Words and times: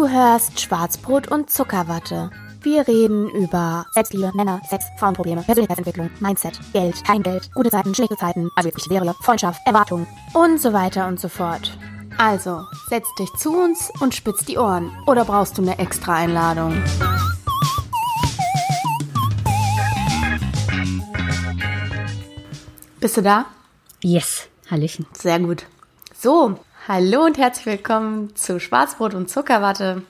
Du 0.00 0.08
hörst 0.08 0.58
Schwarzbrot 0.58 1.30
und 1.30 1.50
Zuckerwatte. 1.50 2.30
Wir 2.62 2.88
reden 2.88 3.28
über 3.28 3.84
Selbstliebe, 3.92 4.32
Männer, 4.34 4.62
Sex, 4.66 4.86
Frauenprobleme, 4.96 5.42
Persönlichkeitsentwicklung, 5.42 6.08
Mindset, 6.20 6.58
Geld, 6.72 7.04
kein 7.04 7.22
Geld, 7.22 7.50
gute 7.54 7.68
Zeiten, 7.68 7.94
schlechte 7.94 8.16
Zeiten, 8.16 8.48
also 8.56 8.70
wirklich 8.70 8.86
Serie, 8.86 9.14
Freundschaft, 9.20 9.60
Erwartungen 9.66 10.06
und 10.32 10.58
so 10.58 10.72
weiter 10.72 11.06
und 11.06 11.20
so 11.20 11.28
fort. 11.28 11.76
Also, 12.16 12.64
setz 12.88 13.14
dich 13.18 13.30
zu 13.34 13.52
uns 13.52 13.92
und 14.00 14.14
spitz 14.14 14.42
die 14.46 14.56
Ohren. 14.56 14.90
Oder 15.06 15.26
brauchst 15.26 15.58
du 15.58 15.62
eine 15.62 15.78
extra 15.78 16.14
Einladung? 16.14 16.82
Bist 23.00 23.18
du 23.18 23.20
da? 23.20 23.44
Yes, 24.02 24.48
Hallöchen. 24.70 25.04
Sehr 25.12 25.40
gut. 25.40 25.66
So, 26.18 26.58
hallo 26.92 27.24
und 27.24 27.38
herzlich 27.38 27.66
willkommen 27.66 28.34
zu 28.34 28.58
Schwarzbrot 28.58 29.14
und 29.14 29.30
Zuckerwatte. 29.30 30.02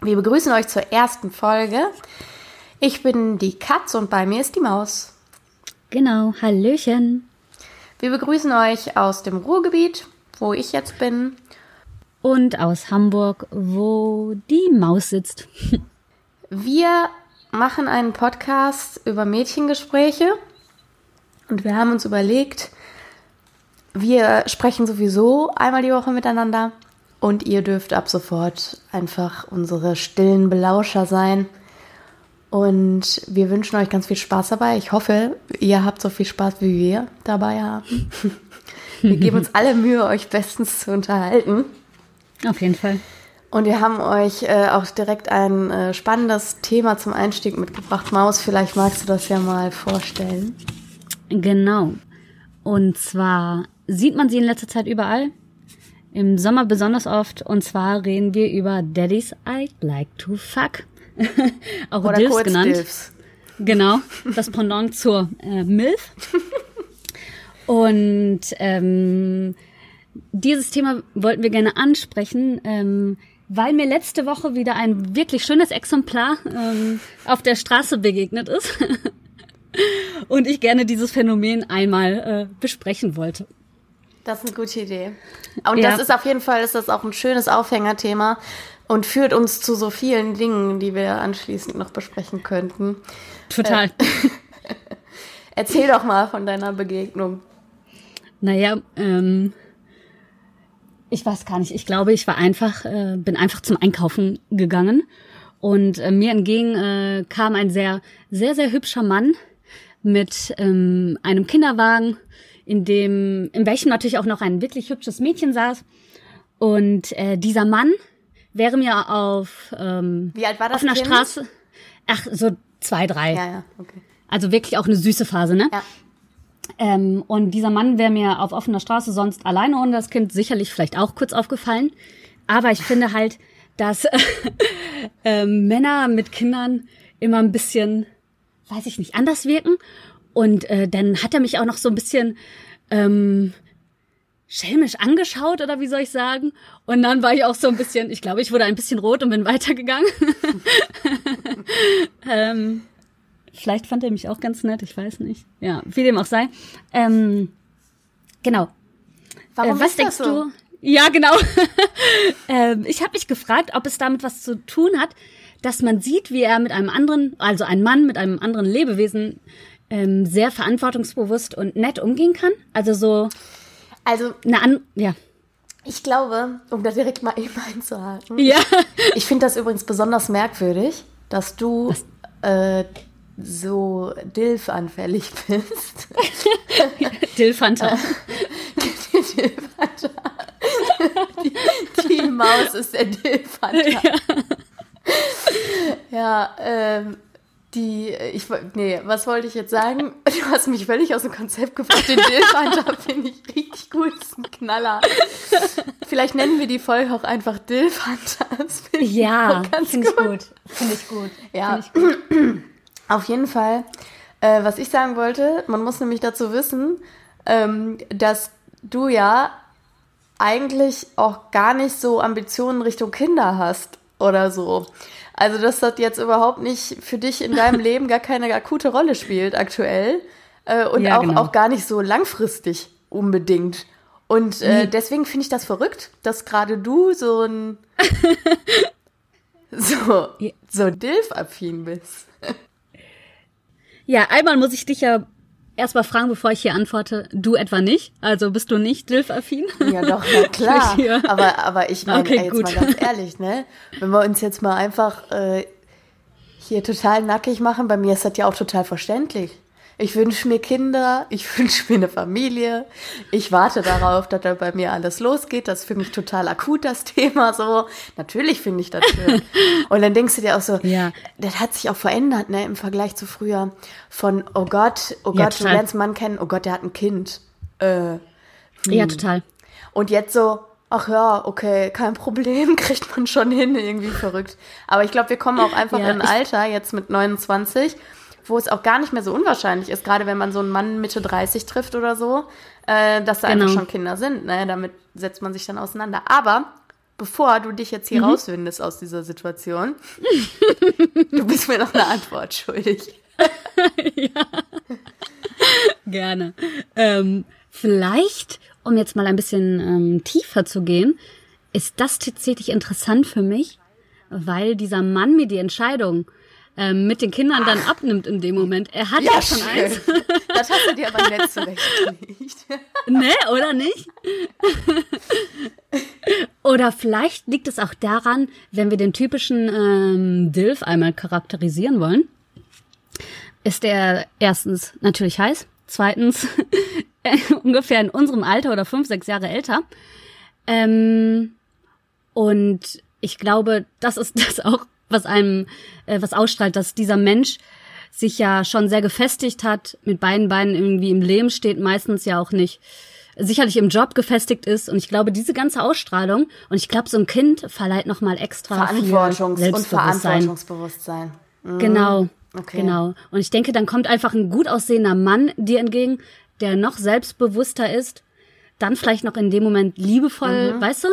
Wir 0.00 0.16
begrüßen 0.16 0.50
euch 0.50 0.66
zur 0.66 0.82
ersten 0.90 1.30
Folge. 1.30 1.78
Ich 2.80 3.04
bin 3.04 3.38
die 3.38 3.56
Katz 3.56 3.94
und 3.94 4.10
bei 4.10 4.26
mir 4.26 4.40
ist 4.40 4.56
die 4.56 4.60
Maus. 4.60 5.14
Genau, 5.90 6.34
Hallöchen. 6.42 7.28
Wir 8.00 8.10
begrüßen 8.10 8.50
euch 8.50 8.96
aus 8.96 9.22
dem 9.22 9.36
Ruhrgebiet, 9.36 10.08
wo 10.40 10.52
ich 10.52 10.72
jetzt 10.72 10.98
bin. 10.98 11.36
Und 12.22 12.58
aus 12.58 12.90
Hamburg, 12.90 13.46
wo 13.52 14.34
die 14.50 14.72
Maus 14.72 15.10
sitzt. 15.10 15.46
Wir 16.50 17.08
machen 17.52 17.86
einen 17.86 18.12
Podcast 18.12 19.00
über 19.04 19.24
Mädchengespräche 19.24 20.32
und 21.48 21.62
wir 21.62 21.76
haben 21.76 21.92
uns 21.92 22.04
überlegt, 22.04 22.70
wir 24.00 24.44
sprechen 24.46 24.86
sowieso 24.86 25.50
einmal 25.54 25.82
die 25.82 25.92
Woche 25.92 26.10
miteinander 26.10 26.72
und 27.20 27.46
ihr 27.46 27.62
dürft 27.62 27.92
ab 27.92 28.08
sofort 28.08 28.80
einfach 28.92 29.46
unsere 29.50 29.96
stillen 29.96 30.50
Belauscher 30.50 31.06
sein. 31.06 31.46
Und 32.50 33.22
wir 33.26 33.50
wünschen 33.50 33.76
euch 33.76 33.90
ganz 33.90 34.06
viel 34.06 34.16
Spaß 34.16 34.50
dabei. 34.50 34.76
Ich 34.76 34.92
hoffe, 34.92 35.36
ihr 35.58 35.84
habt 35.84 36.00
so 36.00 36.08
viel 36.08 36.26
Spaß, 36.26 36.54
wie 36.60 36.78
wir 36.78 37.08
dabei 37.24 37.60
haben. 37.62 38.10
Wir 39.02 39.18
geben 39.18 39.36
uns 39.36 39.54
alle 39.54 39.74
Mühe, 39.74 40.02
euch 40.04 40.30
bestens 40.30 40.80
zu 40.80 40.90
unterhalten. 40.90 41.66
Auf 42.48 42.62
jeden 42.62 42.74
Fall. 42.74 42.98
Und 43.50 43.66
wir 43.66 43.80
haben 43.80 44.00
euch 44.00 44.42
äh, 44.42 44.68
auch 44.68 44.86
direkt 44.86 45.30
ein 45.30 45.70
äh, 45.70 45.94
spannendes 45.94 46.60
Thema 46.62 46.96
zum 46.96 47.12
Einstieg 47.12 47.58
mitgebracht. 47.58 48.10
Maus, 48.10 48.40
vielleicht 48.40 48.74
magst 48.74 49.02
du 49.02 49.06
das 49.06 49.28
ja 49.28 49.38
mal 49.38 49.70
vorstellen. 49.70 50.56
Genau. 51.28 51.92
Und 52.64 52.98
zwar 52.98 53.64
sieht 53.86 54.16
man 54.16 54.28
sie 54.28 54.38
in 54.38 54.44
letzter 54.44 54.68
Zeit 54.68 54.86
überall. 54.86 55.30
Im 56.12 56.38
Sommer 56.38 56.64
besonders 56.64 57.06
oft. 57.06 57.42
Und 57.42 57.62
zwar 57.62 58.04
reden 58.04 58.34
wir 58.34 58.50
über 58.50 58.82
Daddy's 58.82 59.34
I 59.48 59.68
Like 59.80 60.16
to 60.18 60.36
Fuck. 60.36 60.84
Auch 61.90 62.04
Oder 62.04 62.14
Dilfs 62.14 62.44
genannt. 62.44 62.74
Dilfs. 62.74 63.12
Genau. 63.58 64.00
Das 64.34 64.50
Pendant 64.50 64.94
zur 64.94 65.30
äh, 65.40 65.64
MILF. 65.64 66.12
Und 67.66 68.40
ähm, 68.58 69.54
dieses 70.32 70.70
Thema 70.70 71.02
wollten 71.14 71.42
wir 71.42 71.50
gerne 71.50 71.76
ansprechen, 71.76 72.60
ähm, 72.64 73.18
weil 73.48 73.72
mir 73.72 73.86
letzte 73.86 74.26
Woche 74.26 74.54
wieder 74.54 74.74
ein 74.76 75.16
wirklich 75.16 75.44
schönes 75.44 75.70
Exemplar 75.70 76.38
ähm, 76.46 77.00
auf 77.24 77.42
der 77.42 77.56
Straße 77.56 77.98
begegnet 77.98 78.48
ist. 78.48 78.78
Und 80.28 80.46
ich 80.46 80.60
gerne 80.60 80.86
dieses 80.86 81.12
Phänomen 81.12 81.68
einmal 81.68 82.14
äh, 82.14 82.54
besprechen 82.60 83.16
wollte. 83.16 83.46
Das 84.26 84.42
ist 84.42 84.48
eine 84.48 84.56
gute 84.56 84.80
Idee. 84.80 85.12
Und 85.70 85.78
Ja. 85.78 85.90
das 85.92 86.00
ist 86.00 86.12
auf 86.12 86.24
jeden 86.24 86.40
Fall 86.40 86.60
ist 86.62 86.74
das 86.74 86.88
auch 86.88 87.04
ein 87.04 87.12
schönes 87.12 87.46
Aufhängerthema 87.46 88.38
und 88.88 89.06
führt 89.06 89.32
uns 89.32 89.60
zu 89.60 89.76
so 89.76 89.88
vielen 89.88 90.34
Dingen, 90.34 90.80
die 90.80 90.96
wir 90.96 91.20
anschließend 91.20 91.76
noch 91.76 91.90
besprechen 91.90 92.42
könnten. 92.42 92.96
Total. 93.48 93.88
Erzähl 95.54 95.86
doch 95.86 96.02
mal 96.02 96.26
von 96.26 96.44
deiner 96.44 96.72
Begegnung. 96.72 97.40
Naja, 98.40 98.78
ähm, 98.96 99.52
ich 101.08 101.24
weiß 101.24 101.46
gar 101.46 101.60
nicht. 101.60 101.72
Ich 101.72 101.86
glaube, 101.86 102.12
ich 102.12 102.26
war 102.26 102.36
einfach, 102.36 102.84
äh, 102.84 103.14
bin 103.16 103.36
einfach 103.36 103.60
zum 103.60 103.78
Einkaufen 103.80 104.40
gegangen 104.50 105.04
und 105.60 105.98
äh, 106.00 106.10
mir 106.10 106.32
entgegen 106.32 106.74
äh, 106.74 107.24
kam 107.28 107.54
ein 107.54 107.70
sehr, 107.70 108.02
sehr, 108.32 108.56
sehr 108.56 108.72
hübscher 108.72 109.04
Mann 109.04 109.34
mit 110.02 110.52
ähm, 110.58 111.16
einem 111.22 111.46
Kinderwagen, 111.46 112.16
in 112.66 112.84
dem, 112.84 113.48
in 113.52 113.64
welchem 113.64 113.88
natürlich 113.88 114.18
auch 114.18 114.26
noch 114.26 114.42
ein 114.42 114.60
wirklich 114.60 114.90
hübsches 114.90 115.20
Mädchen 115.20 115.54
saß. 115.54 115.84
Und 116.58 117.12
äh, 117.12 117.38
dieser 117.38 117.64
Mann 117.64 117.92
wäre 118.52 118.76
mir 118.76 119.08
auf 119.10 119.74
ähm, 119.78 120.32
Wie 120.34 120.44
alt 120.44 120.60
war 120.60 120.68
das 120.68 120.76
auf 120.76 120.82
einer 120.82 120.94
Kind? 120.94 121.06
Straße, 121.06 121.46
ach 122.06 122.26
so 122.30 122.50
zwei, 122.80 123.06
drei. 123.06 123.34
Ja, 123.34 123.46
ja, 123.46 123.64
okay. 123.78 124.00
Also 124.28 124.52
wirklich 124.52 124.76
auch 124.76 124.86
eine 124.86 124.96
süße 124.96 125.24
Phase, 125.24 125.54
ne? 125.54 125.68
Ja. 125.72 125.82
Ähm, 126.78 127.22
und 127.26 127.52
dieser 127.52 127.70
Mann 127.70 127.98
wäre 127.98 128.10
mir 128.10 128.40
auf 128.40 128.52
offener 128.52 128.80
Straße 128.80 129.12
sonst 129.12 129.46
alleine 129.46 129.80
ohne 129.80 129.92
das 129.92 130.10
Kind 130.10 130.32
sicherlich 130.32 130.72
vielleicht 130.72 130.98
auch 130.98 131.14
kurz 131.14 131.32
aufgefallen. 131.32 131.92
Aber 132.48 132.72
ich 132.72 132.82
finde 132.82 133.12
halt, 133.12 133.38
dass 133.76 134.06
äh, 135.24 135.46
Männer 135.46 136.08
mit 136.08 136.32
Kindern 136.32 136.88
immer 137.20 137.38
ein 137.38 137.52
bisschen, 137.52 138.06
weiß 138.68 138.86
ich 138.86 138.98
nicht, 138.98 139.14
anders 139.14 139.44
wirken. 139.44 139.76
Und 140.36 140.68
äh, 140.68 140.86
dann 140.86 141.22
hat 141.22 141.32
er 141.32 141.40
mich 141.40 141.58
auch 141.58 141.64
noch 141.64 141.78
so 141.78 141.88
ein 141.88 141.94
bisschen 141.94 142.36
ähm, 142.90 143.54
schelmisch 144.46 144.96
angeschaut 144.96 145.62
oder 145.62 145.80
wie 145.80 145.86
soll 145.86 146.00
ich 146.00 146.10
sagen. 146.10 146.52
Und 146.84 147.02
dann 147.02 147.22
war 147.22 147.32
ich 147.32 147.42
auch 147.42 147.54
so 147.54 147.68
ein 147.68 147.78
bisschen, 147.78 148.10
ich 148.10 148.20
glaube, 148.20 148.42
ich 148.42 148.52
wurde 148.52 148.64
ein 148.64 148.74
bisschen 148.74 148.98
rot 148.98 149.22
und 149.22 149.30
bin 149.30 149.44
weitergegangen. 149.46 150.06
ähm, 152.30 152.82
vielleicht 153.54 153.86
fand 153.86 154.04
er 154.04 154.10
mich 154.10 154.28
auch 154.28 154.38
ganz 154.38 154.62
nett, 154.62 154.82
ich 154.82 154.94
weiß 154.94 155.20
nicht. 155.20 155.46
Ja, 155.60 155.80
wie 155.86 156.02
dem 156.02 156.18
auch 156.18 156.26
sei. 156.26 156.48
Ähm, 156.92 157.50
genau. 158.42 158.68
Warum 159.54 159.78
äh, 159.78 159.80
was 159.80 159.96
denkst 159.96 160.16
so? 160.16 160.24
du? 160.24 160.52
Ja, 160.82 161.08
genau. 161.08 161.32
ähm, 162.48 162.84
ich 162.86 163.00
habe 163.00 163.12
mich 163.14 163.26
gefragt, 163.26 163.70
ob 163.72 163.86
es 163.86 163.96
damit 163.96 164.22
was 164.22 164.42
zu 164.42 164.56
tun 164.66 165.00
hat, 165.00 165.16
dass 165.62 165.80
man 165.80 166.02
sieht, 166.02 166.30
wie 166.30 166.42
er 166.42 166.58
mit 166.58 166.72
einem 166.72 166.90
anderen, 166.90 167.36
also 167.38 167.64
ein 167.64 167.82
Mann 167.82 168.04
mit 168.04 168.18
einem 168.18 168.38
anderen 168.38 168.66
Lebewesen 168.66 169.40
ähm, 169.90 170.26
sehr 170.26 170.50
verantwortungsbewusst 170.50 171.54
und 171.56 171.76
nett 171.76 171.98
umgehen 171.98 172.32
kann. 172.32 172.52
Also 172.72 172.94
so 172.94 173.28
Also, 174.04 174.34
eine 174.44 174.62
an, 174.62 174.80
ja. 174.94 175.14
ich 175.84 176.02
glaube, 176.02 176.60
um 176.70 176.82
da 176.82 176.90
direkt 176.90 177.22
mal 177.22 177.34
eben 177.38 177.54
einzuhaken. 177.74 178.38
Ja. 178.38 178.58
Ich 179.14 179.26
finde 179.26 179.46
das 179.46 179.56
übrigens 179.56 179.84
besonders 179.84 180.28
merkwürdig, 180.28 181.04
dass 181.28 181.56
du 181.56 181.94
äh, 182.42 182.84
so 183.36 184.14
Dilf-anfällig 184.34 185.30
bist. 185.46 186.08
Dilfanta. 187.38 187.98
die, 191.44 191.52
die 192.08 192.22
Maus 192.30 192.74
ist 192.74 192.94
der 192.94 193.04
Dilfhunter. 193.04 194.00
Ja, 196.10 196.56
ähm, 196.58 197.16
die, 197.76 198.08
ich, 198.08 198.50
woll- 198.50 198.70
nee, 198.74 199.00
was 199.04 199.26
wollte 199.28 199.46
ich 199.46 199.54
jetzt 199.54 199.70
sagen? 199.70 200.12
Du 200.24 200.50
hast 200.52 200.66
mich 200.68 200.86
völlig 200.86 201.14
aus 201.14 201.22
dem 201.22 201.32
Konzept 201.32 201.76
gebracht. 201.76 202.08
Den 202.08 202.18
Dilfhunter 202.18 202.96
finde 203.00 203.28
ich 203.30 203.54
richtig 203.54 203.90
gut, 203.90 204.12
das 204.18 204.28
ist 204.30 204.38
ein 204.38 204.50
Knaller. 204.50 205.00
Vielleicht 206.06 206.34
nennen 206.34 206.58
wir 206.58 206.66
die 206.66 206.78
Folge 206.78 207.12
auch 207.14 207.24
einfach 207.24 207.58
ich 209.00 209.12
Ja, 209.12 209.62
finde 209.84 210.08
ich 210.08 210.16
gut. 210.16 210.46
Finde 210.66 210.94
ich 210.94 211.08
gut. 211.08 211.30
Ja, 211.52 211.78
ich 211.78 211.92
gut. 211.92 212.18
auf 213.08 213.24
jeden 213.24 213.46
Fall. 213.46 213.84
Äh, 214.40 214.64
was 214.64 214.78
ich 214.78 214.88
sagen 214.90 215.16
wollte, 215.16 215.64
man 215.66 215.82
muss 215.82 216.00
nämlich 216.00 216.20
dazu 216.20 216.52
wissen, 216.52 216.98
ähm, 217.46 217.98
dass 218.10 218.50
du 218.82 219.08
ja 219.08 219.50
eigentlich 220.38 221.06
auch 221.16 221.50
gar 221.50 221.74
nicht 221.74 221.98
so 221.98 222.20
Ambitionen 222.20 222.82
Richtung 222.82 223.10
Kinder 223.10 223.56
hast 223.58 223.98
oder 224.18 224.50
so. 224.50 224.86
Also, 225.36 225.58
dass 225.58 225.80
das 225.80 225.94
jetzt 225.98 226.18
überhaupt 226.18 226.60
nicht 226.60 226.96
für 227.04 227.18
dich 227.18 227.42
in 227.44 227.54
deinem 227.54 227.78
Leben 227.88 228.08
gar 228.08 228.20
keine 228.20 228.52
akute 228.54 228.88
Rolle 228.88 229.14
spielt 229.14 229.54
aktuell 229.54 230.20
äh, 230.64 230.86
und 230.86 231.02
Ja, 231.02 231.18
auch, 231.18 231.22
genau. 231.22 231.40
auch 231.40 231.52
gar 231.52 231.68
nicht 231.68 231.86
so 231.86 232.00
langfristig 232.00 232.88
unbedingt. 233.10 233.86
Und 234.28 234.60
äh, 234.62 234.88
deswegen 234.88 235.24
finde 235.24 235.42
ich 235.44 235.48
das 235.50 235.64
verrückt, 235.64 236.10
dass 236.22 236.44
gerade 236.44 236.78
du 236.78 237.12
so 237.12 237.42
ein 237.42 237.78
so, 239.70 240.28
so 240.68 240.90
Dilf-affin 240.90 241.84
bist. 241.84 242.26
Ja, 244.06 244.26
einmal 244.30 244.56
muss 244.56 244.72
ich 244.72 244.84
dich 244.86 245.00
ja 245.02 245.26
erstmal 245.76 246.04
fragen, 246.04 246.28
bevor 246.28 246.50
ich 246.50 246.60
hier 246.60 246.74
antworte. 246.74 247.28
Du 247.32 247.54
etwa 247.54 247.80
nicht? 247.80 248.12
Also 248.20 248.50
bist 248.50 248.70
du 248.70 248.78
nicht 248.78 249.08
Dilf-affin? 249.10 249.64
Ja, 249.92 250.02
doch, 250.02 250.24
na 250.32 250.48
klar. 250.52 250.98
Ja. 250.98 251.20
Aber, 251.28 251.58
aber 251.58 251.90
ich 251.90 252.06
meine, 252.06 252.20
Okay, 252.20 252.36
ey, 252.38 252.44
jetzt 252.44 252.52
gut. 252.52 252.64
mal 252.64 252.74
ganz 252.74 252.96
ehrlich, 253.00 253.38
ne? 253.38 253.64
Wenn 254.00 254.10
wir 254.10 254.20
uns 254.20 254.40
jetzt 254.40 254.62
mal 254.62 254.74
einfach 254.74 255.30
äh, 255.30 255.66
hier 256.58 256.82
total 256.82 257.22
nackig 257.22 257.60
machen, 257.60 257.88
bei 257.88 257.96
mir 257.96 258.12
ist 258.14 258.24
das 258.24 258.36
ja 258.36 258.46
auch 258.46 258.54
total 258.54 258.84
verständlich. 258.84 259.52
Ich 259.98 260.14
wünsche 260.14 260.46
mir 260.46 260.58
Kinder, 260.58 261.24
ich 261.30 261.46
wünsche 261.58 261.84
mir 261.88 261.96
eine 261.96 262.08
Familie. 262.08 262.84
Ich 263.30 263.50
warte 263.50 263.80
darauf, 263.82 264.28
dass 264.28 264.42
da 264.42 264.52
bei 264.54 264.72
mir 264.72 264.92
alles 264.92 265.20
losgeht. 265.20 265.68
Das 265.68 265.80
ist 265.80 265.84
für 265.86 265.94
mich 265.94 266.12
total 266.12 266.48
akut, 266.48 266.84
das 266.84 267.04
Thema 267.04 267.54
so. 267.54 267.86
Natürlich 268.16 268.60
finde 268.60 268.82
ich 268.82 268.90
das 268.90 269.04
schön. 269.06 269.40
Und 269.88 270.02
dann 270.02 270.12
denkst 270.12 270.34
du 270.36 270.42
dir 270.42 270.56
auch 270.56 270.60
so, 270.60 270.78
Ja. 270.82 271.12
das 271.38 271.60
hat 271.60 271.72
sich 271.72 271.88
auch 271.88 271.96
verändert, 271.96 272.50
ne, 272.50 272.64
im 272.64 272.76
Vergleich 272.76 273.14
zu 273.16 273.24
früher. 273.26 273.72
Von, 274.10 274.44
oh 274.54 274.66
Gott, 274.66 275.16
oh 275.24 275.32
Ja, 275.34 275.44
Gott, 275.44 275.54
du 275.54 275.58
total. 275.58 275.72
lernst 275.74 275.94
einen 275.94 275.98
Mann 275.98 276.14
kennen, 276.14 276.38
oh 276.40 276.46
Gott, 276.46 276.66
der 276.66 276.72
hat 276.72 276.82
ein 276.82 276.92
Kind. 276.92 277.40
Äh, 277.78 278.18
Ja, 278.88 279.06
total. 279.06 279.42
und 279.92 280.10
jetzt 280.10 280.32
so, 280.34 280.60
ach 280.90 281.08
ja, 281.08 281.42
okay, 281.44 281.90
kein 281.90 282.12
Problem, 282.14 282.76
kriegt 282.76 283.16
man 283.16 283.26
schon 283.26 283.50
hin, 283.50 283.74
irgendwie 283.76 284.08
verrückt. 284.10 284.58
Aber 284.86 285.04
ich 285.04 285.10
glaube, 285.10 285.30
wir 285.30 285.36
kommen 285.38 285.58
auch 285.58 285.72
einfach 285.72 285.98
Ja, 285.98 286.10
in 286.10 286.20
ein 286.20 286.28
Alter, 286.28 286.64
jetzt 286.66 286.92
mit 286.92 287.08
29, 287.10 287.96
wo 288.46 288.56
es 288.58 288.68
auch 288.68 288.82
gar 288.82 288.98
nicht 288.98 289.12
mehr 289.12 289.22
so 289.22 289.32
unwahrscheinlich 289.34 289.88
ist, 289.90 290.04
gerade 290.04 290.26
wenn 290.26 290.38
man 290.38 290.52
so 290.52 290.58
einen 290.60 290.70
Mann 290.70 291.00
Mitte 291.00 291.20
30 291.20 291.66
trifft 291.66 291.94
oder 291.94 292.16
so, 292.16 292.44
äh, 292.86 293.22
dass 293.22 293.40
da 293.40 293.48
einfach 293.48 293.66
Genau. 293.66 293.78
schon 293.80 293.88
Kinder 293.88 294.16
sind. 294.16 294.44
Ne? 294.46 294.66
Damit 294.66 294.92
setzt 295.14 295.42
man 295.42 295.52
sich 295.52 295.66
dann 295.66 295.78
auseinander. 295.78 296.22
Aber 296.26 296.72
bevor 297.18 297.60
du 297.60 297.72
dich 297.72 297.90
jetzt 297.90 298.08
hier 298.08 298.18
Mhm. 298.20 298.28
rauswindest 298.30 298.80
aus 298.82 298.98
dieser 298.98 299.22
Situation, 299.24 299.94
du 301.32 301.44
bist 301.46 301.68
mir 301.68 301.78
noch 301.78 301.92
eine 301.94 302.06
Antwort 302.06 302.54
schuldig. 302.54 303.14
Gerne. 306.06 306.54
Ähm, 306.94 307.44
vielleicht, 307.70 308.60
um 308.84 308.96
jetzt 308.96 309.16
mal 309.16 309.26
ein 309.26 309.36
bisschen 309.36 309.80
ähm, 309.80 310.24
tiefer 310.24 310.64
zu 310.64 310.82
gehen, 310.82 311.18
ist 311.72 311.94
das 311.98 312.18
tatsächlich 312.18 312.70
interessant 312.70 313.26
für 313.26 313.42
mich, 313.42 313.78
weil 314.30 314.76
dieser 314.76 315.02
Mann 315.02 315.36
mir 315.36 315.46
die 315.46 315.58
Entscheidung 315.58 316.26
ähm, 316.76 317.06
mit 317.06 317.22
den 317.22 317.30
Kindern 317.30 317.64
dann 317.64 317.78
abnimmt 317.82 318.26
in 318.26 318.40
dem 318.40 318.54
Moment. 318.54 318.92
Er 318.92 319.10
hat 319.10 319.22
ja, 319.22 319.40
schon 319.40 319.58
schön. 319.58 319.68
eins. 319.68 320.00
Das 320.48 320.70
hast 320.70 320.86
du 320.88 320.94
dir 320.94 321.08
aber 321.08 321.28
nett 321.28 321.50
zurechtgelegt. 321.50 322.66
Ne, 323.08 323.32
oder 323.52 323.72
nicht? 323.72 324.08
oder 326.64 326.90
vielleicht 326.90 327.46
liegt 327.46 327.68
es 327.68 327.78
auch 327.78 327.94
daran, 327.94 328.48
wenn 328.72 328.90
wir 328.90 328.96
den 328.96 329.12
typischen 329.12 329.68
ähm, 329.68 330.52
Dilf 330.52 330.82
einmal 330.82 331.12
charakterisieren 331.12 332.00
wollen, 332.00 332.26
ist 333.62 333.84
er 333.84 334.26
erstens 334.40 334.92
natürlich 335.02 335.38
heiß, 335.38 335.68
zweitens 335.86 336.48
ungefähr 337.62 338.00
in 338.00 338.10
unserem 338.10 338.42
Alter 338.42 338.72
oder 338.72 338.84
fünf, 338.84 339.06
sechs 339.06 339.26
Jahre 339.28 339.48
älter. 339.48 339.82
Ähm, 340.66 341.54
und 342.34 343.02
ich 343.20 343.38
glaube, 343.38 343.86
das 344.00 344.16
ist 344.16 344.34
das 344.36 344.60
auch, 344.60 344.86
was 345.08 345.26
einem, 345.26 345.66
äh, 346.06 346.20
was 346.20 346.32
ausstrahlt, 346.32 346.76
dass 346.76 346.94
dieser 346.94 347.16
Mensch 347.16 347.58
sich 348.10 348.38
ja 348.38 348.64
schon 348.64 348.88
sehr 348.88 349.02
gefestigt 349.02 349.62
hat, 349.62 349.98
mit 350.04 350.20
beiden 350.20 350.48
Beinen 350.48 350.74
irgendwie 350.74 351.10
im 351.10 351.20
Leben 351.20 351.50
steht, 351.50 351.78
meistens 351.78 352.24
ja 352.24 352.40
auch 352.40 352.50
nicht 352.50 352.80
sicherlich 353.38 353.76
im 353.76 353.90
Job 353.90 354.14
gefestigt 354.14 354.64
ist 354.64 354.88
und 354.88 354.96
ich 354.96 355.08
glaube 355.08 355.30
diese 355.30 355.52
ganze 355.52 355.82
Ausstrahlung 355.82 356.46
und 356.70 356.76
ich 356.76 356.88
glaube 356.88 357.10
so 357.10 357.18
ein 357.18 357.26
Kind 357.26 357.66
verleiht 357.70 358.06
noch 358.06 358.22
mal 358.22 358.38
extra 358.40 358.86
viel 358.86 359.12
Verantwortungs- 359.12 359.42
und 359.42 359.56
Selbstbewusstsein. 359.58 360.20
Verantwortungsbewusstsein. 360.20 361.32
Mhm. 361.62 361.78
Genau. 361.78 362.28
Okay. 362.58 362.78
Genau. 362.78 363.12
Und 363.30 363.40
ich 363.40 363.50
denke, 363.50 363.72
dann 363.72 363.84
kommt 363.84 364.06
einfach 364.06 364.32
ein 364.32 364.48
gut 364.48 364.66
aussehender 364.66 365.14
Mann 365.14 365.52
dir 365.58 365.78
entgegen, 365.80 366.18
der 366.62 366.76
noch 366.76 366.96
selbstbewusster 366.96 367.94
ist, 367.94 368.22
dann 368.78 368.96
vielleicht 368.96 369.24
noch 369.24 369.36
in 369.36 369.50
dem 369.50 369.62
Moment 369.62 369.98
liebevoll, 369.98 370.72
Mhm. 370.74 370.80
weißt 370.80 371.04
du? 371.04 371.08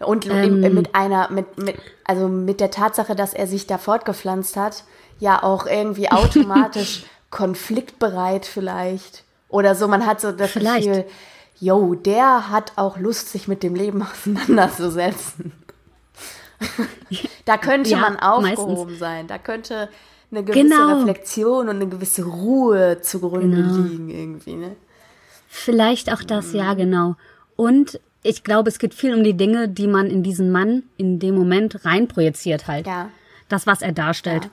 Und 0.00 0.26
Ähm. 0.26 0.62
im- 0.62 0.74
mit 0.74 0.94
einer, 0.94 1.30
mit, 1.30 1.58
mit, 1.58 1.76
also 2.04 2.28
mit 2.28 2.60
der 2.60 2.70
Tatsache, 2.70 3.16
dass 3.16 3.34
er 3.34 3.46
sich 3.46 3.66
da 3.66 3.78
fortgepflanzt 3.78 4.56
hat, 4.56 4.84
ja 5.18 5.42
auch 5.42 5.66
irgendwie 5.66 6.10
automatisch 6.10 7.04
konfliktbereit 7.30 8.46
vielleicht. 8.46 9.24
Oder 9.48 9.74
so, 9.74 9.88
man 9.88 10.06
hat 10.06 10.20
so 10.20 10.30
das 10.32 10.50
Vielleicht. 10.52 10.86
Gefühl, 10.86 11.04
yo, 11.60 11.94
der 11.94 12.50
hat 12.50 12.72
auch 12.76 12.98
Lust, 12.98 13.30
sich 13.30 13.48
mit 13.48 13.62
dem 13.62 13.74
Leben 13.74 14.02
auseinanderzusetzen. 14.12 15.52
da 17.44 17.56
könnte 17.56 17.90
Ja, 17.90 17.98
man 17.98 18.18
aufgehoben 18.18 18.96
sein. 18.98 19.26
Da 19.26 19.38
könnte 19.38 19.88
eine 20.30 20.44
gewisse 20.44 20.68
Genau. 20.68 20.98
Reflexion 20.98 21.68
und 21.68 21.76
eine 21.76 21.88
gewisse 21.88 22.24
Ruhe 22.24 23.00
zugrunde 23.00 23.56
Genau. 23.62 23.76
liegen 23.76 24.10
irgendwie, 24.10 24.54
ne? 24.56 24.76
Vielleicht 25.48 26.12
auch 26.12 26.22
das, 26.22 26.52
ja, 26.52 26.74
genau. 26.74 27.16
Und 27.56 27.98
ich 28.28 28.44
glaube, 28.44 28.68
es 28.68 28.78
geht 28.78 28.94
viel 28.94 29.14
um 29.14 29.24
die 29.24 29.34
Dinge, 29.36 29.68
die 29.68 29.86
man 29.86 30.06
in 30.06 30.22
diesen 30.22 30.50
Mann 30.52 30.82
in 30.96 31.18
dem 31.18 31.34
Moment 31.34 31.84
reinprojiziert 31.84 32.66
halt. 32.66 32.86
Ja. 32.86 33.08
Das, 33.48 33.66
was 33.66 33.80
er 33.82 33.92
darstellt. 33.92 34.50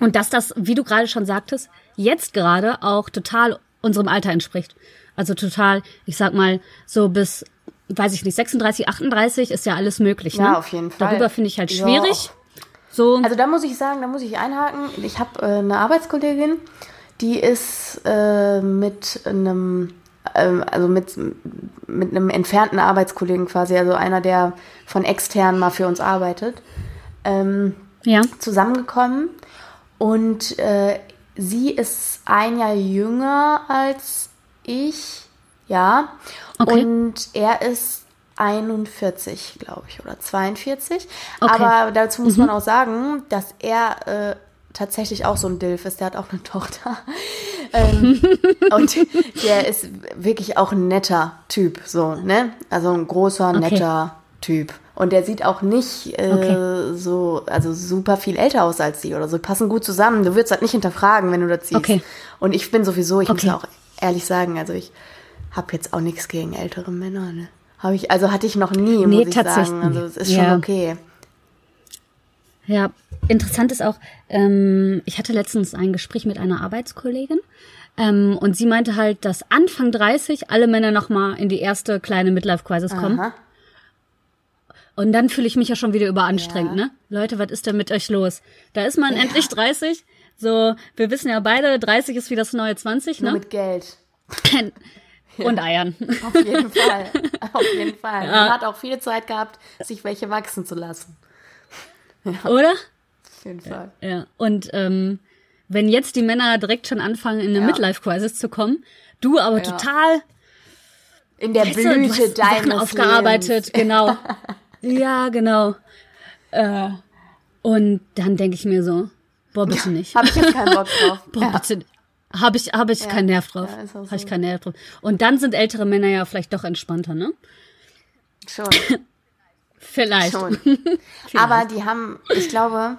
Und 0.00 0.16
dass 0.16 0.30
das, 0.30 0.52
wie 0.56 0.74
du 0.74 0.84
gerade 0.84 1.06
schon 1.08 1.24
sagtest, 1.26 1.68
jetzt 1.96 2.32
gerade 2.34 2.82
auch 2.82 3.08
total 3.10 3.58
unserem 3.80 4.08
Alter 4.08 4.30
entspricht. 4.30 4.74
Also 5.16 5.34
total, 5.34 5.82
ich 6.06 6.16
sag 6.16 6.34
mal, 6.34 6.60
so 6.86 7.08
bis, 7.08 7.44
weiß 7.88 8.12
ich 8.14 8.24
nicht, 8.24 8.34
36, 8.34 8.88
38 8.88 9.50
ist 9.50 9.66
ja 9.66 9.74
alles 9.74 9.98
möglich. 10.00 10.38
Ne? 10.38 10.44
Ja, 10.44 10.58
auf 10.58 10.68
jeden 10.68 10.90
Fall. 10.90 11.08
Darüber 11.08 11.28
finde 11.30 11.48
ich 11.48 11.58
halt 11.58 11.70
Ja. 11.72 11.84
schwierig. 11.84 12.30
So, 12.90 13.20
Also 13.22 13.36
da 13.36 13.46
muss 13.46 13.62
ich 13.64 13.76
sagen, 13.76 14.00
da 14.00 14.06
muss 14.08 14.22
ich 14.22 14.38
einhaken. 14.38 14.88
Ich 15.04 15.18
habe 15.18 15.42
äh, 15.42 15.58
eine 15.58 15.78
Arbeitskollegin, 15.78 16.56
die 17.20 17.38
ist 17.38 18.00
äh, 18.04 18.60
mit 18.60 19.20
einem, 19.24 19.92
also 20.24 20.88
mit, 20.88 21.16
mit 21.86 22.10
einem 22.10 22.30
entfernten 22.30 22.78
Arbeitskollegen 22.78 23.46
quasi, 23.46 23.76
also 23.76 23.94
einer, 23.94 24.20
der 24.20 24.52
von 24.86 25.04
extern 25.04 25.58
mal 25.58 25.70
für 25.70 25.86
uns 25.86 26.00
arbeitet, 26.00 26.62
ähm, 27.24 27.74
ja, 28.04 28.22
zusammengekommen. 28.38 29.30
Und 29.98 30.58
äh, 30.58 31.00
sie 31.36 31.70
ist 31.70 32.20
ein 32.24 32.58
Jahr 32.58 32.74
jünger 32.74 33.62
als 33.68 34.30
ich, 34.62 35.22
ja. 35.66 36.08
Okay. 36.58 36.84
Und 36.84 37.28
er 37.32 37.62
ist 37.62 38.04
41, 38.36 39.56
glaube 39.58 39.84
ich, 39.88 40.00
oder 40.00 40.18
42. 40.18 41.08
Okay. 41.40 41.58
Mhm. 41.58 41.64
Aber 41.64 41.90
dazu 41.90 42.22
muss 42.22 42.36
man 42.36 42.50
auch 42.50 42.60
sagen, 42.60 43.24
dass 43.28 43.54
er 43.58 44.06
äh, 44.06 44.36
tatsächlich 44.78 45.24
auch 45.26 45.36
so 45.36 45.48
ein 45.48 45.58
Dilf 45.58 45.84
ist. 45.84 46.00
Der 46.00 46.06
hat 46.06 46.16
auch 46.16 46.30
eine 46.30 46.42
Tochter. 46.44 46.96
ähm, 47.72 48.20
und 48.74 48.96
der 49.44 49.68
ist 49.68 49.88
wirklich 50.16 50.56
auch 50.56 50.72
ein 50.72 50.88
netter 50.88 51.32
Typ, 51.48 51.80
so, 51.84 52.14
ne? 52.14 52.50
Also 52.70 52.92
ein 52.92 53.06
großer, 53.06 53.50
Okay. 53.50 53.58
netter 53.60 54.14
Typ. 54.40 54.72
Und 54.94 55.12
der 55.12 55.22
sieht 55.24 55.44
auch 55.44 55.62
nicht 55.62 56.18
äh, 56.18 56.32
Okay. 56.32 56.96
so, 56.96 57.42
also 57.46 57.72
super 57.72 58.16
viel 58.16 58.36
älter 58.36 58.64
aus 58.64 58.80
als 58.80 59.00
sie 59.02 59.14
oder 59.14 59.28
so. 59.28 59.38
Passen 59.38 59.68
gut 59.68 59.84
zusammen. 59.84 60.24
Du 60.24 60.34
würdest 60.34 60.50
halt 60.50 60.62
nicht 60.62 60.72
hinterfragen, 60.72 61.30
wenn 61.30 61.40
du 61.40 61.46
das 61.48 61.68
siehst. 61.68 61.78
Okay. 61.78 62.02
Und 62.40 62.52
ich 62.54 62.70
bin 62.70 62.84
sowieso, 62.84 63.20
ich 63.20 63.28
muss 63.28 63.38
Okay. 63.38 63.46
ja 63.48 63.56
auch 63.56 63.64
ehrlich 64.00 64.24
sagen, 64.24 64.58
also 64.58 64.72
ich 64.72 64.90
habe 65.52 65.68
jetzt 65.72 65.92
auch 65.92 66.00
nichts 66.00 66.28
gegen 66.28 66.52
ältere 66.52 66.90
Männer, 66.90 67.32
ne? 67.32 67.48
Habe 67.78 67.94
ich, 67.94 68.10
also 68.10 68.32
hatte 68.32 68.46
ich 68.46 68.56
noch 68.56 68.72
nie, 68.72 69.06
Nee, 69.06 69.24
muss 69.24 69.28
ich 69.28 69.34
sagen. 69.34 69.82
Also 69.84 70.00
es 70.00 70.16
ist 70.16 70.32
schon 70.34 70.42
Ja. 70.44 70.56
okay. 70.56 70.96
Ja, 72.68 72.90
interessant 73.28 73.72
ist 73.72 73.82
auch, 73.82 73.96
ähm, 74.28 75.02
ich 75.06 75.18
hatte 75.18 75.32
letztens 75.32 75.74
ein 75.74 75.92
Gespräch 75.92 76.24
mit 76.26 76.38
einer 76.38 76.60
Arbeitskollegin 76.60 77.40
ähm, 77.96 78.38
und 78.38 78.56
sie 78.56 78.66
meinte 78.66 78.94
halt, 78.94 79.24
dass 79.24 79.50
Anfang 79.50 79.90
30 79.90 80.50
alle 80.50 80.66
Männer 80.68 80.90
nochmal 80.90 81.38
in 81.40 81.48
die 81.48 81.60
erste 81.60 81.98
kleine 81.98 82.30
Midlife-Crisis 82.30 82.94
kommen. 82.94 83.18
Aha. 83.18 83.34
Und 84.96 85.12
dann 85.12 85.28
fühle 85.28 85.46
ich 85.46 85.56
mich 85.56 85.68
ja 85.68 85.76
schon 85.76 85.92
wieder 85.92 86.08
überanstrengt, 86.08 86.70
Ja. 86.70 86.74
ne? 86.76 86.90
Leute, 87.08 87.38
was 87.38 87.50
ist 87.50 87.66
denn 87.66 87.76
mit 87.76 87.90
euch 87.90 88.08
los? 88.10 88.42
Da 88.74 88.84
ist 88.84 88.98
man 88.98 89.14
endlich 89.14 89.48
30. 89.48 90.04
So, 90.36 90.74
wir 90.96 91.10
wissen 91.10 91.28
ja 91.30 91.40
beide, 91.40 91.78
30 91.78 92.16
ist 92.16 92.30
wie 92.30 92.36
das 92.36 92.52
neue 92.52 92.76
20, 92.76 93.20
Nur 93.22 93.32
ne? 93.32 93.38
mit 93.38 93.50
Geld. 93.50 93.96
Und 95.38 95.58
Eiern. 95.60 95.94
Auf 96.26 96.34
jeden 96.34 96.70
Fall. 96.70 97.06
Auf 97.52 97.62
jeden 97.74 97.96
Fall. 97.96 98.26
Man 98.26 98.50
hat 98.50 98.64
auch 98.64 98.76
viel 98.76 98.98
Zeit 98.98 99.26
gehabt, 99.28 99.58
sich 99.84 100.02
welche 100.04 100.28
wachsen 100.30 100.66
zu 100.66 100.74
lassen. 100.74 101.16
Oder? 102.44 102.72
Auf 102.72 103.44
jeden 103.44 103.60
Fall. 103.60 103.90
Ja. 104.00 104.26
Und 104.36 104.68
ähm, 104.72 105.18
wenn 105.68 105.88
jetzt 105.88 106.16
die 106.16 106.22
Männer 106.22 106.58
direkt 106.58 106.86
schon 106.86 107.00
anfangen, 107.00 107.40
in 107.40 107.48
eine 107.50 107.60
Ja. 107.60 107.66
Midlife-Crisis 107.66 108.34
zu 108.38 108.48
kommen, 108.48 108.84
du 109.20 109.38
aber 109.38 109.62
total 109.62 110.22
In 111.38 111.52
der 111.54 111.66
Weißt 111.66 111.76
du, 111.78 111.82
du 111.82 111.94
Blüte 111.94 112.28
die 112.30 112.34
Sachen 112.34 112.72
aufgearbeitet, 112.72 113.66
Lebens. 113.66 113.72
genau. 113.72 114.16
ja, 114.80 115.28
genau. 115.28 115.74
Äh, 116.50 116.88
und 117.62 118.00
dann 118.14 118.36
denke 118.36 118.54
ich 118.54 118.64
mir 118.64 118.82
so, 118.82 119.10
boah, 119.52 119.66
bitte 119.66 119.90
nicht. 119.90 120.14
Habe 120.14 120.28
ich 120.28 120.34
jetzt 120.36 120.52
keinen 120.54 120.74
Bock 120.74 120.86
drauf. 120.88 121.18
Boah, 121.32 121.42
Ja. 121.42 121.50
bitte. 121.58 121.84
Habe 122.34 122.56
ich, 122.58 122.66
hab 122.72 122.90
ich 122.90 123.08
keinen 123.08 123.26
Nerv 123.26 123.48
drauf. 123.48 123.70
Ja, 123.70 123.84
auch 124.00 124.06
Habe 124.06 124.16
ich 124.16 124.22
so. 124.22 124.28
keinen 124.28 124.42
Nerv 124.42 124.60
drauf. 124.60 124.74
Und 125.00 125.22
dann 125.22 125.38
sind 125.38 125.54
ältere 125.54 125.86
Männer 125.86 126.08
ja 126.08 126.24
vielleicht 126.26 126.52
doch 126.52 126.64
entspannter, 126.64 127.14
ne? 127.14 127.32
Schon. 128.46 128.68
Vielleicht. 129.78 130.32
Schon. 130.32 130.58
Aber 131.36 131.64
die 131.66 131.84
haben, 131.84 132.18
ich 132.34 132.48
glaube, 132.48 132.98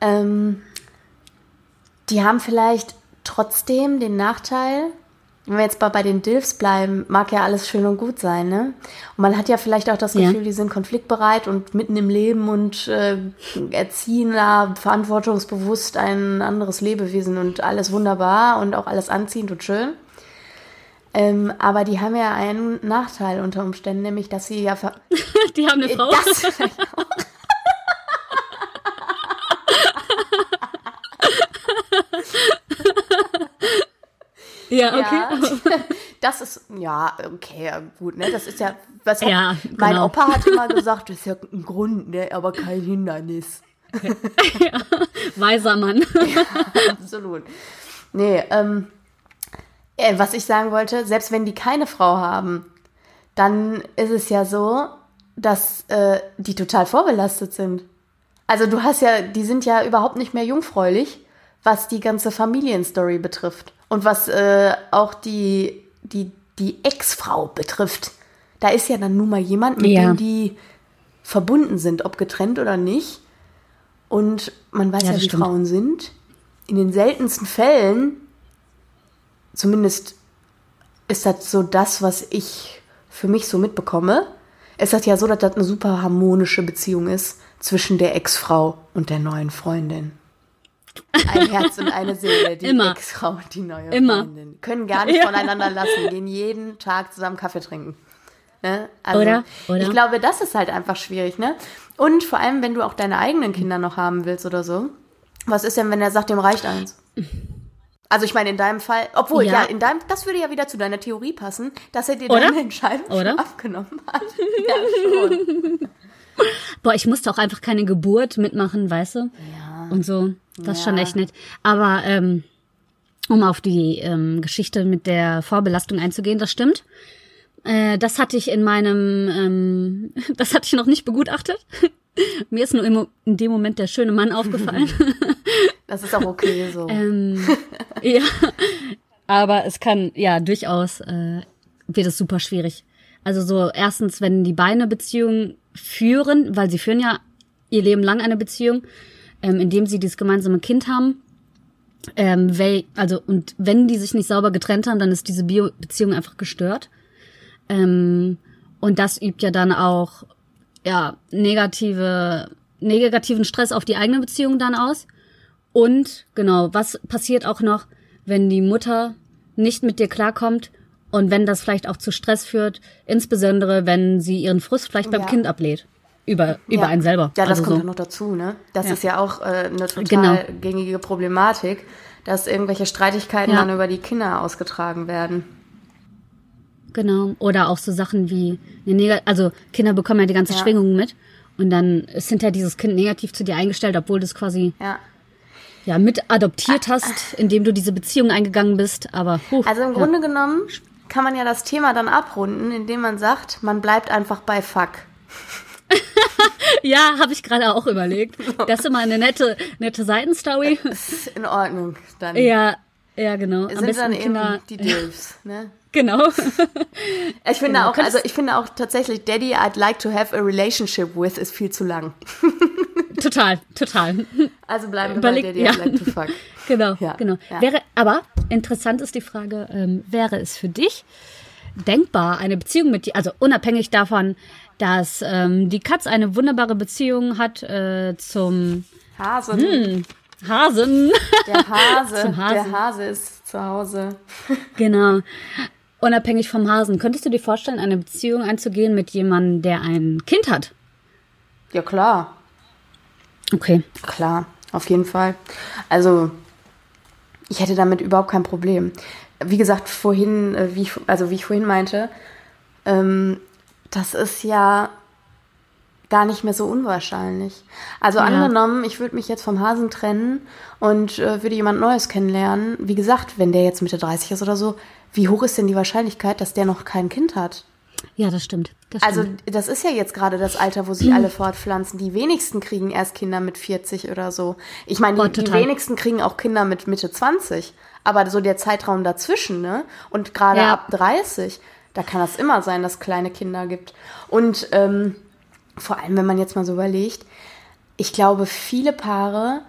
ähm, 0.00 0.62
die 2.10 2.22
haben 2.22 2.40
vielleicht 2.40 2.94
trotzdem 3.24 4.00
den 4.00 4.16
Nachteil, 4.16 4.90
wenn 5.46 5.58
wir 5.58 5.64
jetzt 5.64 5.80
mal 5.80 5.90
bei 5.90 6.02
den 6.02 6.22
Dilfs 6.22 6.54
bleiben, 6.54 7.04
mag 7.08 7.30
ja 7.30 7.44
alles 7.44 7.68
schön 7.68 7.86
und 7.86 7.98
gut 7.98 8.18
sein, 8.18 8.48
ne? 8.48 8.74
Und 9.16 9.22
man 9.22 9.36
hat 9.36 9.48
ja 9.48 9.56
vielleicht 9.56 9.88
auch 9.88 9.96
das 9.96 10.14
Gefühl, 10.14 10.38
ja. 10.38 10.42
die 10.42 10.52
sind 10.52 10.70
konfliktbereit 10.70 11.46
und 11.46 11.72
mitten 11.72 11.96
im 11.96 12.08
Leben 12.08 12.48
und 12.48 12.88
äh, 12.88 13.16
erziehen 13.70 14.32
da 14.32 14.74
verantwortungsbewusst 14.74 15.96
ein 15.96 16.42
anderes 16.42 16.80
Lebewesen 16.80 17.38
und 17.38 17.62
alles 17.62 17.92
wunderbar 17.92 18.60
und 18.60 18.74
auch 18.74 18.88
alles 18.88 19.08
anziehend 19.08 19.52
und 19.52 19.62
schön. 19.62 19.90
Ähm, 21.16 21.50
aber 21.58 21.84
die 21.84 21.98
haben 21.98 22.14
ja 22.14 22.34
einen 22.34 22.78
Nachteil 22.86 23.40
unter 23.40 23.64
Umständen, 23.64 24.02
nämlich 24.02 24.28
dass 24.28 24.48
sie 24.48 24.62
ja. 24.62 24.76
die 25.56 25.66
haben 25.66 25.82
eine 25.82 25.88
Frau. 25.88 26.10
Das, 26.10 26.42
Ja, 34.68 34.88
okay. 34.88 35.70
Ja, 35.70 35.84
das 36.20 36.40
ist, 36.42 36.66
ja, 36.76 37.16
okay, 37.24 37.70
gut, 37.98 38.18
ne? 38.18 38.30
Das 38.30 38.46
ist 38.46 38.60
ja, 38.60 38.74
was 39.04 39.22
hat, 39.22 39.28
ja, 39.28 39.56
genau. 39.62 39.76
mein 39.78 39.96
Opa 39.96 40.26
hat 40.26 40.46
immer 40.46 40.68
gesagt, 40.68 41.08
das 41.08 41.18
ist 41.18 41.26
ja 41.26 41.36
ein 41.52 41.62
Grund, 41.62 42.10
ne? 42.10 42.28
Aber 42.32 42.52
kein 42.52 42.82
Hindernis. 42.82 43.62
ja, 44.58 44.80
weiser 45.36 45.76
Mann. 45.76 46.04
ja, 46.14 46.42
absolut. 46.90 47.44
Nee, 48.12 48.42
ähm, 48.50 48.88
äh, 49.96 50.18
was 50.18 50.34
ich 50.34 50.44
sagen 50.44 50.70
wollte, 50.70 51.06
selbst 51.06 51.32
wenn 51.32 51.44
die 51.44 51.54
keine 51.54 51.86
Frau 51.86 52.16
haben, 52.16 52.66
dann 53.34 53.82
ist 53.96 54.10
es 54.10 54.28
ja 54.28 54.44
so, 54.44 54.86
dass 55.36 55.84
äh, 55.88 56.20
die 56.38 56.54
total 56.54 56.86
vorbelastet 56.86 57.52
sind. 57.52 57.82
Also 58.46 58.66
du 58.66 58.82
hast 58.82 59.02
ja, 59.02 59.22
die 59.22 59.44
sind 59.44 59.64
ja 59.64 59.84
überhaupt 59.84 60.16
nicht 60.16 60.34
mehr 60.34 60.44
jungfräulich, 60.44 61.20
was 61.62 61.88
die 61.88 62.00
ganze 62.00 62.30
Familienstory 62.30 63.18
betrifft. 63.18 63.72
Und 63.88 64.04
was 64.04 64.28
äh, 64.28 64.74
auch 64.90 65.14
die, 65.14 65.82
die, 66.02 66.30
die 66.58 66.78
Ex-Frau 66.82 67.46
betrifft, 67.46 68.12
da 68.60 68.68
ist 68.68 68.88
ja 68.88 68.96
dann 68.96 69.16
nun 69.16 69.28
mal 69.28 69.40
jemand, 69.40 69.78
mit 69.78 69.90
ja. 69.90 70.02
dem 70.02 70.16
die 70.16 70.56
verbunden 71.22 71.78
sind, 71.78 72.04
ob 72.04 72.18
getrennt 72.18 72.58
oder 72.58 72.76
nicht. 72.76 73.20
Und 74.08 74.52
man 74.70 74.92
weiß 74.92 75.02
ja, 75.02 75.10
ja 75.10 75.16
wie 75.16 75.24
stimmt. 75.24 75.42
Frauen 75.42 75.66
sind. 75.66 76.12
In 76.68 76.76
den 76.76 76.92
seltensten 76.92 77.46
Fällen, 77.46 78.16
zumindest 79.56 80.14
ist 81.08 81.26
das 81.26 81.50
so 81.50 81.64
das, 81.64 82.02
was 82.02 82.26
ich 82.30 82.80
für 83.10 83.26
mich 83.26 83.48
so 83.48 83.58
mitbekomme, 83.58 84.26
ist 84.78 84.92
das 84.92 85.06
ja 85.06 85.16
so, 85.16 85.26
dass 85.26 85.38
das 85.38 85.54
eine 85.54 85.64
super 85.64 86.02
harmonische 86.02 86.62
Beziehung 86.62 87.08
ist 87.08 87.40
zwischen 87.58 87.98
der 87.98 88.14
Ex-Frau 88.14 88.78
und 88.94 89.10
der 89.10 89.18
neuen 89.18 89.50
Freundin. 89.50 90.12
Ein 91.12 91.48
Herz 91.48 91.78
und 91.78 91.88
eine 91.88 92.14
Seele, 92.14 92.56
die. 92.56 92.66
Ex-Frau 92.66 93.30
und 93.30 93.54
die 93.54 93.62
neue 93.62 93.90
Immer. 93.90 94.24
Freundin. 94.24 94.58
Können 94.60 94.86
gar 94.86 95.06
nicht 95.06 95.22
voneinander 95.22 95.70
lassen, 95.70 96.10
gehen 96.10 96.26
jeden 96.26 96.78
Tag 96.78 97.12
zusammen 97.12 97.36
Kaffee 97.36 97.60
trinken. 97.60 97.96
Ne? 98.62 98.88
Also, 99.02 99.20
oder? 99.20 99.44
oder? 99.68 99.80
Ich 99.80 99.90
glaube, 99.90 100.20
das 100.20 100.40
ist 100.40 100.54
halt 100.54 100.70
einfach 100.70 100.96
schwierig, 100.96 101.38
ne? 101.38 101.54
Und 101.96 102.24
vor 102.24 102.40
allem, 102.40 102.62
wenn 102.62 102.74
du 102.74 102.82
auch 102.82 102.94
deine 102.94 103.18
eigenen 103.18 103.52
Kinder 103.52 103.78
noch 103.78 103.96
haben 103.96 104.24
willst 104.24 104.44
oder 104.44 104.64
so. 104.64 104.90
Was 105.46 105.64
ist 105.64 105.76
denn, 105.76 105.90
wenn 105.90 106.02
er 106.02 106.10
sagt, 106.10 106.30
dem 106.30 106.38
reicht 106.38 106.66
eins? 106.66 106.98
Also 108.08 108.24
ich 108.24 108.34
meine, 108.34 108.50
in 108.50 108.56
deinem 108.56 108.80
Fall, 108.80 109.08
obwohl, 109.14 109.44
ja. 109.44 109.52
ja, 109.52 109.62
in 109.64 109.78
deinem, 109.78 110.00
das 110.08 110.26
würde 110.26 110.40
ja 110.40 110.50
wieder 110.50 110.68
zu 110.68 110.76
deiner 110.76 111.00
Theorie 111.00 111.32
passen, 111.32 111.72
dass 111.92 112.08
er 112.08 112.16
dir 112.16 112.30
oder? 112.30 112.40
deine 112.40 112.60
Entscheidung 112.60 113.06
oder? 113.08 113.38
abgenommen 113.38 114.00
hat. 114.06 114.22
ja, 114.68 114.74
schon. 115.02 115.88
Boah, 116.82 116.94
ich 116.94 117.06
musste 117.06 117.30
auch 117.30 117.38
einfach 117.38 117.60
keine 117.60 117.84
Geburt 117.84 118.38
mitmachen, 118.38 118.90
weißt 118.90 119.16
du? 119.16 119.18
Ja. 119.18 119.88
Und 119.90 120.04
so. 120.04 120.34
Das 120.56 120.66
ja. 120.66 120.72
ist 120.72 120.84
schon 120.84 120.98
echt 120.98 121.16
nett. 121.16 121.32
Aber 121.62 122.02
ähm, 122.04 122.44
um 123.28 123.42
auf 123.42 123.60
die 123.60 123.98
ähm, 123.98 124.40
Geschichte 124.40 124.84
mit 124.84 125.06
der 125.06 125.42
Vorbelastung 125.42 125.98
einzugehen, 125.98 126.38
das 126.38 126.50
stimmt. 126.50 126.84
Äh, 127.64 127.98
das 127.98 128.18
hatte 128.18 128.36
ich 128.36 128.50
in 128.50 128.62
meinem, 128.62 129.28
ähm, 129.28 130.12
das 130.36 130.54
hatte 130.54 130.66
ich 130.66 130.72
noch 130.72 130.86
nicht 130.86 131.04
begutachtet. 131.04 131.58
Mir 132.50 132.64
ist 132.64 132.74
nur 132.74 132.84
im, 132.84 133.06
in 133.24 133.36
dem 133.36 133.50
Moment 133.50 133.78
der 133.78 133.86
schöne 133.86 134.12
Mann 134.12 134.32
aufgefallen. 134.32 134.88
das 135.86 136.02
ist 136.02 136.14
auch 136.14 136.24
okay 136.24 136.70
so. 136.72 136.88
ähm, 136.90 137.44
ja, 138.02 138.22
aber 139.26 139.64
es 139.64 139.80
kann 139.80 140.12
ja 140.14 140.40
durchaus 140.40 141.00
äh, 141.00 141.42
wird 141.88 142.06
es 142.06 142.18
super 142.18 142.40
schwierig. 142.40 142.84
Also 143.24 143.42
so 143.42 143.70
erstens, 143.72 144.20
wenn 144.20 144.44
die 144.44 144.52
Beine 144.52 144.86
Beziehungen 144.86 145.56
führen, 145.74 146.56
weil 146.56 146.70
sie 146.70 146.78
führen 146.78 147.00
ja 147.00 147.18
ihr 147.70 147.82
Leben 147.82 148.02
lang 148.02 148.20
eine 148.20 148.36
Beziehung, 148.36 148.82
ähm, 149.42 149.60
indem 149.60 149.86
sie 149.86 149.98
dieses 149.98 150.16
gemeinsame 150.16 150.58
Kind 150.58 150.86
haben. 150.88 151.22
Ähm, 152.14 152.56
weil, 152.56 152.84
also, 152.94 153.20
und 153.26 153.54
wenn 153.58 153.88
die 153.88 153.98
sich 153.98 154.14
nicht 154.14 154.28
sauber 154.28 154.52
getrennt 154.52 154.86
haben, 154.86 155.00
dann 155.00 155.10
ist 155.10 155.26
diese 155.26 155.42
Bio 155.42 155.70
Beziehung 155.80 156.12
einfach 156.12 156.36
gestört. 156.36 156.88
Ähm, 157.68 158.38
und 158.78 158.98
das 159.00 159.20
übt 159.20 159.44
ja 159.44 159.50
dann 159.50 159.72
auch, 159.72 160.24
ja, 160.86 161.16
negative, 161.32 162.48
negativen 162.78 163.44
Stress 163.44 163.72
auf 163.72 163.84
die 163.84 163.96
eigene 163.96 164.20
Beziehung 164.20 164.58
dann 164.58 164.76
aus. 164.76 165.08
Und, 165.72 166.26
genau, 166.34 166.72
was 166.72 167.00
passiert 167.08 167.44
auch 167.44 167.60
noch, 167.60 167.86
wenn 168.24 168.48
die 168.48 168.62
Mutter 168.62 169.14
nicht 169.56 169.82
mit 169.82 169.98
dir 169.98 170.08
klarkommt 170.08 170.70
und 171.10 171.30
wenn 171.30 171.44
das 171.44 171.60
vielleicht 171.60 171.88
auch 171.88 171.96
zu 171.96 172.12
Stress 172.12 172.44
führt, 172.44 172.80
insbesondere 173.04 173.84
wenn 173.84 174.20
sie 174.20 174.38
ihren 174.38 174.60
Frust 174.60 174.88
vielleicht 174.88 175.10
beim 175.10 175.22
ja. 175.22 175.26
Kind 175.26 175.46
ablehnt 175.46 175.86
über, 176.24 176.58
über 176.68 176.82
ja. 176.82 176.88
einen 176.88 177.02
selber. 177.02 177.32
Ja, 177.36 177.46
das 177.46 177.58
also 177.58 177.62
kommt 177.64 177.76
so. 177.76 177.80
ja 177.80 177.86
noch 177.86 177.94
dazu, 177.94 178.34
ne? 178.34 178.56
Das 178.72 178.86
ja. 178.86 178.92
ist 178.92 179.02
ja 179.02 179.18
auch 179.18 179.40
äh, 179.40 179.44
eine 179.44 179.86
total 179.88 180.04
genau. 180.04 180.38
gängige 180.60 180.98
Problematik, 180.98 181.84
dass 182.24 182.46
irgendwelche 182.46 182.86
Streitigkeiten 182.86 183.52
ja. 183.52 183.60
dann 183.60 183.74
über 183.74 183.88
die 183.88 183.98
Kinder 183.98 184.40
ausgetragen 184.40 185.08
werden. 185.08 185.44
Genau. 186.96 187.36
Oder 187.40 187.68
auch 187.68 187.76
so 187.76 187.92
Sachen 187.92 188.30
wie, 188.30 188.58
also 189.26 189.52
Kinder 189.74 189.92
bekommen 189.92 190.20
ja 190.20 190.26
die 190.26 190.32
ganze 190.32 190.54
Schwingung 190.54 190.96
mit 190.96 191.14
und 191.58 191.68
dann 191.68 192.04
ist 192.04 192.30
hinterher 192.30 192.52
dieses 192.52 192.78
Kind 192.78 192.94
negativ 192.94 193.34
zu 193.34 193.44
dir 193.44 193.54
eingestellt, 193.54 193.96
obwohl 193.98 194.18
du 194.18 194.24
es 194.24 194.34
quasi 194.34 194.72
ja. 194.80 194.98
Ja, 195.84 195.98
mit 195.98 196.30
adoptiert 196.30 196.88
hast, 196.88 197.34
indem 197.34 197.64
du 197.64 197.72
diese 197.74 197.92
Beziehung 197.92 198.30
eingegangen 198.30 198.78
bist, 198.78 199.12
aber. 199.12 199.40
Huh, 199.50 199.62
also 199.66 199.82
im 199.82 199.92
Grunde 199.92 200.20
genommen 200.20 200.62
kann 201.10 201.22
man 201.22 201.36
ja 201.36 201.44
das 201.44 201.64
Thema 201.64 201.92
dann 201.92 202.08
abrunden, 202.08 202.72
indem 202.72 203.02
man 203.02 203.18
sagt, 203.18 203.62
man 203.62 203.82
bleibt 203.82 204.10
einfach 204.10 204.40
bei 204.40 204.62
Fuck. 204.62 204.92
ja, 206.82 207.18
habe 207.20 207.34
ich 207.34 207.42
gerade 207.42 207.74
auch 207.74 207.86
überlegt. 207.86 208.38
Das 208.66 208.80
ist 208.80 208.86
immer 208.86 209.00
eine 209.00 209.18
nette, 209.18 209.58
nette 209.78 210.02
Seitenstory. 210.04 210.78
Ist 210.84 211.28
in 211.28 211.44
Ordnung 211.44 211.94
dann. 212.18 212.36
Ja, 212.36 212.78
ja, 213.16 213.36
genau. 213.36 213.68
Am 213.68 213.76
Sind 213.76 213.96
dann 213.96 214.12
Kinder, 214.12 214.54
eben 214.54 214.62
die 214.70 214.76
Dilfs, 214.78 215.38
ne? 215.44 215.70
Genau. 215.96 216.28
Ich 217.50 217.58
finde 217.58 217.78
genau. 217.78 217.90
auch, 217.90 217.98
also 217.98 218.18
ich 218.24 218.32
finde 218.32 218.56
auch 218.56 218.68
tatsächlich 218.68 219.24
Daddy 219.24 219.54
I'd 219.54 219.78
like 219.78 219.98
to 220.00 220.12
have 220.12 220.36
a 220.36 220.40
relationship 220.40 221.14
with 221.14 221.38
ist 221.38 221.54
viel 221.54 221.70
zu 221.70 221.84
lang. 221.84 222.12
Total, 223.22 223.60
total. 223.74 224.26
Also 224.66 224.88
bleiben 224.88 225.14
wir 225.14 225.18
Überleg, 225.18 225.44
bei 225.44 225.48
Daddy 225.48 225.62
ja. 225.62 225.70
I'd 225.70 225.78
like 225.78 226.04
to 226.04 226.10
fuck. 226.10 226.28
Genau, 226.68 226.96
ja, 226.98 227.12
genau. 227.14 227.38
Ja. 227.48 227.60
Wäre, 227.60 227.80
aber 227.94 228.22
interessant 228.48 229.00
ist 229.00 229.14
die 229.14 229.20
Frage, 229.20 229.68
ähm, 229.70 230.04
wäre 230.08 230.36
es 230.40 230.58
für 230.58 230.68
dich 230.68 231.04
denkbar, 231.86 232.38
eine 232.38 232.56
Beziehung 232.56 232.90
mit 232.90 233.06
dir, 233.06 233.14
also 233.14 233.30
unabhängig 233.38 233.90
davon, 233.90 234.34
dass 234.78 235.22
ähm, 235.24 235.70
die 235.70 235.80
Katz 235.80 236.06
eine 236.08 236.34
wunderbare 236.34 236.74
Beziehung 236.74 237.38
hat 237.38 237.62
äh, 237.62 238.16
zum 238.18 238.84
Hasen. 239.18 239.60
Hm, 239.60 240.02
Hasen. 240.48 241.12
Der 241.46 241.68
Hase. 241.68 242.36
Hase. 242.36 242.54
Der 242.54 242.72
Hase 242.72 243.04
ist 243.04 243.46
zu 243.46 243.62
Hause. 243.62 244.16
genau. 244.76 245.20
Unabhängig 246.00 246.48
vom 246.48 246.70
Hasen. 246.70 246.98
Könntest 246.98 247.24
du 247.24 247.30
dir 247.30 247.40
vorstellen, 247.40 247.78
eine 247.78 247.96
Beziehung 247.96 248.42
einzugehen 248.42 248.94
mit 248.94 249.10
jemandem, 249.10 249.62
der 249.62 249.80
ein 249.80 250.22
Kind 250.26 250.48
hat? 250.48 250.72
Ja, 251.72 251.82
klar. 251.82 252.36
Okay. 253.52 253.82
Klar, 254.02 254.46
auf 254.72 254.88
jeden 254.90 255.04
Fall. 255.04 255.34
Also, 255.88 256.30
ich 257.48 257.60
hätte 257.60 257.74
damit 257.74 258.00
überhaupt 258.00 258.30
kein 258.30 258.42
Problem. 258.42 258.92
Wie 259.44 259.56
gesagt, 259.56 259.88
vorhin, 259.88 260.54
äh, 260.54 260.74
wie 260.74 260.82
ich, 260.82 260.92
also 261.06 261.30
wie 261.30 261.36
ich 261.36 261.44
vorhin 261.44 261.66
meinte, 261.66 262.08
ähm, 262.84 263.40
das 263.90 264.14
ist 264.14 264.42
ja 264.42 264.90
gar 266.08 266.24
nicht 266.24 266.44
mehr 266.44 266.54
so 266.54 266.66
unwahrscheinlich. 266.66 267.64
Also 268.00 268.18
ja. 268.18 268.24
angenommen, 268.24 268.84
ich 268.84 269.00
würde 269.00 269.16
mich 269.16 269.28
jetzt 269.28 269.42
vom 269.42 269.60
Hasen 269.60 269.90
trennen 269.90 270.46
und 270.78 271.18
äh, 271.18 271.42
würde 271.42 271.56
jemand 271.56 271.80
Neues 271.80 272.08
kennenlernen. 272.08 272.76
Wie 272.78 272.94
gesagt, 272.94 273.38
wenn 273.38 273.52
der 273.52 273.64
jetzt 273.64 273.82
Mitte 273.82 273.98
30 273.98 274.32
ist 274.32 274.42
oder 274.42 274.56
so, 274.56 274.76
wie 275.12 275.28
hoch 275.28 275.42
ist 275.42 275.58
denn 275.58 275.66
die 275.66 275.74
Wahrscheinlichkeit, 275.74 276.40
dass 276.40 276.52
der 276.52 276.64
noch 276.64 276.84
kein 276.84 277.08
Kind 277.08 277.34
hat? 277.34 277.64
Ja, 278.14 278.30
das 278.30 278.44
stimmt. 278.44 278.72
Das 278.90 279.02
also 279.02 279.22
stimmt. 279.22 279.42
das 279.46 279.68
ist 279.68 279.82
ja 279.82 279.90
jetzt 279.90 280.14
gerade 280.14 280.38
das 280.38 280.56
Alter, 280.56 280.86
wo 280.86 280.94
sich 280.94 281.12
alle 281.12 281.30
fortpflanzen. 281.30 281.98
Die 281.98 282.14
wenigsten 282.14 282.60
kriegen 282.60 282.90
erst 282.90 283.14
Kinder 283.14 283.40
mit 283.40 283.58
40 283.58 284.10
oder 284.10 284.30
so. 284.30 284.56
Ich 284.86 285.00
meine, 285.00 285.16
die, 285.16 285.40
oh, 285.40 285.44
die 285.44 285.52
wenigsten 285.52 285.96
kriegen 285.96 286.22
auch 286.22 286.36
Kinder 286.36 286.64
mit 286.64 286.86
Mitte 286.86 287.10
20. 287.10 287.72
Aber 288.04 288.28
so 288.30 288.40
der 288.40 288.56
Zeitraum 288.56 289.02
dazwischen, 289.02 289.60
ne? 289.60 289.84
Und 290.10 290.34
gerade 290.34 290.60
ja. 290.60 290.74
ab 290.74 290.90
30 290.90 291.60
da 291.96 292.02
kann 292.02 292.20
das 292.20 292.36
immer 292.36 292.60
sein, 292.60 292.82
dass 292.82 292.94
es 292.94 293.00
kleine 293.00 293.30
Kinder 293.30 293.66
gibt. 293.66 293.94
Und 294.28 294.68
ähm, 294.72 295.16
vor 295.78 295.98
allem, 295.98 296.16
wenn 296.16 296.26
man 296.26 296.38
jetzt 296.38 296.56
mal 296.56 296.64
so 296.64 296.72
überlegt, 296.72 297.26
ich 297.96 298.12
glaube, 298.12 298.46
viele 298.46 298.92
Paare 298.92 299.62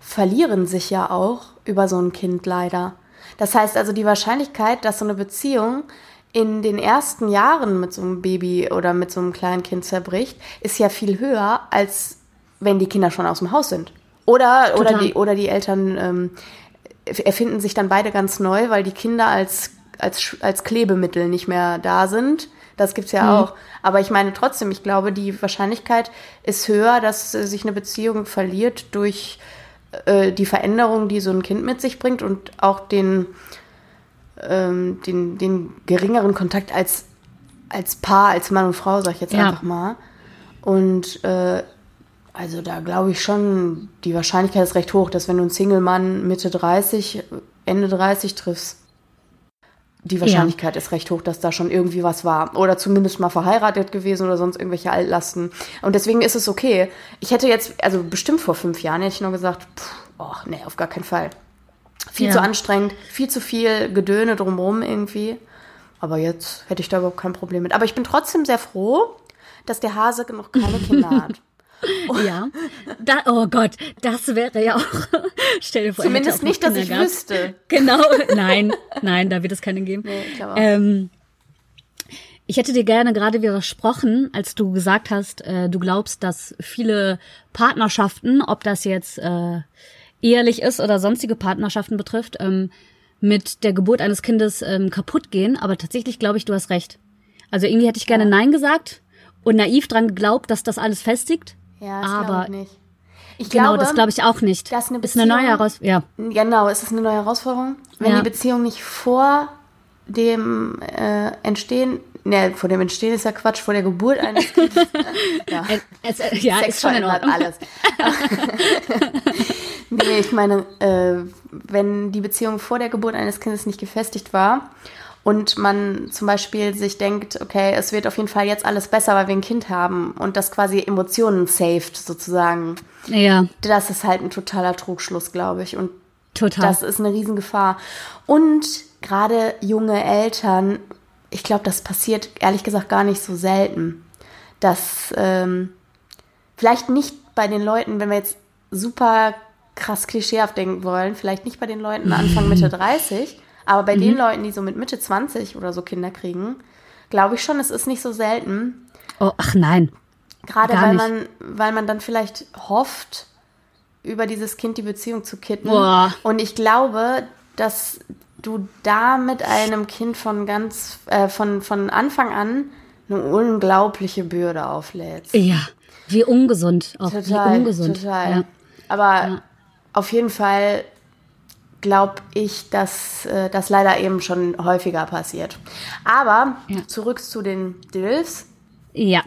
verlieren 0.00 0.66
sich 0.66 0.90
ja 0.90 1.10
auch 1.10 1.42
über 1.64 1.88
so 1.88 2.00
ein 2.00 2.12
Kind 2.12 2.46
leider. 2.46 2.94
Das 3.38 3.54
heißt 3.54 3.76
also, 3.76 3.92
die 3.92 4.04
Wahrscheinlichkeit, 4.04 4.84
dass 4.84 4.98
so 4.98 5.04
eine 5.04 5.14
Beziehung 5.14 5.84
in 6.32 6.62
den 6.62 6.78
ersten 6.78 7.28
Jahren 7.28 7.78
mit 7.78 7.92
so 7.92 8.02
einem 8.02 8.22
Baby 8.22 8.70
oder 8.72 8.94
mit 8.94 9.10
so 9.10 9.20
einem 9.20 9.32
kleinen 9.32 9.62
Kind 9.62 9.84
zerbricht, 9.84 10.38
ist 10.60 10.78
ja 10.78 10.88
viel 10.88 11.18
höher, 11.18 11.60
als 11.70 12.18
wenn 12.58 12.78
die 12.78 12.88
Kinder 12.88 13.10
schon 13.10 13.26
aus 13.26 13.40
dem 13.40 13.52
Haus 13.52 13.68
sind. 13.68 13.92
Oder, 14.24 14.74
oder, 14.78 14.98
die, 14.98 15.14
oder 15.14 15.34
die 15.34 15.48
Eltern 15.48 15.98
ähm, 15.98 16.30
erfinden 17.04 17.60
sich 17.60 17.74
dann 17.74 17.88
beide 17.88 18.12
ganz 18.12 18.38
neu, 18.38 18.70
weil 18.70 18.82
die 18.82 18.92
Kinder 18.92 19.26
als, 19.26 19.72
als, 19.98 20.36
als 20.40 20.64
Klebemittel 20.64 21.28
nicht 21.28 21.48
mehr 21.48 21.78
da 21.78 22.06
sind. 22.06 22.48
Das 22.76 22.94
gibt's 22.94 23.12
ja 23.12 23.24
mhm. 23.24 23.28
auch. 23.30 23.54
Aber 23.82 24.00
ich 24.00 24.10
meine 24.10 24.32
trotzdem, 24.32 24.70
ich 24.70 24.82
glaube, 24.82 25.12
die 25.12 25.40
Wahrscheinlichkeit 25.40 26.10
ist 26.42 26.68
höher, 26.68 27.00
dass 27.00 27.34
äh, 27.34 27.46
sich 27.46 27.62
eine 27.62 27.72
Beziehung 27.72 28.26
verliert 28.26 28.94
durch 28.94 29.38
äh, 30.06 30.32
die 30.32 30.46
Veränderung, 30.46 31.08
die 31.08 31.20
so 31.20 31.30
ein 31.30 31.42
Kind 31.42 31.64
mit 31.64 31.80
sich 31.80 31.98
bringt 31.98 32.22
und 32.22 32.52
auch 32.58 32.80
den, 32.80 33.26
ähm, 34.40 35.00
den, 35.06 35.38
den 35.38 35.72
geringeren 35.86 36.34
Kontakt 36.34 36.74
als, 36.74 37.04
als 37.68 37.96
Paar, 37.96 38.28
als 38.28 38.50
Mann 38.50 38.66
und 38.66 38.74
Frau, 38.74 39.02
sag 39.02 39.14
ich 39.14 39.20
jetzt 39.20 39.32
ja. 39.34 39.48
einfach 39.48 39.62
mal. 39.62 39.96
Und 40.62 41.22
äh, 41.24 41.62
also 42.32 42.62
da 42.62 42.80
glaube 42.80 43.10
ich 43.10 43.22
schon, 43.22 43.90
die 44.04 44.14
Wahrscheinlichkeit 44.14 44.62
ist 44.62 44.74
recht 44.74 44.94
hoch, 44.94 45.10
dass 45.10 45.28
wenn 45.28 45.36
du 45.36 45.42
einen 45.42 45.50
Single-Mann 45.50 46.26
Mitte 46.26 46.48
30, 46.48 47.24
Ende 47.66 47.88
30 47.88 48.34
triffst, 48.34 48.78
die 50.04 50.20
Wahrscheinlichkeit 50.20 50.74
ja. 50.74 50.80
ist 50.80 50.90
recht 50.90 51.10
hoch, 51.10 51.22
dass 51.22 51.38
da 51.38 51.52
schon 51.52 51.70
irgendwie 51.70 52.02
was 52.02 52.24
war. 52.24 52.56
Oder 52.56 52.76
zumindest 52.76 53.20
mal 53.20 53.30
verheiratet 53.30 53.92
gewesen 53.92 54.26
oder 54.26 54.36
sonst 54.36 54.56
irgendwelche 54.56 54.90
Altlasten. 54.90 55.52
Und 55.80 55.94
deswegen 55.94 56.22
ist 56.22 56.34
es 56.34 56.48
okay. 56.48 56.90
Ich 57.20 57.30
hätte 57.30 57.46
jetzt, 57.46 57.82
also 57.82 58.02
bestimmt 58.02 58.40
vor 58.40 58.54
fünf 58.54 58.82
Jahren 58.82 59.02
hätte 59.02 59.14
ich 59.14 59.20
nur 59.20 59.30
gesagt, 59.30 59.66
pff, 59.78 59.94
oh, 60.18 60.34
nee, 60.46 60.60
auf 60.66 60.76
gar 60.76 60.88
keinen 60.88 61.04
Fall. 61.04 61.30
Viel 62.10 62.26
ja. 62.26 62.32
zu 62.32 62.40
anstrengend, 62.40 62.94
viel 63.10 63.30
zu 63.30 63.40
viel 63.40 63.92
Gedöne 63.92 64.34
drumherum 64.34 64.82
irgendwie. 64.82 65.38
Aber 66.00 66.16
jetzt 66.16 66.64
hätte 66.68 66.82
ich 66.82 66.88
da 66.88 66.98
überhaupt 66.98 67.18
kein 67.18 67.32
Problem 67.32 67.62
mit. 67.62 67.72
Aber 67.72 67.84
ich 67.84 67.94
bin 67.94 68.02
trotzdem 68.02 68.44
sehr 68.44 68.58
froh, 68.58 69.14
dass 69.66 69.78
der 69.78 69.94
Hase 69.94 70.26
noch 70.32 70.50
keine 70.50 70.78
Kinder 70.78 71.10
hat. 71.22 71.40
Ja, 72.24 72.48
da, 73.00 73.22
oh 73.26 73.46
Gott, 73.46 73.72
das 74.00 74.34
wäre 74.34 74.64
ja 74.64 74.76
auch. 74.76 74.86
Stell 75.60 75.84
dir 75.84 75.94
vor, 75.94 76.04
Zumindest 76.04 76.42
nicht, 76.42 76.62
dass 76.62 76.76
ich 76.76 76.88
gehabt. 76.88 77.04
wüsste. 77.04 77.54
Genau, 77.68 78.00
nein, 78.34 78.72
nein, 79.02 79.30
da 79.30 79.42
wird 79.42 79.52
es 79.52 79.60
keine 79.60 79.82
geben. 79.82 80.02
Nee, 80.04 80.22
ich 80.34 80.40
ähm, 80.56 81.10
ich 82.46 82.56
hätte 82.56 82.72
dir 82.72 82.84
gerne 82.84 83.12
gerade 83.12 83.40
widersprochen, 83.40 84.30
als 84.32 84.54
du 84.54 84.72
gesagt 84.72 85.10
hast, 85.10 85.44
äh, 85.46 85.68
du 85.68 85.78
glaubst, 85.78 86.22
dass 86.22 86.54
viele 86.60 87.18
Partnerschaften, 87.52 88.42
ob 88.42 88.64
das 88.64 88.84
jetzt 88.84 89.18
äh, 89.18 89.60
ehelich 90.20 90.62
ist 90.62 90.80
oder 90.80 90.98
sonstige 90.98 91.36
Partnerschaften 91.36 91.96
betrifft, 91.96 92.36
ähm, 92.40 92.70
mit 93.20 93.62
der 93.62 93.72
Geburt 93.72 94.00
eines 94.00 94.22
Kindes 94.22 94.62
ähm, 94.62 94.90
kaputt 94.90 95.30
gehen. 95.30 95.56
Aber 95.56 95.78
tatsächlich 95.78 96.18
glaube 96.18 96.38
ich, 96.38 96.44
du 96.44 96.52
hast 96.52 96.70
recht. 96.70 96.98
Also 97.50 97.66
irgendwie 97.66 97.86
hätte 97.86 97.98
ich 97.98 98.06
gerne 98.06 98.24
ja. 98.24 98.30
Nein 98.30 98.50
gesagt 98.50 99.02
und 99.44 99.56
naiv 99.56 99.86
dran 99.88 100.08
geglaubt, 100.08 100.50
dass 100.50 100.62
das 100.62 100.78
alles 100.78 101.00
festigt. 101.00 101.56
Ja, 101.82 102.00
das 102.00 102.10
aber 102.10 102.42
ich 102.44 102.48
nicht. 102.48 102.78
Ich 103.38 103.50
genau, 103.50 103.70
glaube, 103.70 103.78
das 103.78 103.94
glaube 103.94 104.10
ich 104.10 104.22
auch 104.22 104.40
nicht. 104.40 104.70
Das 104.70 104.90
eine 104.90 104.98
ist 105.00 105.18
eine 105.18 105.26
neue 105.26 105.48
Herausforderung. 105.48 106.04
Ja. 106.16 106.30
Genau, 106.44 106.68
es 106.68 106.82
ist 106.82 106.92
eine 106.92 107.00
neue 107.00 107.14
Herausforderung. 107.14 107.76
Wenn 107.98 108.12
ja. 108.12 108.16
die 108.18 108.22
Beziehung 108.22 108.62
nicht 108.62 108.82
vor 108.84 109.48
dem 110.06 110.80
äh, 110.82 111.32
Entstehen, 111.42 111.98
ne, 112.22 112.52
vor 112.54 112.68
dem 112.68 112.80
Entstehen 112.80 113.14
ist 113.14 113.24
ja 113.24 113.32
Quatsch, 113.32 113.60
vor 113.60 113.74
der 113.74 113.82
Geburt 113.82 114.18
eines 114.18 114.52
Kindes. 114.54 114.86
ja, 115.50 115.64
es, 116.02 116.20
es, 116.20 116.42
ja 116.42 116.58
Sex 116.58 116.68
ist 116.68 116.82
schon 116.82 116.94
in 116.94 117.04
Ordnung. 117.04 117.32
alles. 117.32 117.56
nee, 119.90 120.20
ich 120.20 120.30
meine, 120.30 120.64
äh, 120.78 121.28
wenn 121.50 122.12
die 122.12 122.20
Beziehung 122.20 122.60
vor 122.60 122.78
der 122.78 122.90
Geburt 122.90 123.16
eines 123.16 123.40
Kindes 123.40 123.66
nicht 123.66 123.80
gefestigt 123.80 124.32
war 124.32 124.70
und 125.24 125.56
man 125.56 126.10
zum 126.10 126.26
Beispiel 126.26 126.74
sich 126.74 126.98
denkt, 126.98 127.40
okay, 127.40 127.74
es 127.76 127.92
wird 127.92 128.06
auf 128.06 128.16
jeden 128.16 128.28
Fall 128.28 128.46
jetzt 128.46 128.64
alles 128.64 128.88
besser, 128.88 129.14
weil 129.14 129.28
wir 129.28 129.36
ein 129.36 129.40
Kind 129.40 129.68
haben 129.68 130.12
und 130.18 130.36
das 130.36 130.50
quasi 130.50 130.82
Emotionen 130.84 131.46
saved 131.46 131.96
sozusagen. 131.96 132.76
Ja. 133.06 133.46
Das 133.60 133.90
ist 133.90 134.04
halt 134.04 134.20
ein 134.22 134.30
totaler 134.30 134.74
Trugschluss, 134.74 135.30
glaube 135.30 135.62
ich. 135.62 135.76
Und 135.76 135.90
Total. 136.34 136.66
das 136.66 136.82
ist 136.82 136.98
eine 136.98 137.12
Riesengefahr. 137.12 137.76
Und 138.26 138.66
gerade 139.00 139.54
junge 139.60 140.02
Eltern, 140.02 140.80
ich 141.30 141.44
glaube, 141.44 141.64
das 141.64 141.82
passiert 141.82 142.28
ehrlich 142.40 142.64
gesagt 142.64 142.88
gar 142.88 143.04
nicht 143.04 143.22
so 143.22 143.36
selten. 143.36 144.04
Dass 144.58 145.12
ähm, 145.16 145.72
vielleicht 146.56 146.88
nicht 146.88 147.34
bei 147.34 147.46
den 147.46 147.62
Leuten, 147.62 148.00
wenn 148.00 148.10
wir 148.10 148.16
jetzt 148.16 148.36
super 148.70 149.34
krass 149.74 150.06
klischeehaft 150.06 150.56
denken 150.56 150.82
wollen, 150.82 151.14
vielleicht 151.14 151.44
nicht 151.44 151.60
bei 151.60 151.66
den 151.66 151.80
Leuten 151.80 152.12
Anfang 152.12 152.48
Mitte 152.48 152.68
30, 152.70 153.40
aber 153.72 153.84
bei 153.84 153.96
mhm. 153.96 154.00
den 154.00 154.16
Leuten, 154.16 154.42
die 154.42 154.52
so 154.52 154.62
mit 154.62 154.76
Mitte 154.76 154.98
20 154.98 155.56
oder 155.56 155.72
so 155.72 155.82
Kinder 155.82 156.10
kriegen, 156.10 156.56
glaube 157.10 157.34
ich 157.36 157.42
schon, 157.42 157.58
es 157.58 157.70
ist 157.70 157.86
nicht 157.86 158.02
so 158.02 158.12
selten. 158.12 158.88
Oh, 159.20 159.32
ach 159.36 159.54
nein. 159.54 159.90
Gerade 160.46 160.74
weil 160.74 160.94
man, 160.94 161.28
weil 161.38 161.72
man 161.72 161.86
dann 161.86 162.00
vielleicht 162.00 162.46
hofft, 162.68 163.26
über 164.02 164.26
dieses 164.26 164.56
Kind 164.56 164.78
die 164.78 164.82
Beziehung 164.82 165.24
zu 165.24 165.36
kitten. 165.36 165.68
Boah. 165.68 166.12
Und 166.22 166.40
ich 166.40 166.54
glaube, 166.54 167.22
dass 167.56 168.00
du 168.38 168.68
da 168.82 169.18
mit 169.18 169.42
einem 169.42 169.86
Kind 169.86 170.16
von 170.16 170.46
ganz, 170.46 170.98
äh, 171.06 171.28
von, 171.28 171.62
von 171.62 171.90
Anfang 171.90 172.32
an 172.32 172.64
eine 173.08 173.22
unglaubliche 173.22 174.24
Bürde 174.24 174.66
auflädst. 174.66 175.34
Ja, 175.34 175.60
wie 176.08 176.24
ungesund 176.24 176.94
auch. 176.98 177.10
Total, 177.10 177.52
wie 177.52 177.58
ungesund. 177.58 178.02
Total. 178.02 178.30
Ja. 178.30 178.44
Aber 178.88 179.28
ja. 179.28 179.42
auf 179.92 180.12
jeden 180.12 180.30
Fall 180.30 180.84
glaube 181.82 182.22
ich, 182.32 182.70
dass 182.70 183.26
äh, 183.26 183.50
das 183.50 183.68
leider 183.68 183.98
eben 183.98 184.22
schon 184.22 184.56
häufiger 184.64 185.04
passiert. 185.04 185.58
Aber 186.04 186.56
ja. 186.68 186.86
zurück 186.86 187.20
zu 187.20 187.42
den 187.42 187.78
Dills. 187.92 188.46
Ja. 188.94 189.22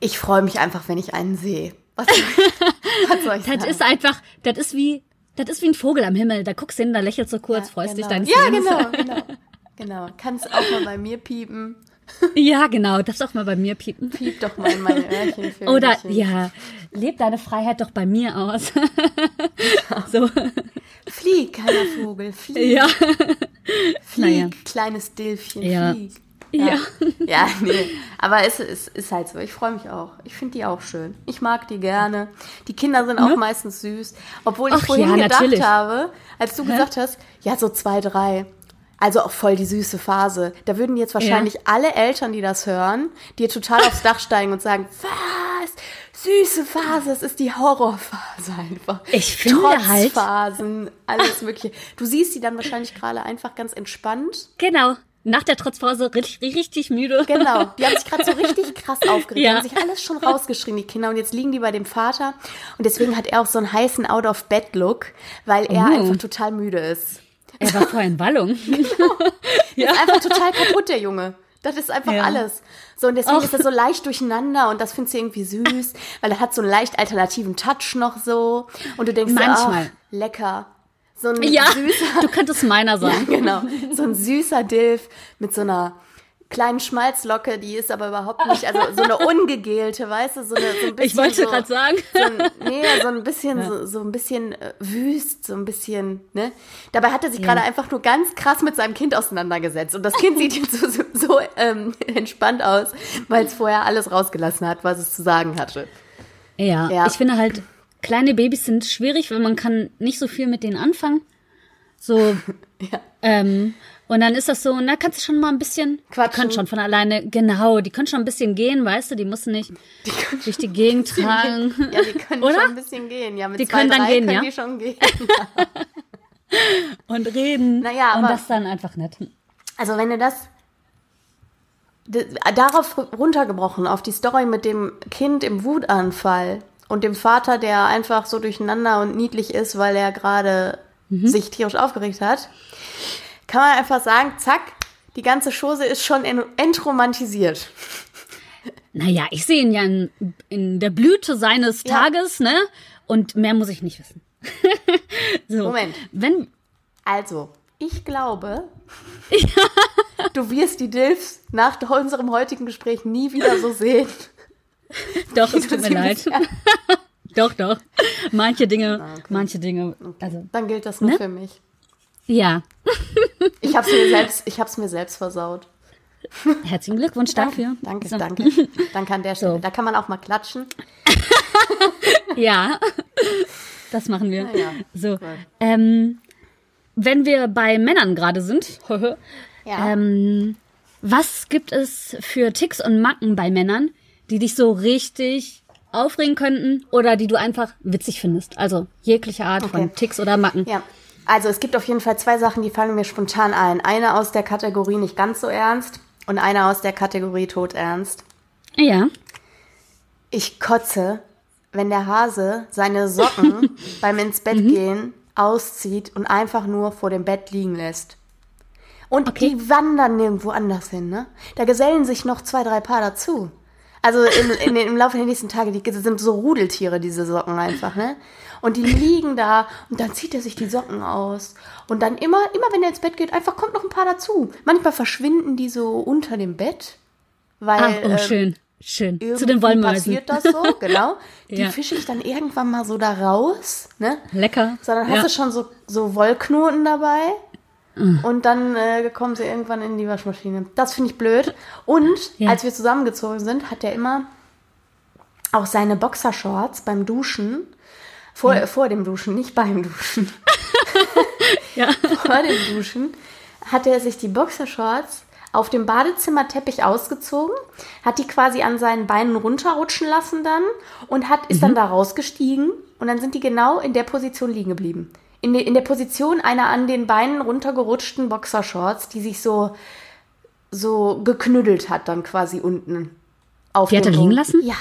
Ich 0.00 0.18
freue 0.18 0.42
mich 0.42 0.58
einfach, 0.60 0.88
wenn 0.88 0.98
ich 0.98 1.14
einen 1.14 1.38
sehe. 1.38 1.74
Was, 1.96 2.06
was 3.08 3.24
soll 3.24 3.36
ich 3.36 3.44
das 3.44 3.60
sagen? 3.60 3.70
ist 3.70 3.82
einfach, 3.82 4.20
das 4.42 4.58
ist 4.58 4.74
wie, 4.74 5.02
das 5.36 5.48
ist 5.48 5.62
wie 5.62 5.68
ein 5.68 5.74
Vogel 5.74 6.04
am 6.04 6.14
Himmel. 6.14 6.44
Da 6.44 6.52
guckst 6.52 6.78
du 6.78 6.82
hin, 6.82 6.92
da 6.92 7.00
lächelst 7.00 7.32
du 7.32 7.38
kurz, 7.38 7.68
ja, 7.68 7.72
freust 7.72 7.96
genau. 7.96 8.08
dich 8.08 8.16
dann. 8.16 8.26
Ja, 8.26 8.50
genau, 8.50 8.90
genau. 8.92 9.22
Genau. 9.76 10.06
Kannst 10.16 10.52
auch 10.52 10.70
mal 10.70 10.84
bei 10.84 10.98
mir 10.98 11.18
piepen. 11.18 11.76
Ja, 12.34 12.66
genau. 12.66 13.02
Darfst 13.02 13.22
auch 13.22 13.34
mal 13.34 13.44
bei 13.44 13.56
mir 13.56 13.74
piepen. 13.74 14.10
Piep 14.10 14.40
doch 14.40 14.56
mal 14.56 14.70
in 14.70 14.82
meine 14.82 15.04
Öhrchen. 15.10 15.68
Oder, 15.68 15.96
ja, 16.08 16.50
leb 16.92 17.18
deine 17.18 17.38
Freiheit 17.38 17.80
doch 17.80 17.90
bei 17.90 18.06
mir 18.06 18.36
aus. 18.36 18.72
so. 20.12 20.28
Flieg, 21.08 21.52
kleiner 21.52 21.86
Vogel, 21.96 22.32
flieg. 22.32 22.72
Ja. 22.72 22.86
Flieg, 24.02 24.16
naja. 24.16 24.50
kleines 24.64 25.14
Dilfchen, 25.14 25.62
ja. 25.62 25.92
flieg. 25.92 26.12
Ja. 26.52 26.66
ja. 26.66 26.78
Ja, 27.26 27.48
nee. 27.60 27.90
Aber 28.18 28.46
es, 28.46 28.60
es 28.60 28.88
ist 28.88 29.10
halt 29.10 29.28
so. 29.28 29.38
Ich 29.38 29.52
freue 29.52 29.72
mich 29.72 29.90
auch. 29.90 30.12
Ich 30.22 30.34
finde 30.34 30.52
die 30.52 30.64
auch 30.64 30.80
schön. 30.80 31.14
Ich 31.26 31.40
mag 31.40 31.66
die 31.68 31.78
gerne. 31.78 32.28
Die 32.68 32.74
Kinder 32.74 33.04
sind 33.06 33.18
auch 33.18 33.30
ja. 33.30 33.36
meistens 33.36 33.80
süß. 33.80 34.14
Obwohl 34.44 34.70
ich 34.70 34.76
Ach, 34.76 34.86
vorhin 34.86 35.08
ja, 35.08 35.14
gedacht 35.14 35.40
natürlich. 35.40 35.62
habe, 35.62 36.12
als 36.38 36.56
du 36.56 36.64
gesagt 36.64 36.96
hast, 36.96 37.18
ja, 37.42 37.56
so 37.56 37.68
zwei, 37.68 38.00
drei. 38.00 38.46
Also 39.04 39.20
auch 39.20 39.32
voll 39.32 39.54
die 39.54 39.66
süße 39.66 39.98
Phase. 39.98 40.54
Da 40.64 40.78
würden 40.78 40.96
jetzt 40.96 41.12
wahrscheinlich 41.12 41.54
ja. 41.56 41.60
alle 41.64 41.92
Eltern, 41.94 42.32
die 42.32 42.40
das 42.40 42.64
hören, 42.64 43.10
dir 43.38 43.50
total 43.50 43.82
aufs 43.82 44.00
Dach 44.00 44.18
steigen 44.18 44.50
und 44.50 44.62
sagen, 44.62 44.88
was? 45.02 45.72
Süße 46.14 46.64
Phase, 46.64 47.12
es 47.12 47.22
ist 47.22 47.38
die 47.38 47.52
Horrorphase 47.52 48.54
einfach. 48.58 49.00
Ich 49.12 49.36
finde 49.36 49.86
halt. 49.86 50.12
Phasen, 50.12 50.90
alles 51.06 51.42
mögliche. 51.42 51.70
Du 51.98 52.06
siehst 52.06 52.34
die 52.34 52.40
dann 52.40 52.56
wahrscheinlich 52.56 52.94
gerade 52.94 53.22
einfach 53.22 53.54
ganz 53.54 53.74
entspannt. 53.74 54.48
Genau. 54.56 54.94
Nach 55.22 55.42
der 55.42 55.56
Trotzphase 55.56 56.14
richtig, 56.14 56.56
richtig 56.56 56.88
müde. 56.88 57.24
Genau. 57.26 57.64
Die 57.78 57.84
haben 57.84 57.96
sich 57.96 58.06
gerade 58.06 58.24
so 58.24 58.32
richtig 58.42 58.74
krass 58.74 59.00
aufgeregt. 59.06 59.44
Ja. 59.44 59.50
Die 59.50 59.56
haben 59.58 59.68
sich 59.68 59.76
alles 59.76 60.02
schon 60.02 60.16
rausgeschrien, 60.16 60.78
die 60.78 60.84
Kinder. 60.84 61.10
Und 61.10 61.18
jetzt 61.18 61.34
liegen 61.34 61.52
die 61.52 61.58
bei 61.58 61.72
dem 61.72 61.84
Vater. 61.84 62.32
Und 62.78 62.86
deswegen 62.86 63.18
hat 63.18 63.26
er 63.26 63.42
auch 63.42 63.46
so 63.46 63.58
einen 63.58 63.70
heißen 63.70 64.06
Out-of-Bed-Look, 64.06 65.08
weil 65.44 65.66
er 65.66 65.90
uh. 65.90 65.94
einfach 65.94 66.16
total 66.16 66.52
müde 66.52 66.78
ist. 66.78 67.20
Er 67.58 67.74
war 67.74 67.82
vorher 67.82 68.08
in 68.08 68.18
Wallung. 68.18 68.56
genau. 68.66 69.16
ja. 69.76 69.92
Ist 69.92 70.00
einfach 70.00 70.20
total 70.20 70.52
kaputt, 70.52 70.88
der 70.88 70.98
Junge. 70.98 71.34
Das 71.62 71.76
ist 71.76 71.90
einfach 71.90 72.12
ja. 72.12 72.24
alles. 72.24 72.62
So, 72.96 73.08
und 73.08 73.14
deswegen 73.14 73.38
Och. 73.38 73.44
ist 73.44 73.54
er 73.54 73.62
so 73.62 73.70
leicht 73.70 74.04
durcheinander 74.04 74.68
und 74.70 74.80
das 74.80 74.92
findest 74.92 75.14
du 75.14 75.18
irgendwie 75.18 75.44
süß, 75.44 75.94
weil 76.20 76.30
er 76.30 76.40
hat 76.40 76.54
so 76.54 76.60
einen 76.60 76.70
leicht 76.70 76.98
alternativen 76.98 77.56
Touch 77.56 77.94
noch 77.94 78.18
so. 78.18 78.66
Und 78.96 79.08
du 79.08 79.14
denkst, 79.14 79.32
Manchmal. 79.32 79.90
So, 80.10 80.18
lecker. 80.18 80.66
So 81.16 81.28
ein 81.30 81.42
ja, 81.42 81.64
süßer. 81.72 82.20
Du 82.20 82.28
könntest 82.28 82.64
meiner 82.64 82.98
sein. 82.98 83.26
Ja, 83.30 83.36
genau. 83.36 83.62
So 83.92 84.02
ein 84.02 84.14
süßer 84.14 84.64
Dilf 84.64 85.08
mit 85.38 85.54
so 85.54 85.62
einer 85.62 85.96
kleinen 86.54 86.80
Schmalzlocke, 86.80 87.58
die 87.58 87.74
ist 87.74 87.90
aber 87.90 88.08
überhaupt 88.08 88.46
nicht, 88.46 88.64
also 88.64 88.80
so 88.96 89.02
eine 89.02 89.18
ungegelte, 89.26 90.08
weißt 90.08 90.36
du, 90.36 90.44
so, 90.44 90.54
eine, 90.54 90.66
so 90.66 90.86
ein 90.86 90.96
bisschen. 90.96 91.04
Ich 91.04 91.16
wollte 91.16 91.34
so, 91.34 91.46
gerade 91.46 91.66
sagen. 91.66 91.96
So 92.12 92.22
ein, 92.22 92.50
nee, 92.64 92.82
so 93.02 93.08
ein 93.08 93.22
bisschen, 93.22 93.58
ja. 93.58 93.68
so, 93.68 93.86
so 93.86 94.00
ein 94.00 94.12
bisschen 94.12 94.52
äh, 94.52 94.72
wüst, 94.78 95.46
so 95.46 95.54
ein 95.54 95.64
bisschen, 95.64 96.20
ne? 96.32 96.52
Dabei 96.92 97.10
hat 97.10 97.24
er 97.24 97.30
sich 97.30 97.40
ja. 97.40 97.46
gerade 97.46 97.62
einfach 97.62 97.90
nur 97.90 98.00
ganz 98.00 98.34
krass 98.34 98.62
mit 98.62 98.76
seinem 98.76 98.94
Kind 98.94 99.14
auseinandergesetzt. 99.14 99.94
Und 99.94 100.02
das 100.02 100.14
Kind 100.14 100.38
sieht 100.38 100.54
jetzt 100.54 100.72
so, 100.72 100.88
so, 100.88 101.02
so 101.12 101.40
ähm, 101.56 101.94
entspannt 102.06 102.62
aus, 102.62 102.88
weil 103.28 103.44
es 103.44 103.54
vorher 103.54 103.84
alles 103.84 104.10
rausgelassen 104.10 104.66
hat, 104.66 104.84
was 104.84 104.98
es 104.98 105.14
zu 105.14 105.22
sagen 105.22 105.58
hatte. 105.60 105.88
Ja, 106.56 106.88
ja, 106.90 107.06
ich 107.06 107.14
finde 107.14 107.36
halt, 107.36 107.62
kleine 108.02 108.34
Babys 108.34 108.64
sind 108.64 108.84
schwierig, 108.84 109.30
weil 109.30 109.40
man 109.40 109.56
kann 109.56 109.90
nicht 109.98 110.18
so 110.18 110.28
viel 110.28 110.46
mit 110.46 110.62
denen 110.62 110.76
anfangen. 110.76 111.20
So, 111.98 112.36
Ja. 112.92 113.00
Ähm, 113.22 113.74
und 114.08 114.20
dann 114.20 114.34
ist 114.34 114.48
das 114.48 114.62
so, 114.62 114.78
na, 114.80 114.96
kannst 114.96 115.18
du 115.18 115.22
schon 115.22 115.40
mal 115.40 115.48
ein 115.48 115.58
bisschen, 115.58 116.00
Quatschen. 116.10 116.30
die 116.30 116.36
können 116.40 116.52
schon 116.52 116.66
von 116.66 116.78
alleine, 116.78 117.26
genau, 117.28 117.80
die 117.80 117.90
können 117.90 118.06
schon 118.06 118.20
ein 118.20 118.24
bisschen 118.24 118.54
gehen, 118.54 118.84
weißt 118.84 119.10
du, 119.12 119.16
die 119.16 119.24
müssen 119.24 119.52
nicht 119.52 119.72
durch 120.44 120.56
die 120.58 120.68
Gegend 120.68 121.08
tragen. 121.08 121.74
Ja, 121.92 122.02
die 122.02 122.12
können 122.18 122.42
Oder? 122.42 122.54
schon 122.54 122.64
ein 122.70 122.74
bisschen 122.74 123.08
gehen. 123.08 123.36
Ja, 123.38 123.48
mit 123.48 123.60
Die 123.60 123.66
zwei, 123.66 123.78
können 123.78 123.90
dann 123.90 124.00
drei 124.00 124.12
gehen, 124.12 124.26
können 124.26 124.36
ja? 124.36 124.40
die 124.42 124.52
schon 124.52 124.78
gehen. 124.78 124.96
und 127.06 127.26
reden. 127.34 127.80
Naja, 127.80 128.16
und 128.18 128.24
aber- 128.24 128.34
das 128.34 128.46
dann 128.46 128.66
einfach 128.66 128.96
nett. 128.96 129.16
Also 129.76 129.96
wenn 129.96 130.10
du 130.10 130.18
das 130.18 130.48
darauf 132.54 132.96
runtergebrochen, 133.18 133.86
auf 133.86 134.02
die 134.02 134.12
Story 134.12 134.44
mit 134.44 134.64
dem 134.64 134.92
Kind 135.10 135.42
im 135.42 135.64
Wutanfall 135.64 136.58
und 136.88 137.02
dem 137.02 137.14
Vater, 137.14 137.58
der 137.58 137.86
einfach 137.86 138.26
so 138.26 138.38
durcheinander 138.38 139.00
und 139.00 139.16
niedlich 139.16 139.54
ist, 139.54 139.78
weil 139.78 139.96
er 139.96 140.12
gerade 140.12 140.78
sich 141.10 141.50
tierisch 141.50 141.76
aufgeregt 141.76 142.20
hat, 142.20 142.48
kann 143.46 143.60
man 143.60 143.78
einfach 143.78 144.02
sagen, 144.02 144.32
zack, 144.38 144.60
die 145.16 145.22
ganze 145.22 145.50
Chose 145.50 145.84
ist 145.84 146.04
schon 146.04 146.24
en- 146.24 146.44
entromantisiert. 146.56 147.68
Naja, 148.92 149.26
ich 149.30 149.44
sehe 149.44 149.60
ihn 149.62 149.72
ja 149.72 149.82
in, 149.82 150.10
in 150.48 150.80
der 150.80 150.90
Blüte 150.90 151.36
seines 151.36 151.82
Ja. 151.84 151.98
Tages, 152.00 152.40
ne? 152.40 152.54
Und 153.06 153.36
mehr 153.36 153.54
muss 153.54 153.68
ich 153.68 153.82
nicht 153.82 153.98
wissen. 154.00 154.20
so. 155.48 155.64
Moment. 155.64 155.94
Wenn, 156.12 156.48
Also, 157.04 157.50
ich 157.78 158.04
glaube, 158.04 158.64
du 160.32 160.50
wirst 160.50 160.80
die 160.80 160.88
Dilfs 160.90 161.40
nach 161.52 161.78
unserem 161.90 162.30
heutigen 162.30 162.66
Gespräch 162.66 163.04
nie 163.04 163.32
wieder 163.32 163.58
so 163.58 163.72
sehen. 163.72 164.08
doch, 165.34 165.52
es 165.54 165.66
tut 165.66 165.80
mir 165.82 165.90
leid. 165.90 166.24
doch, 167.36 167.52
doch. 167.54 167.78
Manche 168.32 168.66
Dinge, 168.66 169.00
Ah, 169.02 169.14
manche 169.28 169.58
Dinge, 169.58 169.96
also, 170.20 170.46
Dann 170.52 170.68
gilt 170.68 170.86
das 170.86 171.00
nur 171.00 171.10
Ne? 171.10 171.16
für 171.16 171.28
mich. 171.28 171.60
Ja. 172.26 172.62
Ich 173.60 173.76
hab's 173.76 173.90
mir 173.90 174.08
selbst, 174.08 174.42
ich 174.46 174.60
hab's 174.60 174.76
mir 174.78 174.88
selbst 174.88 175.16
versaut. 175.16 175.66
Herzlichen 176.64 176.98
Glückwunsch 176.98 177.34
dafür. 177.34 177.76
Danke, 177.82 178.08
So. 178.08 178.16
danke. 178.18 178.44
Danke 178.92 179.14
an 179.14 179.22
der 179.22 179.34
Stelle. 179.34 179.52
So. 179.52 179.58
Da 179.58 179.70
kann 179.70 179.84
man 179.84 179.94
auch 179.94 180.08
mal 180.08 180.16
klatschen. 180.18 180.66
Ja, 182.36 182.80
das 183.92 184.08
machen 184.08 184.30
wir. 184.30 184.48
Ja, 184.56 184.72
so, 184.92 185.10
gut. 185.18 185.20
ähm, 185.60 186.18
wenn 186.96 187.24
wir 187.26 187.46
bei 187.46 187.78
Männern 187.78 188.16
gerade 188.16 188.40
sind, 188.42 188.80
Ja. 189.64 189.92
ähm, 189.92 190.56
was 191.00 191.48
gibt 191.48 191.70
es 191.72 192.16
für 192.20 192.52
Ticks 192.52 192.84
und 192.84 193.00
Macken 193.00 193.36
bei 193.36 193.50
Männern, 193.52 193.90
die 194.30 194.38
dich 194.40 194.54
so 194.56 194.72
richtig 194.72 195.62
aufregen 195.92 196.34
könnten 196.34 196.84
oder 196.90 197.14
die 197.16 197.28
du 197.28 197.36
einfach 197.36 197.72
witzig 197.80 198.20
findest? 198.20 198.58
Also 198.58 198.88
jegliche 199.02 199.44
Art 199.44 199.62
Okay. 199.64 199.70
von 199.72 199.94
Ticks 199.94 200.18
oder 200.18 200.36
Macken. 200.36 200.64
ja. 200.68 200.82
Also 201.26 201.48
es 201.48 201.60
gibt 201.60 201.74
auf 201.76 201.84
jeden 201.84 202.00
Fall 202.00 202.18
zwei 202.18 202.38
Sachen, 202.38 202.62
die 202.62 202.70
fallen 202.70 202.94
mir 202.94 203.04
spontan 203.04 203.54
ein. 203.54 203.80
Eine 203.80 204.14
aus 204.18 204.32
der 204.32 204.42
Kategorie 204.42 204.96
nicht 204.96 205.16
ganz 205.16 205.40
so 205.40 205.46
ernst 205.46 206.00
und 206.26 206.38
eine 206.38 206.66
aus 206.66 206.80
der 206.82 206.92
Kategorie 206.92 207.46
todernst. 207.46 208.24
Ja. 208.76 209.08
Ich 210.30 210.60
kotze, 210.60 211.20
wenn 211.72 211.90
der 211.90 212.06
Hase 212.06 212.66
seine 212.70 213.08
Socken 213.08 213.76
beim 214.00 214.18
ins 214.18 214.40
Bett 214.40 214.56
Mhm. 214.56 214.68
gehen 214.68 215.14
auszieht 215.36 216.12
und 216.14 216.26
einfach 216.26 216.66
nur 216.66 216.92
vor 216.92 217.10
dem 217.10 217.24
Bett 217.24 217.50
liegen 217.50 217.74
lässt. 217.74 218.16
Und 219.08 219.28
Okay. 219.28 219.50
die 219.56 219.68
wandern 219.68 220.16
nirgendwo 220.16 220.50
anders 220.50 220.90
hin, 220.90 221.08
ne? 221.08 221.26
Da 221.56 221.64
gesellen 221.64 222.04
sich 222.04 222.24
noch 222.24 222.40
zwei, 222.42 222.62
drei 222.62 222.80
Paar 222.80 223.00
dazu. 223.00 223.50
Also 224.02 224.22
in, 224.22 224.50
in, 224.50 224.76
im 224.76 224.96
Laufe 224.96 225.16
der 225.16 225.26
nächsten 225.26 225.48
Tage, 225.48 225.72
die 225.72 225.82
sind 225.92 226.20
so 226.20 226.32
Rudeltiere, 226.34 227.00
diese 227.00 227.26
Socken 227.26 227.58
einfach, 227.58 227.96
ne? 227.96 228.16
Und 228.64 228.78
die 228.78 228.82
liegen 228.82 229.36
da 229.36 229.68
und 229.90 230.00
dann 230.00 230.14
zieht 230.14 230.32
er 230.34 230.40
sich 230.40 230.56
die 230.56 230.70
Socken 230.70 231.02
aus. 231.02 231.54
Und 231.86 232.00
dann 232.00 232.16
immer, 232.16 232.38
immer 232.54 232.66
wenn 232.72 232.82
er 232.82 232.88
ins 232.88 233.00
Bett 233.00 233.18
geht, 233.18 233.34
einfach 233.34 233.56
kommt 233.56 233.74
noch 233.74 233.82
ein 233.84 233.90
paar 233.90 234.06
dazu. 234.06 234.50
Manchmal 234.64 234.92
verschwinden 234.94 235.56
die 235.58 235.68
so 235.68 235.98
unter 235.98 236.38
dem 236.38 236.56
Bett. 236.56 236.96
Weil, 237.60 237.82
Ah, 237.82 237.92
oh, 238.04 238.08
ähm, 238.08 238.18
schön. 238.18 238.56
Schön. 238.80 239.18
Zu 239.36 239.44
den 239.44 239.60
Wollmäusen. 239.60 240.14
passiert 240.14 240.30
das 240.30 240.44
so, 240.44 240.62
genau. 240.80 241.16
Die 241.50 241.56
Ja. 241.56 241.70
fische 241.70 241.94
ich 241.94 242.06
dann 242.06 242.22
irgendwann 242.22 242.70
mal 242.70 242.86
so 242.86 242.96
da 242.96 243.12
raus, 243.12 243.90
ne? 243.98 244.16
Lecker. 244.32 244.78
So, 244.80 244.92
dann 244.92 245.08
hast 245.08 245.16
ja. 245.16 245.22
du 245.24 245.28
schon 245.28 245.52
so, 245.52 245.66
so 245.86 246.14
Wollknoten 246.14 246.84
dabei. 246.86 247.20
Und 247.96 248.44
dann 248.46 248.74
äh, 248.76 249.10
kommen 249.10 249.36
sie 249.36 249.44
irgendwann 249.44 249.82
in 249.82 249.98
die 249.98 250.08
Waschmaschine. 250.08 250.64
Das 250.74 250.94
finde 250.94 251.10
ich 251.10 251.18
blöd. 251.18 251.54
Und 251.86 252.18
Ja. 252.38 252.48
als 252.50 252.64
wir 252.64 252.72
zusammengezogen 252.72 253.40
sind, 253.40 253.70
hat 253.70 253.84
er 253.84 253.92
immer 253.92 254.24
auch 255.52 255.66
seine 255.66 255.96
Boxershorts 255.96 256.80
beim 256.80 257.04
Duschen, 257.06 257.66
vor, 258.34 258.54
vor 258.66 258.88
dem 258.88 259.04
Duschen, 259.04 259.34
nicht 259.34 259.54
beim 259.54 259.82
Duschen, 259.82 260.30
ja. 261.76 261.88
vor 261.92 262.42
dem 262.42 262.74
Duschen, 262.74 263.14
hat 263.70 263.86
er 263.86 264.00
sich 264.00 264.18
die 264.18 264.28
Boxershorts 264.28 265.24
auf 265.52 265.70
dem 265.70 265.86
Badezimmerteppich 265.86 266.82
ausgezogen, 266.82 267.54
hat 268.04 268.18
die 268.18 268.26
quasi 268.26 268.62
an 268.62 268.78
seinen 268.78 269.06
Beinen 269.06 269.36
runterrutschen 269.36 270.08
lassen 270.08 270.42
dann 270.42 270.64
und 271.06 271.28
hat, 271.28 271.46
ist 271.46 271.62
dann 271.62 271.76
da 271.76 271.84
rausgestiegen 271.84 272.72
und 272.98 273.06
dann 273.06 273.20
sind 273.20 273.34
die 273.34 273.40
genau 273.40 273.78
in 273.78 273.92
der 273.92 274.02
Position 274.02 274.52
liegen 274.52 274.70
geblieben. 274.70 275.12
In, 275.40 275.52
de, 275.52 275.62
in 275.62 275.74
der 275.74 275.82
Position 275.82 276.40
einer 276.40 276.66
an 276.66 276.88
den 276.88 277.06
Beinen 277.06 277.40
runtergerutschten 277.40 278.28
Boxershorts, 278.28 279.08
die 279.08 279.20
sich 279.20 279.40
so, 279.40 279.76
so 280.72 281.20
geknüddelt 281.22 281.88
hat 281.88 282.08
dann 282.08 282.24
quasi 282.24 282.58
unten. 282.58 283.14
Auf 283.72 283.90
Die 283.90 283.96
hat 283.96 284.06
er 284.06 284.12
liegen 284.12 284.32
lassen? 284.32 284.60
Ja. 284.64 284.76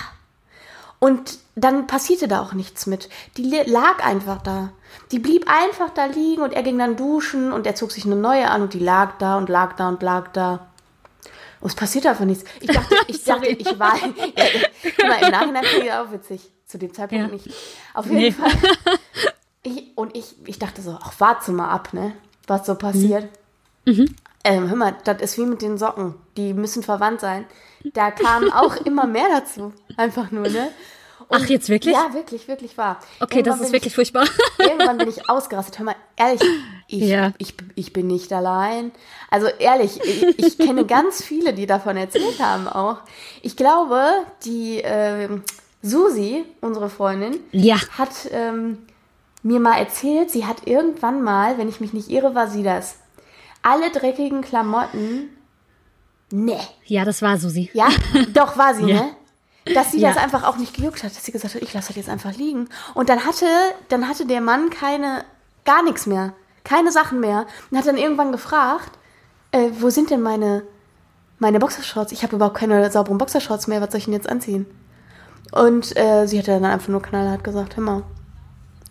Und 0.99 1.37
dann 1.55 1.87
passierte 1.87 2.27
da 2.27 2.41
auch 2.41 2.53
nichts 2.53 2.85
mit. 2.87 3.09
Die 3.37 3.43
lag 3.65 4.03
einfach 4.03 4.41
da. 4.41 4.71
Die 5.11 5.19
blieb 5.19 5.45
einfach 5.47 5.89
da 5.91 6.05
liegen 6.05 6.41
und 6.41 6.53
er 6.53 6.63
ging 6.63 6.77
dann 6.79 6.95
duschen 6.95 7.51
und 7.51 7.67
er 7.67 7.75
zog 7.75 7.91
sich 7.91 8.05
eine 8.05 8.15
neue 8.15 8.49
an 8.49 8.61
und 8.63 8.73
die 8.73 8.79
lag 8.79 9.17
da 9.19 9.37
und 9.37 9.49
lag 9.49 9.73
da 9.75 9.89
und 9.89 10.01
lag 10.01 10.29
da. 10.33 10.67
Und 11.61 11.69
es 11.69 11.75
passierte 11.75 12.09
einfach 12.09 12.25
nichts. 12.25 12.43
Ich 12.59 12.67
dachte, 12.71 12.95
ich 13.07 13.23
dachte, 13.25 13.47
ich 13.47 13.79
war. 13.79 13.95
Ja, 13.97 14.03
guck 14.97 15.07
mal, 15.07 15.21
im 15.23 15.31
Nachhinein 15.31 15.63
finde 15.63 15.85
ich 15.85 15.91
das 15.91 16.07
auch 16.07 16.11
witzig. 16.11 16.49
Zu 16.65 16.77
dem 16.79 16.93
Zeitpunkt 16.93 17.25
Ja. 17.27 17.31
nicht. 17.31 17.49
Auf 17.93 18.05
jeden 18.05 18.17
Nee. 18.17 18.31
Fall. 18.31 18.51
Ich, 19.65 19.95
und 19.95 20.13
ich, 20.17 20.35
ich 20.45 20.59
dachte 20.59 20.81
so, 20.81 20.97
ach, 21.01 21.13
warte 21.19 21.53
mal 21.53 21.69
ab, 21.69 21.93
ne? 21.93 22.11
Was 22.47 22.65
so 22.65 22.75
passiert. 22.75 23.29
Mhm. 23.85 24.13
Ähm, 24.43 24.67
hör 24.67 24.75
mal, 24.75 24.93
das 25.05 25.21
ist 25.21 25.37
wie 25.37 25.45
mit 25.45 25.61
den 25.61 25.77
Socken. 25.77 26.15
Die 26.35 26.53
müssen 26.53 26.83
verwandt 26.83 27.21
sein. 27.21 27.45
Da 27.93 28.11
kam 28.11 28.51
auch 28.51 28.75
immer 28.75 29.07
mehr 29.07 29.27
dazu. 29.31 29.71
Einfach 29.95 30.31
nur, 30.31 30.49
ne? 30.49 30.67
Und- 31.33 31.41
Ach, 31.43 31.49
jetzt 31.49 31.69
wirklich? 31.69 31.93
Ja, 31.95 32.13
wirklich, 32.13 32.47
wirklich 32.47 32.77
wahr. 32.77 32.99
Okay, 33.19 33.41
das 33.41 33.55
Irgendwann 33.55 33.59
ist 33.59 33.61
bin 33.65 33.73
wirklich 33.73 33.95
furchtbar. 33.95 34.23
Ich, 34.23 34.65
irgendwann 34.67 34.97
bin 34.97 35.09
ich 35.09 35.29
ausgerastet. 35.29 35.77
Hör 35.79 35.85
mal, 35.85 35.95
ehrlich, 36.15 36.41
ich, 36.87 36.99
Ja. 37.03 37.33
ich, 37.37 37.55
ich 37.75 37.93
bin 37.93 38.07
nicht 38.07 38.31
allein. 38.33 38.91
Also 39.29 39.47
ehrlich, 39.47 39.99
ich, 40.03 40.39
ich 40.39 40.57
kenne 40.57 40.85
ganz 40.87 41.23
viele, 41.23 41.53
die 41.53 41.65
davon 41.65 41.97
erzählt 41.97 42.39
haben 42.39 42.67
auch. 42.67 42.97
Ich 43.41 43.55
glaube, 43.57 44.01
die 44.45 44.81
ähm, 44.83 45.43
Susi, 45.81 46.45
unsere 46.61 46.89
Freundin, 46.89 47.37
Ja. 47.51 47.75
hat 47.97 48.11
ähm, 48.31 48.77
mir 49.41 49.59
mal 49.59 49.77
erzählt, 49.77 50.29
sie 50.31 50.45
hat 50.45 50.65
irgendwann 50.67 51.21
mal, 51.23 51.57
wenn 51.57 51.67
ich 51.67 51.81
mich 51.81 51.91
nicht 51.93 52.09
irre, 52.09 52.33
war 52.35 52.47
sie 52.47 52.63
das, 52.63 52.95
alle 53.61 53.89
dreckigen 53.91 54.41
Klamotten, 54.41 55.29
ne, 56.31 56.57
Ja, 56.85 57.03
das 57.05 57.21
war 57.21 57.37
Susi. 57.37 57.69
ja, 57.73 57.87
doch 58.33 58.57
war 58.57 58.73
sie, 58.75 58.83
Ja. 58.89 58.95
ne? 59.03 59.09
Dass 59.73 59.91
sie 59.91 59.99
Ja. 59.99 60.09
das 60.09 60.17
einfach 60.21 60.43
auch 60.43 60.57
nicht 60.57 60.73
gejuckt 60.75 61.03
hat, 61.03 61.15
dass 61.15 61.23
sie 61.23 61.31
gesagt 61.31 61.55
hat, 61.55 61.61
ich 61.61 61.73
lasse 61.73 61.87
das 61.89 61.95
jetzt 61.95 62.09
einfach 62.09 62.33
liegen. 62.33 62.67
Und 62.93 63.09
dann 63.09 63.25
hatte, 63.25 63.45
dann 63.89 64.07
hatte 64.09 64.25
der 64.25 64.41
Mann 64.41 64.69
keine, 64.69 65.23
gar 65.65 65.83
nichts 65.83 66.05
mehr, 66.05 66.33
keine 66.63 66.91
Sachen 66.91 67.19
mehr. 67.19 67.45
Und 67.71 67.77
hat 67.77 67.87
dann 67.87 67.97
irgendwann 67.97 68.31
gefragt, 68.31 68.91
äh, 69.51 69.69
wo 69.79 69.89
sind 69.89 70.09
denn 70.09 70.21
meine, 70.21 70.63
meine 71.39 71.59
Boxershorts? 71.59 72.11
Ich 72.11 72.23
habe 72.23 72.35
überhaupt 72.35 72.57
keine 72.57 72.91
sauberen 72.91 73.17
Boxershorts 73.17 73.67
mehr, 73.67 73.79
was 73.81 73.91
soll 73.91 73.99
ich 73.99 74.05
denn 74.05 74.13
jetzt 74.13 74.29
anziehen? 74.29 74.65
Und 75.51 75.95
äh, 75.95 76.25
sie 76.27 76.39
hat 76.39 76.47
dann 76.47 76.65
einfach 76.65 76.87
nur 76.89 77.01
knallhart 77.01 77.43
gesagt, 77.43 77.77
hör 77.77 77.83
mal, 77.83 78.03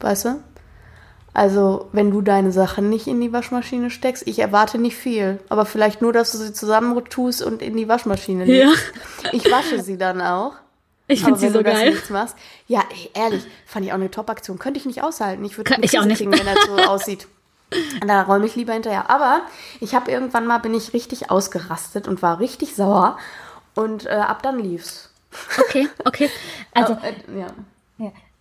weißt 0.00 0.24
du? 0.26 0.42
Also, 1.34 1.88
wenn 1.92 2.10
du 2.10 2.20
deine 2.20 2.52
Sachen 2.52 2.90
nicht 2.90 3.06
in 3.06 3.20
die 3.20 3.32
Waschmaschine 3.32 3.90
steckst, 3.90 4.26
ich 4.26 4.38
erwarte 4.38 4.76
nicht 4.78 4.96
viel. 4.96 5.40
Aber 5.48 5.64
vielleicht 5.64 6.02
nur, 6.02 6.12
dass 6.12 6.32
du 6.32 6.38
sie 6.38 6.52
zusammen 6.52 7.02
tust 7.06 7.42
und 7.42 7.62
in 7.62 7.76
die 7.76 7.88
Waschmaschine 7.88 8.44
legst. 8.44 8.92
Ich 9.32 9.50
wasche 9.50 9.82
sie 9.82 9.96
dann 9.96 10.20
auch. 10.20 10.52
Ich 11.08 11.24
finde 11.24 11.38
sie 11.38 11.48
so 11.48 11.62
geil. 11.62 11.90
nichts 11.90 12.10
machst. 12.10 12.36
Ja, 12.66 12.84
ey, 12.90 13.10
ehrlich, 13.14 13.44
fand 13.66 13.84
ich 13.84 13.92
auch 13.92 13.96
eine 13.96 14.10
Top-Aktion. 14.10 14.58
Könnte 14.58 14.78
ich 14.78 14.86
nicht 14.86 15.02
aushalten. 15.02 15.44
Ich 15.44 15.56
würde 15.56 15.74
auch 15.74 15.80
Krise 15.80 16.06
nicht. 16.06 16.18
kriegen, 16.18 16.32
wenn 16.32 16.46
das 16.46 16.66
so 16.66 16.76
aussieht. 16.76 17.26
Da 18.06 18.24
räume 18.24 18.44
ich 18.44 18.54
lieber 18.54 18.74
hinterher. 18.74 19.08
Aber 19.08 19.40
ich 19.80 19.94
habe 19.94 20.10
irgendwann 20.10 20.46
mal, 20.46 20.58
bin 20.58 20.74
ich 20.74 20.92
richtig 20.92 21.30
ausgerastet 21.30 22.06
und 22.06 22.20
war 22.20 22.38
richtig 22.38 22.74
sauer. 22.74 23.16
Und 23.74 24.04
äh, 24.04 24.10
ab 24.10 24.42
dann 24.42 24.58
lief's. 24.58 25.10
Okay, 25.58 25.88
okay. 26.04 26.28
Also, 26.74 26.92
äh, 26.94 27.14
ja. 27.40 27.46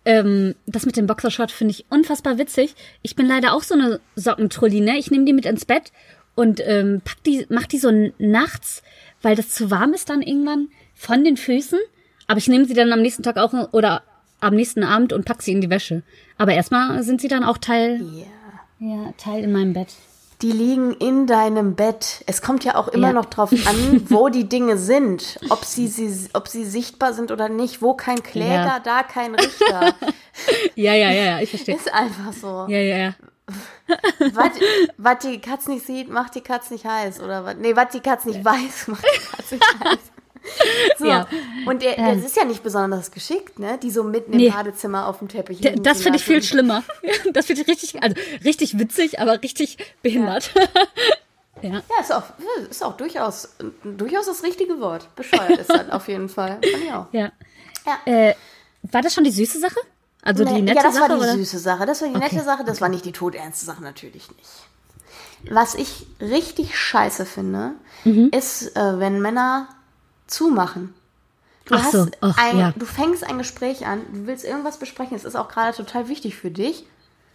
Ähm, 0.04 0.54
das 0.66 0.86
mit 0.86 0.96
dem 0.96 1.06
Boxershort 1.06 1.50
finde 1.50 1.72
ich 1.72 1.86
unfassbar 1.90 2.38
witzig. 2.38 2.74
Ich 3.02 3.14
bin 3.16 3.26
leider 3.26 3.54
auch 3.54 3.62
so 3.62 3.74
eine 3.74 4.00
Sockentrulli, 4.16 4.80
ne? 4.80 4.98
Ich 4.98 5.10
nehme 5.10 5.24
die 5.24 5.32
mit 5.32 5.46
ins 5.46 5.64
Bett 5.64 5.92
und 6.34 6.60
ähm, 6.64 7.00
pack 7.04 7.22
die, 7.24 7.46
mach 7.48 7.66
die 7.66 7.78
so 7.78 7.90
nachts, 8.18 8.82
weil 9.22 9.36
das 9.36 9.50
zu 9.50 9.70
warm 9.70 9.94
ist 9.94 10.10
dann 10.10 10.22
irgendwann 10.22 10.68
von 10.94 11.24
den 11.24 11.36
Füßen. 11.36 11.78
Aber 12.26 12.38
ich 12.38 12.48
nehme 12.48 12.64
sie 12.64 12.74
dann 12.74 12.92
am 12.92 13.02
nächsten 13.02 13.22
Tag 13.22 13.36
auch 13.36 13.52
oder 13.72 14.02
am 14.40 14.54
nächsten 14.54 14.82
Abend 14.82 15.12
und 15.12 15.24
pack 15.24 15.42
sie 15.42 15.52
in 15.52 15.60
die 15.60 15.70
Wäsche. 15.70 16.02
Aber 16.38 16.52
erstmal 16.54 17.02
sind 17.02 17.20
sie 17.20 17.28
dann 17.28 17.44
auch 17.44 17.58
Teil, 17.58 18.00
Ja. 18.00 18.26
ja, 18.88 19.12
Teil 19.18 19.44
in 19.44 19.52
meinem 19.52 19.72
Bett. 19.72 19.88
Die 20.42 20.52
liegen 20.52 20.92
in 20.94 21.26
deinem 21.26 21.74
Bett. 21.76 22.24
Es 22.26 22.42
kommt 22.42 22.64
ja 22.64 22.74
auch 22.74 22.88
immer 22.88 23.08
Ja. 23.08 23.12
noch 23.12 23.26
drauf 23.26 23.50
an, 23.66 24.06
wo 24.10 24.28
die 24.28 24.48
Dinge 24.48 24.76
sind. 24.76 25.38
Ob 25.50 25.64
sie, 25.64 25.86
sie, 25.88 26.28
ob 26.32 26.48
sie 26.48 26.64
sichtbar 26.64 27.12
sind 27.14 27.30
oder 27.30 27.48
nicht. 27.48 27.80
Wo 27.82 27.94
kein 27.94 28.22
Kläger, 28.22 28.52
Ja. 28.66 28.80
da 28.80 29.02
kein 29.02 29.34
Richter. 29.34 29.94
Ja, 30.74 30.94
ja, 30.94 31.10
ja, 31.10 31.22
ja, 31.24 31.40
ich 31.40 31.50
verstehe. 31.50 31.76
Ist 31.76 31.92
einfach 31.92 32.32
so. 32.32 32.64
Ja, 32.66 32.78
ja, 32.78 32.96
ja. 32.96 33.14
Was, 34.96 35.18
die 35.18 35.38
Katz 35.40 35.68
nicht 35.68 35.84
sieht, 35.86 36.08
macht 36.08 36.34
die 36.34 36.40
Katz 36.40 36.70
nicht 36.70 36.86
heiß. 36.86 37.20
Oder 37.20 37.44
was? 37.44 37.56
Nee, 37.56 37.76
was 37.76 37.90
die 37.92 38.00
Katz 38.00 38.24
nicht 38.24 38.42
weiß, 38.42 38.88
macht 38.88 39.04
die 39.04 39.18
Katz 39.36 39.50
nicht 39.52 39.64
heiß. 39.84 39.98
So. 40.98 41.06
Ja. 41.06 41.26
Und 41.66 41.82
der, 41.82 41.96
das 41.96 42.24
ist 42.24 42.36
ja 42.36 42.44
nicht 42.44 42.62
besonders 42.62 43.10
geschickt, 43.10 43.58
ne? 43.58 43.78
Die 43.82 43.90
so 43.90 44.02
mitten 44.04 44.32
Nee. 44.36 44.46
im 44.48 44.52
Badezimmer 44.52 45.06
auf 45.06 45.18
dem 45.20 45.28
Teppich 45.28 45.60
D- 45.60 45.76
Das 45.80 46.02
finde 46.02 46.18
ich 46.18 46.24
viel 46.24 46.42
schlimmer. 46.42 46.82
Das 47.32 47.46
finde 47.46 47.62
ich 47.62 47.68
richtig, 47.68 48.02
also 48.02 48.16
richtig 48.44 48.78
witzig, 48.78 49.20
aber 49.20 49.40
richtig 49.42 49.78
behindert. 50.02 50.50
Ja. 51.62 51.70
Ja, 51.74 52.00
ist 52.00 52.12
auch, 52.12 52.24
ist 52.68 52.82
auch 52.82 52.96
durchaus, 52.96 53.50
durchaus 53.84 54.26
das 54.26 54.42
richtige 54.42 54.80
Wort. 54.80 55.14
Bescheuert 55.14 55.58
ist 55.60 55.70
das 55.70 55.90
auf 55.90 56.08
jeden 56.08 56.28
Fall. 56.28 56.58
Fand 56.60 56.64
ich 56.84 56.92
auch. 56.92 57.06
ja. 57.12 57.30
Ja. 57.86 57.98
Äh, 58.04 58.34
war 58.90 59.00
das 59.00 59.14
schon 59.14 59.22
die 59.22 59.30
süße 59.30 59.60
Sache? 59.60 59.76
Also 60.22 60.44
die 60.44 60.54
Nee, 60.54 60.62
nette 60.62 60.78
ja, 60.78 60.82
das 60.82 60.94
Sache? 60.94 61.02
war 61.10 61.16
die 61.16 61.22
oder? 61.22 61.34
süße 61.34 61.60
Sache. 61.60 61.86
Das 61.86 62.02
war 62.02 62.08
die 62.08 62.18
nette 62.18 62.40
Sache, 62.40 62.64
das 62.64 62.80
war 62.80 62.88
nicht 62.88 63.04
die 63.04 63.12
todernste 63.12 63.64
Sache, 63.64 63.80
natürlich 63.82 64.28
nicht. 64.36 64.50
Was 65.50 65.76
ich 65.76 66.04
richtig 66.20 66.76
scheiße 66.76 67.26
finde, 67.26 67.72
Mhm. 68.04 68.30
ist, 68.36 68.74
äh, 68.76 68.98
wenn 68.98 69.20
Männer 69.20 69.68
zumachen. 70.32 70.94
Du, 71.66 71.74
Ach 71.76 71.84
hast 71.84 71.92
so, 71.92 72.06
ach, 72.20 72.36
ein, 72.38 72.58
ja. 72.58 72.72
du 72.76 72.84
fängst 72.86 73.22
ein 73.28 73.38
Gespräch 73.38 73.86
an, 73.86 74.00
du 74.12 74.26
willst 74.26 74.44
irgendwas 74.44 74.78
besprechen, 74.78 75.16
es 75.16 75.24
ist 75.24 75.36
auch 75.36 75.48
gerade 75.48 75.76
total 75.76 76.08
wichtig 76.08 76.34
für 76.34 76.50
dich, 76.50 76.84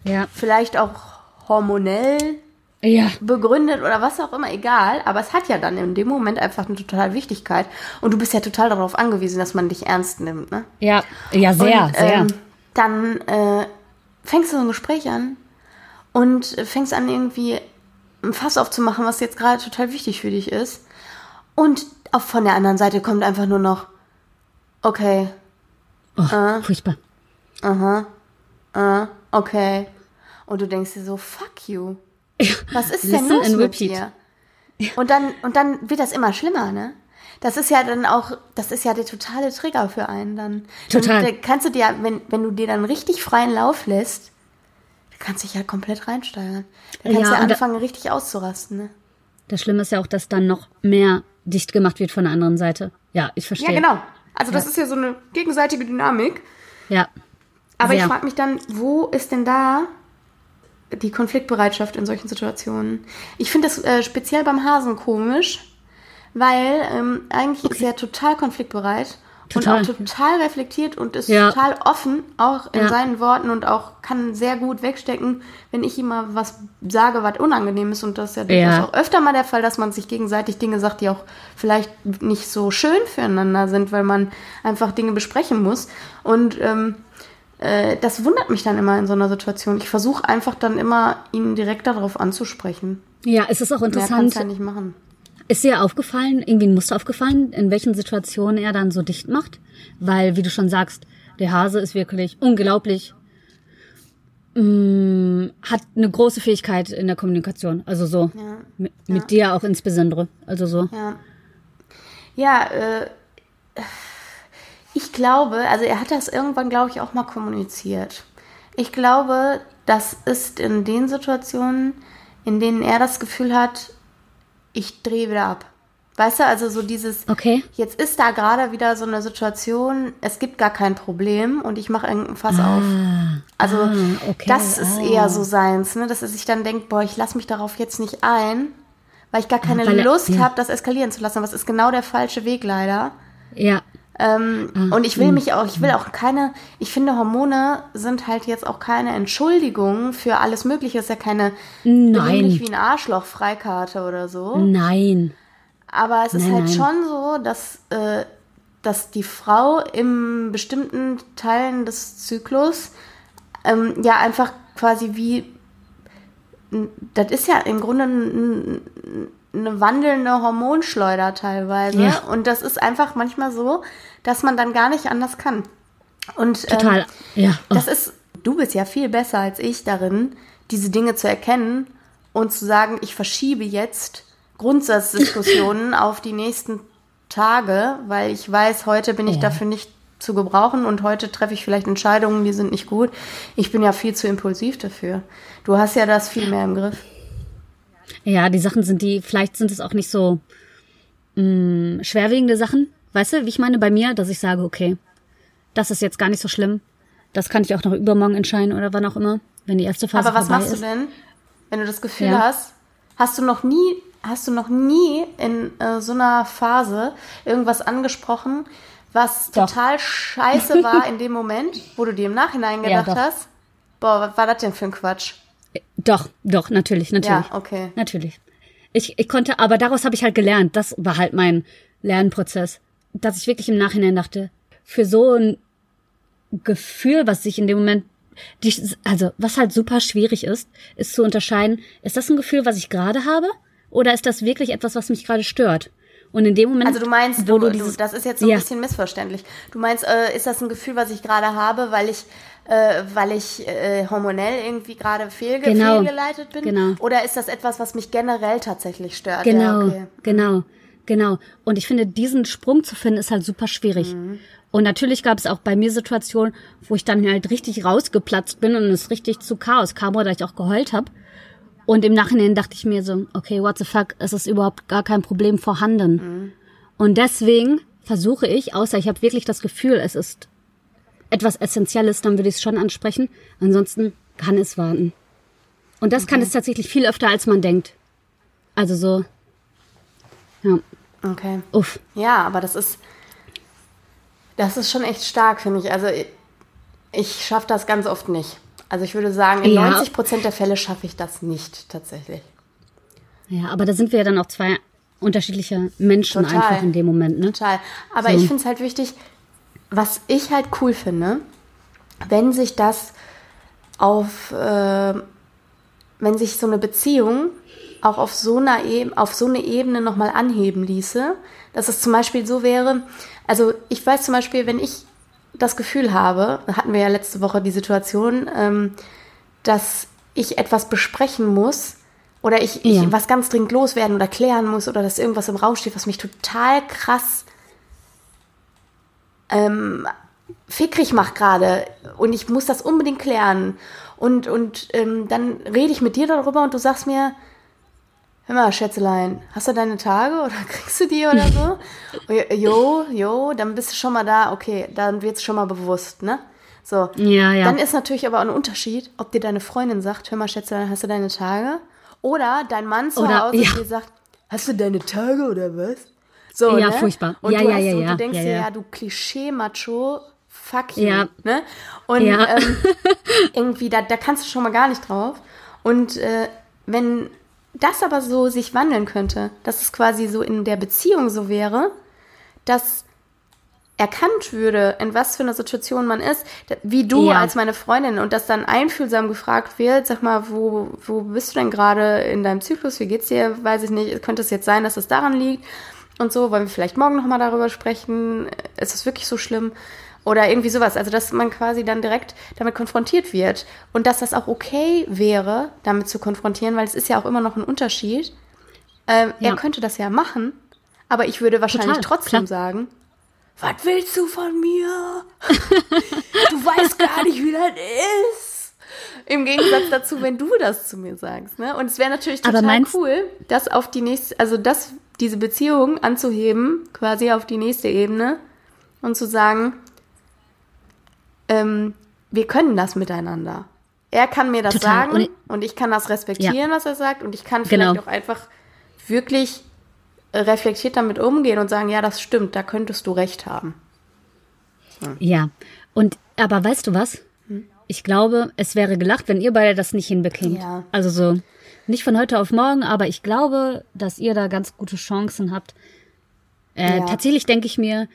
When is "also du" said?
246.88-247.06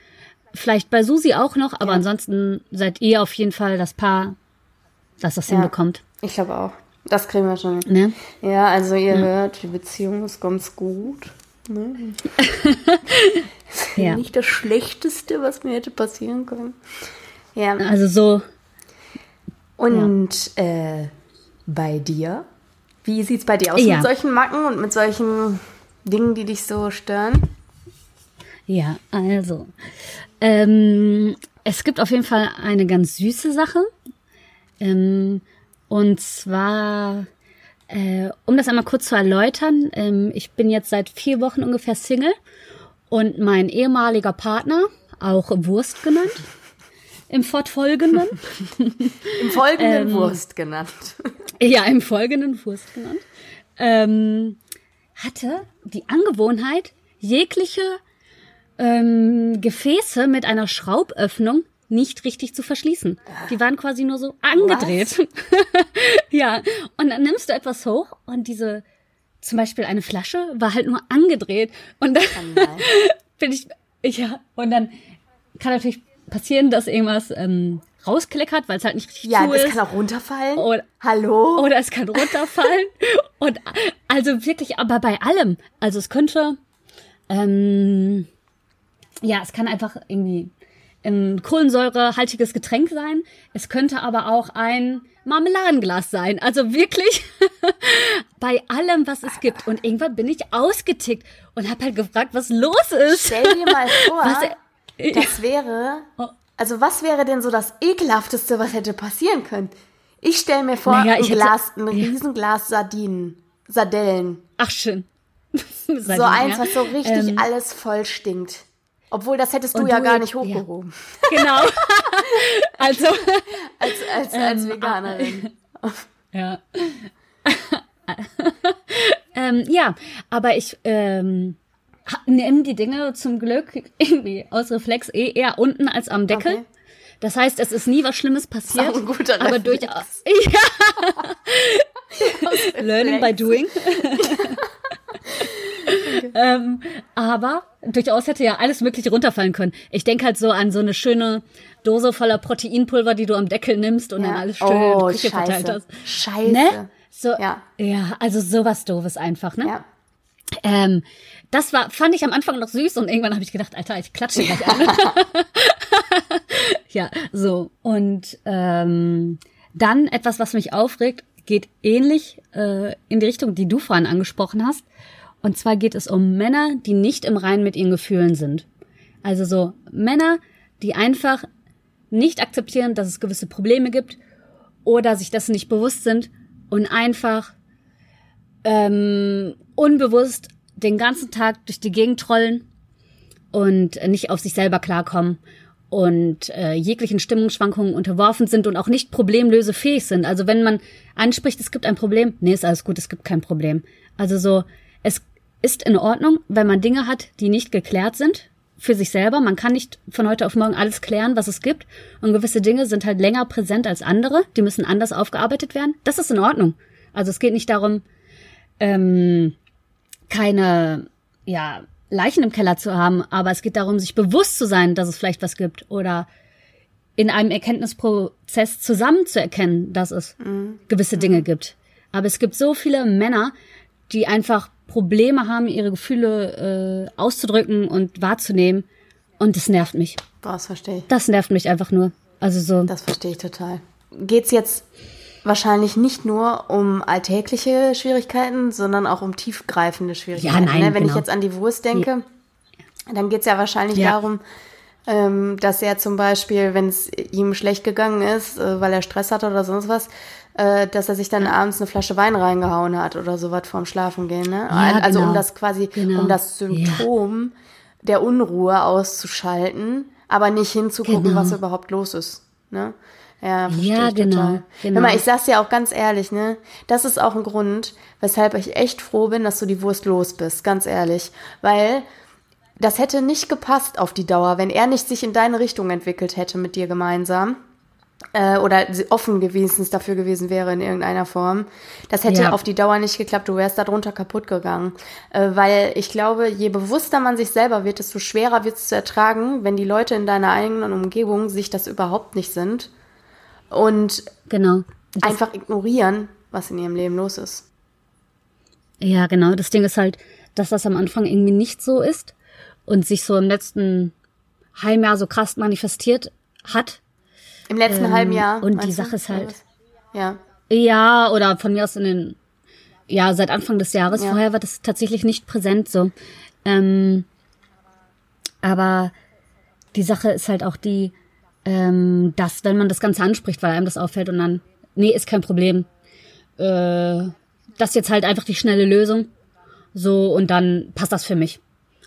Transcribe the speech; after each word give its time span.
vielleicht 0.54 0.90
bei 0.92 1.02
Susi 1.04 1.34
auch 1.34 1.56
noch, 1.56 1.74
aber 1.80 1.92
ansonsten 1.94 2.62
seid 2.72 3.02
ihr 3.02 3.22
auf 3.22 3.34
jeden 3.34 3.52
Fall 3.52 3.78
das 3.80 3.94
Paar, 3.94 4.36
das 5.20 5.36
das 5.36 5.50
Ja. 5.50 5.56
hinbekommt. 5.56 6.04
Ich 6.22 6.36
glaube 6.36 6.56
auch. 6.56 6.72
Das 7.06 7.28
kriegen 7.28 7.48
wir 7.48 7.58
schon. 7.58 7.80
Ne? 7.88 8.14
Ja, 8.42 8.68
also 8.68 8.96
ihr 8.96 9.18
hört, 9.18 9.62
die 9.64 9.68
Beziehung 9.68 10.24
ist 10.24 10.40
ganz 10.40 10.76
gut. 10.76 11.32
Ne? 11.68 11.96
Ja. 13.96 14.16
Nicht 14.16 14.36
das 14.36 14.46
Schlechteste, 14.46 15.42
was 15.42 15.64
mir 15.64 15.74
hätte 15.74 15.90
passieren 15.92 16.46
können. 16.46 16.74
Ja. 17.56 17.76
Also 17.78 18.08
so, 18.08 18.42
Und 19.84 20.52
äh, 20.56 21.08
bei 21.66 22.00
dir? 22.00 22.46
Wie 23.04 23.24
sieht's 23.24 23.46
bei 23.46 23.58
dir 23.58 23.74
aus 23.74 23.82
Ja. 23.82 23.96
mit 23.98 24.04
solchen 24.04 24.32
Macken 24.32 24.66
und 24.66 24.80
mit 24.80 24.94
solchen 24.94 25.60
Dingen, 26.06 26.36
die 26.36 26.46
dich 26.46 26.64
so 26.64 26.90
stören? 26.90 27.42
Ja, 28.66 28.98
also. 29.12 29.68
Ähm, 30.40 31.36
es 31.64 31.84
gibt 31.84 32.00
auf 32.00 32.12
jeden 32.12 32.24
Fall 32.24 32.50
eine 32.62 32.86
ganz 32.86 33.18
süße 33.18 33.52
Sache. 33.52 33.80
Ähm, 34.80 35.42
und 35.90 36.20
zwar, 36.22 37.26
äh, 37.88 38.30
um 38.46 38.58
das 38.58 38.68
einmal 38.68 38.86
kurz 38.86 39.06
zu 39.06 39.16
erläutern, 39.16 39.90
ähm, 39.94 40.32
ich 40.34 40.52
bin 40.52 40.70
jetzt 40.70 40.90
seit 40.90 41.10
vier 41.10 41.42
Wochen 41.42 41.64
ungefähr 41.64 41.96
Single 41.96 42.34
und 43.10 43.38
mein 43.38 43.70
ehemaliger 43.70 44.34
Partner, 44.34 44.86
auch 45.20 45.52
Wurst 45.52 46.04
genannt, 46.04 46.32
im 47.34 47.44
Fortfolgenden, 47.44 48.28
Im 48.78 49.52
Folgenden 49.52 50.08
Ähm, 50.10 50.14
Wurst 50.14 50.56
genannt. 50.56 51.16
ja, 51.60 51.84
im 51.86 52.00
Folgenden 52.00 52.64
Wurst 52.64 52.94
genannt, 52.94 53.20
ähm, 53.78 54.58
hatte 55.16 55.62
die 55.84 56.04
Angewohnheit, 56.08 56.94
jegliche 57.20 57.82
ähm, 58.78 59.62
Gefäße 59.62 60.28
mit 60.28 60.46
einer 60.46 60.68
Schrauböffnung 60.68 61.64
nicht 61.90 62.24
richtig 62.24 62.54
zu 62.54 62.62
verschließen. 62.62 63.20
Die 63.50 63.60
waren 63.60 63.78
quasi 63.78 64.04
nur 64.04 64.20
so 64.20 64.36
angedreht. 64.42 65.28
ja, 66.30 66.62
und 66.98 67.10
dann 67.10 67.24
nimmst 67.24 67.50
du 67.50 67.54
etwas 67.54 67.86
hoch 67.88 68.16
und 68.28 68.48
diese, 68.48 68.84
zum 69.42 69.58
Beispiel 69.58 69.86
eine 69.86 70.02
Flasche, 70.04 70.38
war 70.56 70.74
halt 70.76 70.86
nur 70.88 71.02
angedreht. 71.10 71.72
Und 72.00 72.14
dann 72.16 72.24
nein. 72.54 72.68
bin 73.40 73.52
ich, 73.52 73.68
ja, 74.04 74.40
und 74.56 74.70
dann 74.70 74.92
kann 75.60 75.74
natürlich 75.74 76.02
passieren, 76.34 76.70
dass 76.72 76.88
irgendwas 76.88 77.32
ähm, 77.32 77.82
rauskleckert, 78.08 78.68
weil 78.68 78.78
es 78.78 78.84
halt 78.86 78.96
nicht 78.96 79.10
richtig 79.10 79.30
Ja, 79.32 79.48
zu 79.48 79.54
es 79.54 79.64
ist. 79.66 79.70
kann 79.76 79.88
auch 79.88 79.94
runterfallen. 79.94 80.58
Oder- 80.58 80.84
Hallo? 81.00 81.60
Oder 81.62 81.78
es 81.78 81.90
kann 81.92 82.10
runterfallen. 82.10 82.86
und 83.40 83.60
also 84.08 84.46
wirklich, 84.46 84.80
aber 84.80 85.00
bei 85.00 85.20
allem. 85.22 85.58
Also 85.80 86.00
es 86.00 86.10
könnte, 86.10 86.58
ähm, 87.30 88.28
ja, 89.22 89.40
es 89.42 89.54
kann 89.54 89.68
einfach 89.68 89.96
irgendwie 90.08 90.50
ein 91.06 91.42
kohlensäurehaltiges 91.44 92.54
Getränk 92.54 92.90
sein. 92.90 93.24
Es 93.54 93.70
könnte 93.70 94.02
aber 94.02 94.28
auch 94.30 94.50
ein 94.50 95.02
Marmeladenglas 95.26 96.10
sein. 96.12 96.40
Also 96.42 96.74
wirklich 96.74 97.24
bei 98.40 98.62
allem, 98.70 99.06
was 99.08 99.24
es 99.24 99.40
gibt. 99.40 99.68
Und 99.68 99.84
irgendwann 99.86 100.16
bin 100.16 100.28
ich 100.28 100.40
ausgetickt 100.52 101.26
und 101.56 101.70
habe 101.70 101.84
halt 101.86 101.96
gefragt, 101.96 102.30
was 102.34 102.50
los 102.50 102.92
ist. 102.92 103.28
Stell 103.28 103.44
dir 103.44 103.66
mal 103.72 103.88
vor, 104.08 104.18
Was- 104.24 104.50
das 104.98 105.42
wäre, 105.42 106.02
also 106.58 106.80
was 106.82 107.04
wäre 107.04 107.26
denn 107.26 107.42
so 107.42 107.50
das 107.50 107.74
ekelhafteste, 107.82 108.60
was 108.60 108.74
hätte 108.74 108.94
passieren 108.94 109.44
können? 109.44 109.70
Ich 110.22 110.38
stell 110.38 110.64
mir 110.64 110.78
vor, 110.78 110.94
Naja, 110.94 111.16
ein 111.16 111.24
Glas, 111.24 111.72
ein 111.76 111.88
ja. 111.88 111.94
Riesenglas 111.94 112.68
Sardinen, 112.70 113.44
Sardellen. 113.68 114.42
Ach 114.58 114.70
schön. 114.70 115.06
So 115.88 116.24
eins, 116.24 116.58
was 116.58 116.74
so 116.74 116.82
richtig 116.82 117.28
Ähm, 117.30 117.38
alles 117.38 117.74
voll 117.74 118.06
stinkt. 118.06 118.66
Obwohl, 119.12 119.38
das 119.38 119.54
hättest 119.54 119.78
du 119.78 119.86
ja 119.86 119.98
du- 119.98 120.04
gar 120.04 120.18
nicht 120.18 120.34
ja. 120.34 120.40
hochgehoben. 120.40 120.92
Genau. 121.30 121.60
also 122.80 123.08
Als, 123.78 123.94
als, 124.16 124.34
als 124.34 124.64
Ähm, 124.64 124.70
Veganerin. 124.70 125.52
Ja. 126.32 126.60
ähm, 129.36 129.64
ja, 129.68 129.96
aber 130.30 130.56
ich 130.58 130.78
ähm, 130.84 131.58
ha- 132.12 132.22
nehme 132.26 132.64
die 132.64 132.76
Dinge 132.76 133.14
zum 133.14 133.40
Glück 133.40 133.72
irgendwie 133.98 134.46
aus 134.50 134.72
Reflex 134.72 135.10
eh 135.14 135.32
eher 135.32 135.58
unten 135.60 135.88
als 135.88 136.10
am 136.10 136.28
Deckel. 136.28 136.54
Okay. 136.54 136.66
Das 137.20 137.36
heißt, 137.38 137.60
es 137.60 137.72
ist 137.72 137.88
nie 137.88 138.04
was 138.04 138.16
Schlimmes 138.16 138.48
passiert. 138.48 138.90
auch 138.90 138.98
ein 138.98 139.06
guter 139.06 139.36
aber 139.42 139.56
Reflex. 139.56 139.80
durchaus. 139.82 140.24
Ja. 142.76 142.82
Learning 142.84 143.20
by 143.20 143.34
doing. 143.34 143.66
ähm, 146.36 146.82
aber 147.16 147.64
durchaus 147.82 148.28
hätte 148.28 148.44
ja 148.44 148.58
alles 148.60 148.82
Mögliche 148.82 149.10
runterfallen 149.10 149.54
können. 149.54 149.72
Ich 149.90 150.04
denke 150.04 150.26
halt 150.26 150.38
so 150.38 150.52
an 150.52 150.72
so 150.72 150.80
eine 150.80 150.94
schöne 150.94 151.42
Dose 151.84 152.14
voller 152.14 152.38
Proteinpulver, 152.38 153.16
die 153.16 153.26
du 153.26 153.36
am 153.36 153.50
Deckel 153.50 153.78
nimmst 153.78 154.14
und 154.14 154.24
dann 154.24 154.36
Ja. 154.36 154.40
alles 154.42 154.58
schön 154.58 154.68
in 154.68 154.74
die 154.80 154.96
Oh, 154.96 155.08
Küche 155.08 155.30
verteilt 155.32 155.68
scheiße. 155.68 155.74
hast. 155.74 155.88
Scheiße. 156.06 156.52
Ne? 156.52 156.90
So, 157.10 157.30
Ja. 157.40 157.62
ja. 157.78 158.16
also 158.20 158.40
sowas 158.42 158.86
doofes 158.86 159.18
einfach, 159.18 159.58
ne? 159.58 159.66
Ja. 159.68 159.86
Ähm, 160.64 161.04
das 161.54 161.72
war, 161.72 161.90
fand 161.92 162.16
ich 162.16 162.24
am 162.24 162.32
Anfang 162.32 162.60
noch 162.60 162.68
süß 162.68 162.98
und 162.98 163.10
irgendwann 163.10 163.34
habe 163.34 163.44
ich 163.44 163.52
gedacht, 163.52 163.76
Alter, 163.76 164.00
ich 164.00 164.12
klatsche 164.12 164.44
gleich 164.44 164.68
an. 164.68 164.80
ja, 166.90 167.12
so. 167.32 167.70
Und 167.84 168.40
ähm, 168.46 169.38
dann 169.74 170.08
etwas, 170.08 170.40
was 170.40 170.54
mich 170.54 170.74
aufregt, 170.74 171.24
geht 171.46 171.70
ähnlich 171.84 172.42
äh, 172.54 172.96
in 173.08 173.20
die 173.20 173.28
Richtung, 173.28 173.54
die 173.54 173.68
du 173.68 173.78
vorhin 173.78 174.08
angesprochen 174.08 174.66
hast. 174.66 174.84
Und 175.44 175.58
zwar 175.58 175.76
geht 175.76 175.94
es 175.94 176.08
um 176.08 176.38
Männer, 176.38 176.76
die 176.86 176.94
nicht 176.94 177.24
im 177.24 177.38
Reinen 177.38 177.64
mit 177.64 177.76
ihren 177.76 177.92
Gefühlen 177.92 178.34
sind. 178.34 178.66
Also 179.22 179.46
so 179.46 179.74
Männer, 179.92 180.40
die 180.82 180.96
einfach 180.96 181.44
nicht 182.10 182.42
akzeptieren, 182.42 182.96
dass 182.96 183.08
es 183.08 183.20
gewisse 183.20 183.46
Probleme 183.46 183.92
gibt 183.92 184.18
oder 184.84 185.16
sich 185.16 185.30
dessen 185.30 185.52
nicht 185.52 185.70
bewusst 185.70 186.04
sind 186.04 186.32
und 186.70 186.88
einfach 186.88 187.54
ähm, 188.64 189.56
unbewusst 189.76 190.48
den 190.76 190.98
ganzen 190.98 191.32
Tag 191.32 191.66
durch 191.66 191.80
die 191.80 191.92
Gegend 191.92 192.20
trollen 192.20 192.66
und 193.52 194.00
nicht 194.08 194.30
auf 194.30 194.40
sich 194.40 194.54
selber 194.54 194.80
klarkommen 194.80 195.38
und 195.90 196.50
äh, 196.50 196.74
jeglichen 196.74 197.20
Stimmungsschwankungen 197.20 197.94
unterworfen 197.94 198.48
sind 198.48 198.66
und 198.66 198.78
auch 198.78 198.88
nicht 198.88 199.12
problemlösefähig 199.12 200.06
sind. 200.06 200.26
Also 200.26 200.48
wenn 200.48 200.64
man 200.64 200.80
anspricht, 201.14 201.60
es 201.60 201.70
gibt 201.70 201.86
ein 201.86 201.94
Problem, 201.94 202.34
nee, 202.40 202.54
ist 202.54 202.66
alles 202.66 202.84
gut, 202.84 202.98
es 202.98 203.10
gibt 203.10 203.24
kein 203.24 203.42
Problem. 203.42 203.84
Also 204.18 204.40
so, 204.40 204.64
es 205.04 205.22
ist 205.62 205.84
in 205.84 205.96
Ordnung, 205.96 206.40
wenn 206.48 206.66
man 206.66 206.82
Dinge 206.82 207.06
hat, 207.06 207.28
die 207.40 207.50
nicht 207.50 207.72
geklärt 207.72 208.16
sind 208.16 208.50
für 208.80 208.96
sich 208.96 209.12
selber. 209.12 209.40
Man 209.40 209.56
kann 209.56 209.74
nicht 209.74 210.00
von 210.10 210.28
heute 210.28 210.48
auf 210.48 210.56
morgen 210.56 210.74
alles 210.74 211.02
klären, 211.02 211.36
was 211.36 211.48
es 211.48 211.62
gibt. 211.62 211.86
Und 212.22 212.34
gewisse 212.34 212.60
Dinge 212.60 212.88
sind 212.88 213.06
halt 213.06 213.22
länger 213.22 213.46
präsent 213.46 213.86
als 213.86 214.02
andere. 214.02 214.44
Die 214.58 214.64
müssen 214.64 214.86
anders 214.86 215.14
aufgearbeitet 215.14 215.76
werden. 215.76 215.94
Das 216.04 216.18
ist 216.18 216.32
in 216.32 216.40
Ordnung. 216.40 216.74
Also 217.14 217.30
es 217.30 217.40
geht 217.40 217.54
nicht 217.54 217.70
darum, 217.70 218.02
ähm, 218.80 219.54
keine 220.34 221.06
ja, 221.46 221.84
Leichen 222.10 222.44
im 222.44 222.52
Keller 222.52 222.76
zu 222.76 222.96
haben, 222.96 223.24
aber 223.30 223.52
es 223.52 223.62
geht 223.62 223.76
darum, 223.76 224.00
sich 224.00 224.16
bewusst 224.16 224.58
zu 224.58 224.66
sein, 224.66 224.96
dass 224.96 225.08
es 225.08 225.18
vielleicht 225.18 225.42
was 225.44 225.56
gibt 225.56 225.86
oder 225.90 226.28
in 227.16 227.30
einem 227.30 227.52
Erkenntnisprozess 227.52 228.80
zusammen 228.80 229.28
zu 229.28 229.40
erkennen, 229.40 229.94
dass 229.94 230.10
es 230.10 230.36
gewisse 230.88 231.18
Dinge 231.18 231.44
gibt. 231.44 231.76
Aber 232.12 232.26
es 232.26 232.40
gibt 232.40 232.56
so 232.56 232.74
viele 232.74 233.06
Männer, 233.06 233.52
die 234.12 234.26
einfach 234.26 234.70
Probleme 234.88 235.48
haben, 235.48 235.68
ihre 235.68 235.92
Gefühle 235.92 237.10
äh, 237.16 237.20
auszudrücken 237.20 237.88
und 237.88 238.22
wahrzunehmen. 238.22 238.84
Und 239.38 239.56
das 239.56 239.70
nervt 239.70 239.94
mich. 239.94 240.16
Boah, 240.42 240.54
das 240.54 240.66
verstehe 240.66 241.00
ich. 241.00 241.04
Das 241.08 241.28
nervt 241.28 241.52
mich 241.52 241.70
einfach 241.70 241.92
nur. 241.92 242.12
Also 242.40 242.60
so. 242.60 242.84
Das 242.84 243.02
verstehe 243.02 243.32
ich 243.32 243.38
total. 243.38 243.82
Geht's 244.12 244.52
jetzt 244.52 244.84
wahrscheinlich 245.44 245.98
nicht 245.98 246.26
nur 246.26 246.66
um 246.70 247.04
alltägliche 247.06 247.94
Schwierigkeiten, 247.96 248.72
sondern 248.72 249.08
auch 249.08 249.22
um 249.22 249.36
tiefgreifende 249.36 250.16
Schwierigkeiten. 250.16 250.56
Ja, 250.56 250.62
nein, 250.62 250.80
ne? 250.82 250.94
Wenn 250.94 251.04
ich 251.04 251.10
genau. 251.10 251.18
jetzt 251.20 251.30
an 251.30 251.42
die 251.42 251.54
Wurst 251.56 251.86
denke, 251.86 252.22
dann 253.14 253.30
geht's 253.30 253.46
ja 253.46 253.58
wahrscheinlich 253.58 253.98
Ja. 253.98 254.12
darum, 254.12 254.40
ähm, 255.06 255.58
dass 255.60 255.82
er 255.82 255.98
zum 255.98 256.16
Beispiel, 256.16 256.74
wenn 256.74 256.88
es 256.88 257.10
ihm 257.32 257.54
schlecht 257.54 257.84
gegangen 257.84 258.22
ist, 258.22 258.58
äh, 258.58 258.80
weil 258.80 258.94
er 258.94 259.02
Stress 259.02 259.32
hatte 259.32 259.48
oder 259.48 259.66
sonst 259.66 259.90
was, 259.90 260.08
äh, 260.54 260.88
dass 260.88 261.10
er 261.10 261.16
sich 261.16 261.28
dann 261.28 261.46
abends 261.46 261.82
eine 261.82 261.88
Flasche 261.88 262.16
Wein 262.16 262.36
reingehauen 262.36 262.98
hat 262.98 263.16
oder 263.18 263.38
sowas 263.38 263.64
vorm 263.68 263.86
Schlafengehen. 263.86 264.50
Ne? 264.50 264.68
Ja, 264.70 265.00
also 265.02 265.20
um 265.20 265.26
genau. 265.26 265.36
das 265.36 265.56
quasi, 265.56 265.88
Genau. 265.88 266.22
um 266.22 266.28
das 266.30 266.58
Symptom 266.58 267.52
der 268.02 268.22
Unruhe 268.24 268.82
auszuschalten, 268.84 270.06
aber 270.30 270.50
nicht 270.52 270.72
hinzugucken, 270.72 271.24
Genau. 271.24 271.42
was 271.42 271.52
überhaupt 271.52 271.92
los 271.92 272.14
ist. 272.14 272.44
Ne? 272.70 272.94
Ja, 273.44 273.68
verstehe 273.70 273.94
Ja, 273.94 274.08
ich 274.08 274.16
genau, 274.16 274.36
total. 274.38 274.64
genau. 274.82 274.96
Hör 274.96 275.02
mal, 275.02 275.16
ich 275.16 275.24
sag's 275.24 275.44
dir 275.46 275.60
auch 275.60 275.68
ganz 275.68 275.92
ehrlich, 275.92 276.32
ne? 276.32 276.56
Das 276.88 277.04
ist 277.04 277.22
auch 277.22 277.36
ein 277.36 277.44
Grund, 277.44 277.94
weshalb 278.22 278.54
ich 278.54 278.76
echt 278.78 279.02
froh 279.02 279.28
bin, 279.28 279.44
dass 279.44 279.60
du 279.60 279.66
die 279.66 279.82
Wurst 279.82 280.06
los 280.06 280.34
bist, 280.36 280.64
ganz 280.64 280.86
ehrlich. 280.86 281.32
Weil 281.62 282.04
das 282.80 283.00
hätte 283.00 283.22
nicht 283.22 283.50
gepasst 283.50 284.00
auf 284.00 284.14
die 284.14 284.26
Dauer, 284.26 284.58
wenn 284.58 284.70
er 284.70 284.88
nicht 284.88 285.08
sich 285.10 285.24
in 285.24 285.34
deine 285.34 285.60
Richtung 285.60 285.90
entwickelt 285.90 286.38
hätte 286.38 286.58
mit 286.58 286.76
dir 286.78 286.88
gemeinsam. 286.88 287.58
Äh, 288.32 288.58
oder 288.60 288.88
offen 289.10 289.42
gewesen 289.42 289.86
dafür 289.92 290.16
gewesen 290.16 290.50
wäre 290.50 290.72
in 290.72 290.80
irgendeiner 290.80 291.26
Form. 291.26 291.66
Das 292.10 292.24
hätte 292.24 292.44
Ja. 292.44 292.52
auf 292.54 292.64
die 292.64 292.74
Dauer 292.74 292.98
nicht 293.00 293.18
geklappt, 293.18 293.50
du 293.50 293.58
wärst 293.58 293.78
darunter 293.78 294.14
kaputt 294.14 294.48
gegangen. 294.48 294.94
Äh, 295.32 295.50
weil 295.56 295.92
ich 295.96 296.10
glaube, 296.10 296.48
je 296.48 296.70
bewusster 296.70 297.20
man 297.20 297.36
sich 297.36 297.50
selber 297.50 297.84
wird, 297.84 298.00
desto 298.00 298.20
schwerer 298.20 298.64
wird 298.64 298.78
es 298.78 298.88
zu 298.88 298.96
ertragen, 298.96 299.66
wenn 299.66 299.76
die 299.76 299.84
Leute 299.84 300.16
in 300.16 300.26
deiner 300.26 300.52
eigenen 300.52 300.94
Umgebung 300.94 301.50
sich 301.50 301.70
das 301.70 301.88
überhaupt 301.88 302.36
nicht 302.36 302.54
sind 302.54 302.90
und 303.76 304.24
Genau. 304.50 304.84
Das, 305.14 305.24
einfach 305.24 305.54
ignorieren, 305.54 306.28
was 306.52 306.72
in 306.72 306.78
ihrem 306.78 306.96
Leben 306.96 307.16
los 307.16 307.38
ist. 307.38 307.70
Ja, 309.00 309.28
genau. 309.28 309.56
Das 309.56 309.70
Ding 309.70 309.84
ist 309.84 309.98
halt, 309.98 310.18
dass 310.56 310.70
das 310.70 310.86
am 310.86 310.96
Anfang 310.98 311.26
irgendwie 311.26 311.52
nicht 311.52 311.82
so 311.82 312.02
ist 312.02 312.34
und 312.86 313.06
sich 313.06 313.24
so 313.24 313.36
im 313.38 313.46
letzten 313.46 314.14
halben 314.76 315.04
Jahr 315.04 315.18
so 315.18 315.28
krass 315.28 315.58
manifestiert 315.58 316.32
hat. 316.64 317.00
Im 317.70 317.78
letzten 317.78 318.12
halben 318.12 318.32
Jahr. 318.32 318.58
Ähm, 318.58 318.64
und 318.64 318.84
die 318.84 318.88
du? 318.88 318.94
Sache 318.94 319.16
ist 319.16 319.30
halt- 319.30 319.56
Ja. 320.14 320.38
Ja, 320.70 321.30
oder 321.32 321.58
von 321.58 321.74
mir 321.74 321.84
aus 321.84 321.96
in 321.96 322.04
den, 322.04 322.36
ja, 323.08 323.34
seit 323.34 323.50
Anfang 323.52 323.78
des 323.78 323.94
Jahres. 323.94 324.24
Ja. 324.24 324.30
Vorher 324.30 324.54
war 324.54 324.60
das 324.60 324.82
tatsächlich 324.82 325.24
nicht 325.24 325.46
präsent 325.46 325.90
so. 325.90 326.12
Ähm, 326.66 327.26
aber 328.62 329.12
die 329.96 330.04
Sache 330.04 330.32
ist 330.32 330.50
halt 330.50 330.64
auch 330.64 330.78
die, 330.78 331.12
ähm, 331.66 332.34
dass 332.36 332.64
wenn 332.64 332.78
man 332.78 332.90
das 332.90 333.00
Ganze 333.00 333.24
anspricht, 333.24 333.62
weil 333.64 333.72
einem 333.72 333.86
das 333.86 333.98
auffällt 333.98 334.30
und 334.30 334.38
dann, 334.38 334.62
nee, 334.96 335.12
ist 335.14 335.28
kein 335.28 335.42
Problem. 335.42 335.86
Äh, 336.58 337.30
das 337.78 337.90
ist 337.90 337.96
jetzt 337.96 338.10
halt 338.10 338.26
einfach 338.26 338.44
die 338.44 338.56
schnelle 338.56 338.86
Lösung. 338.86 339.26
So, 339.94 340.34
und 340.34 340.48
dann 340.48 340.92
passt 340.96 341.12
das 341.12 341.24
für 341.26 341.36
mich. 341.36 341.60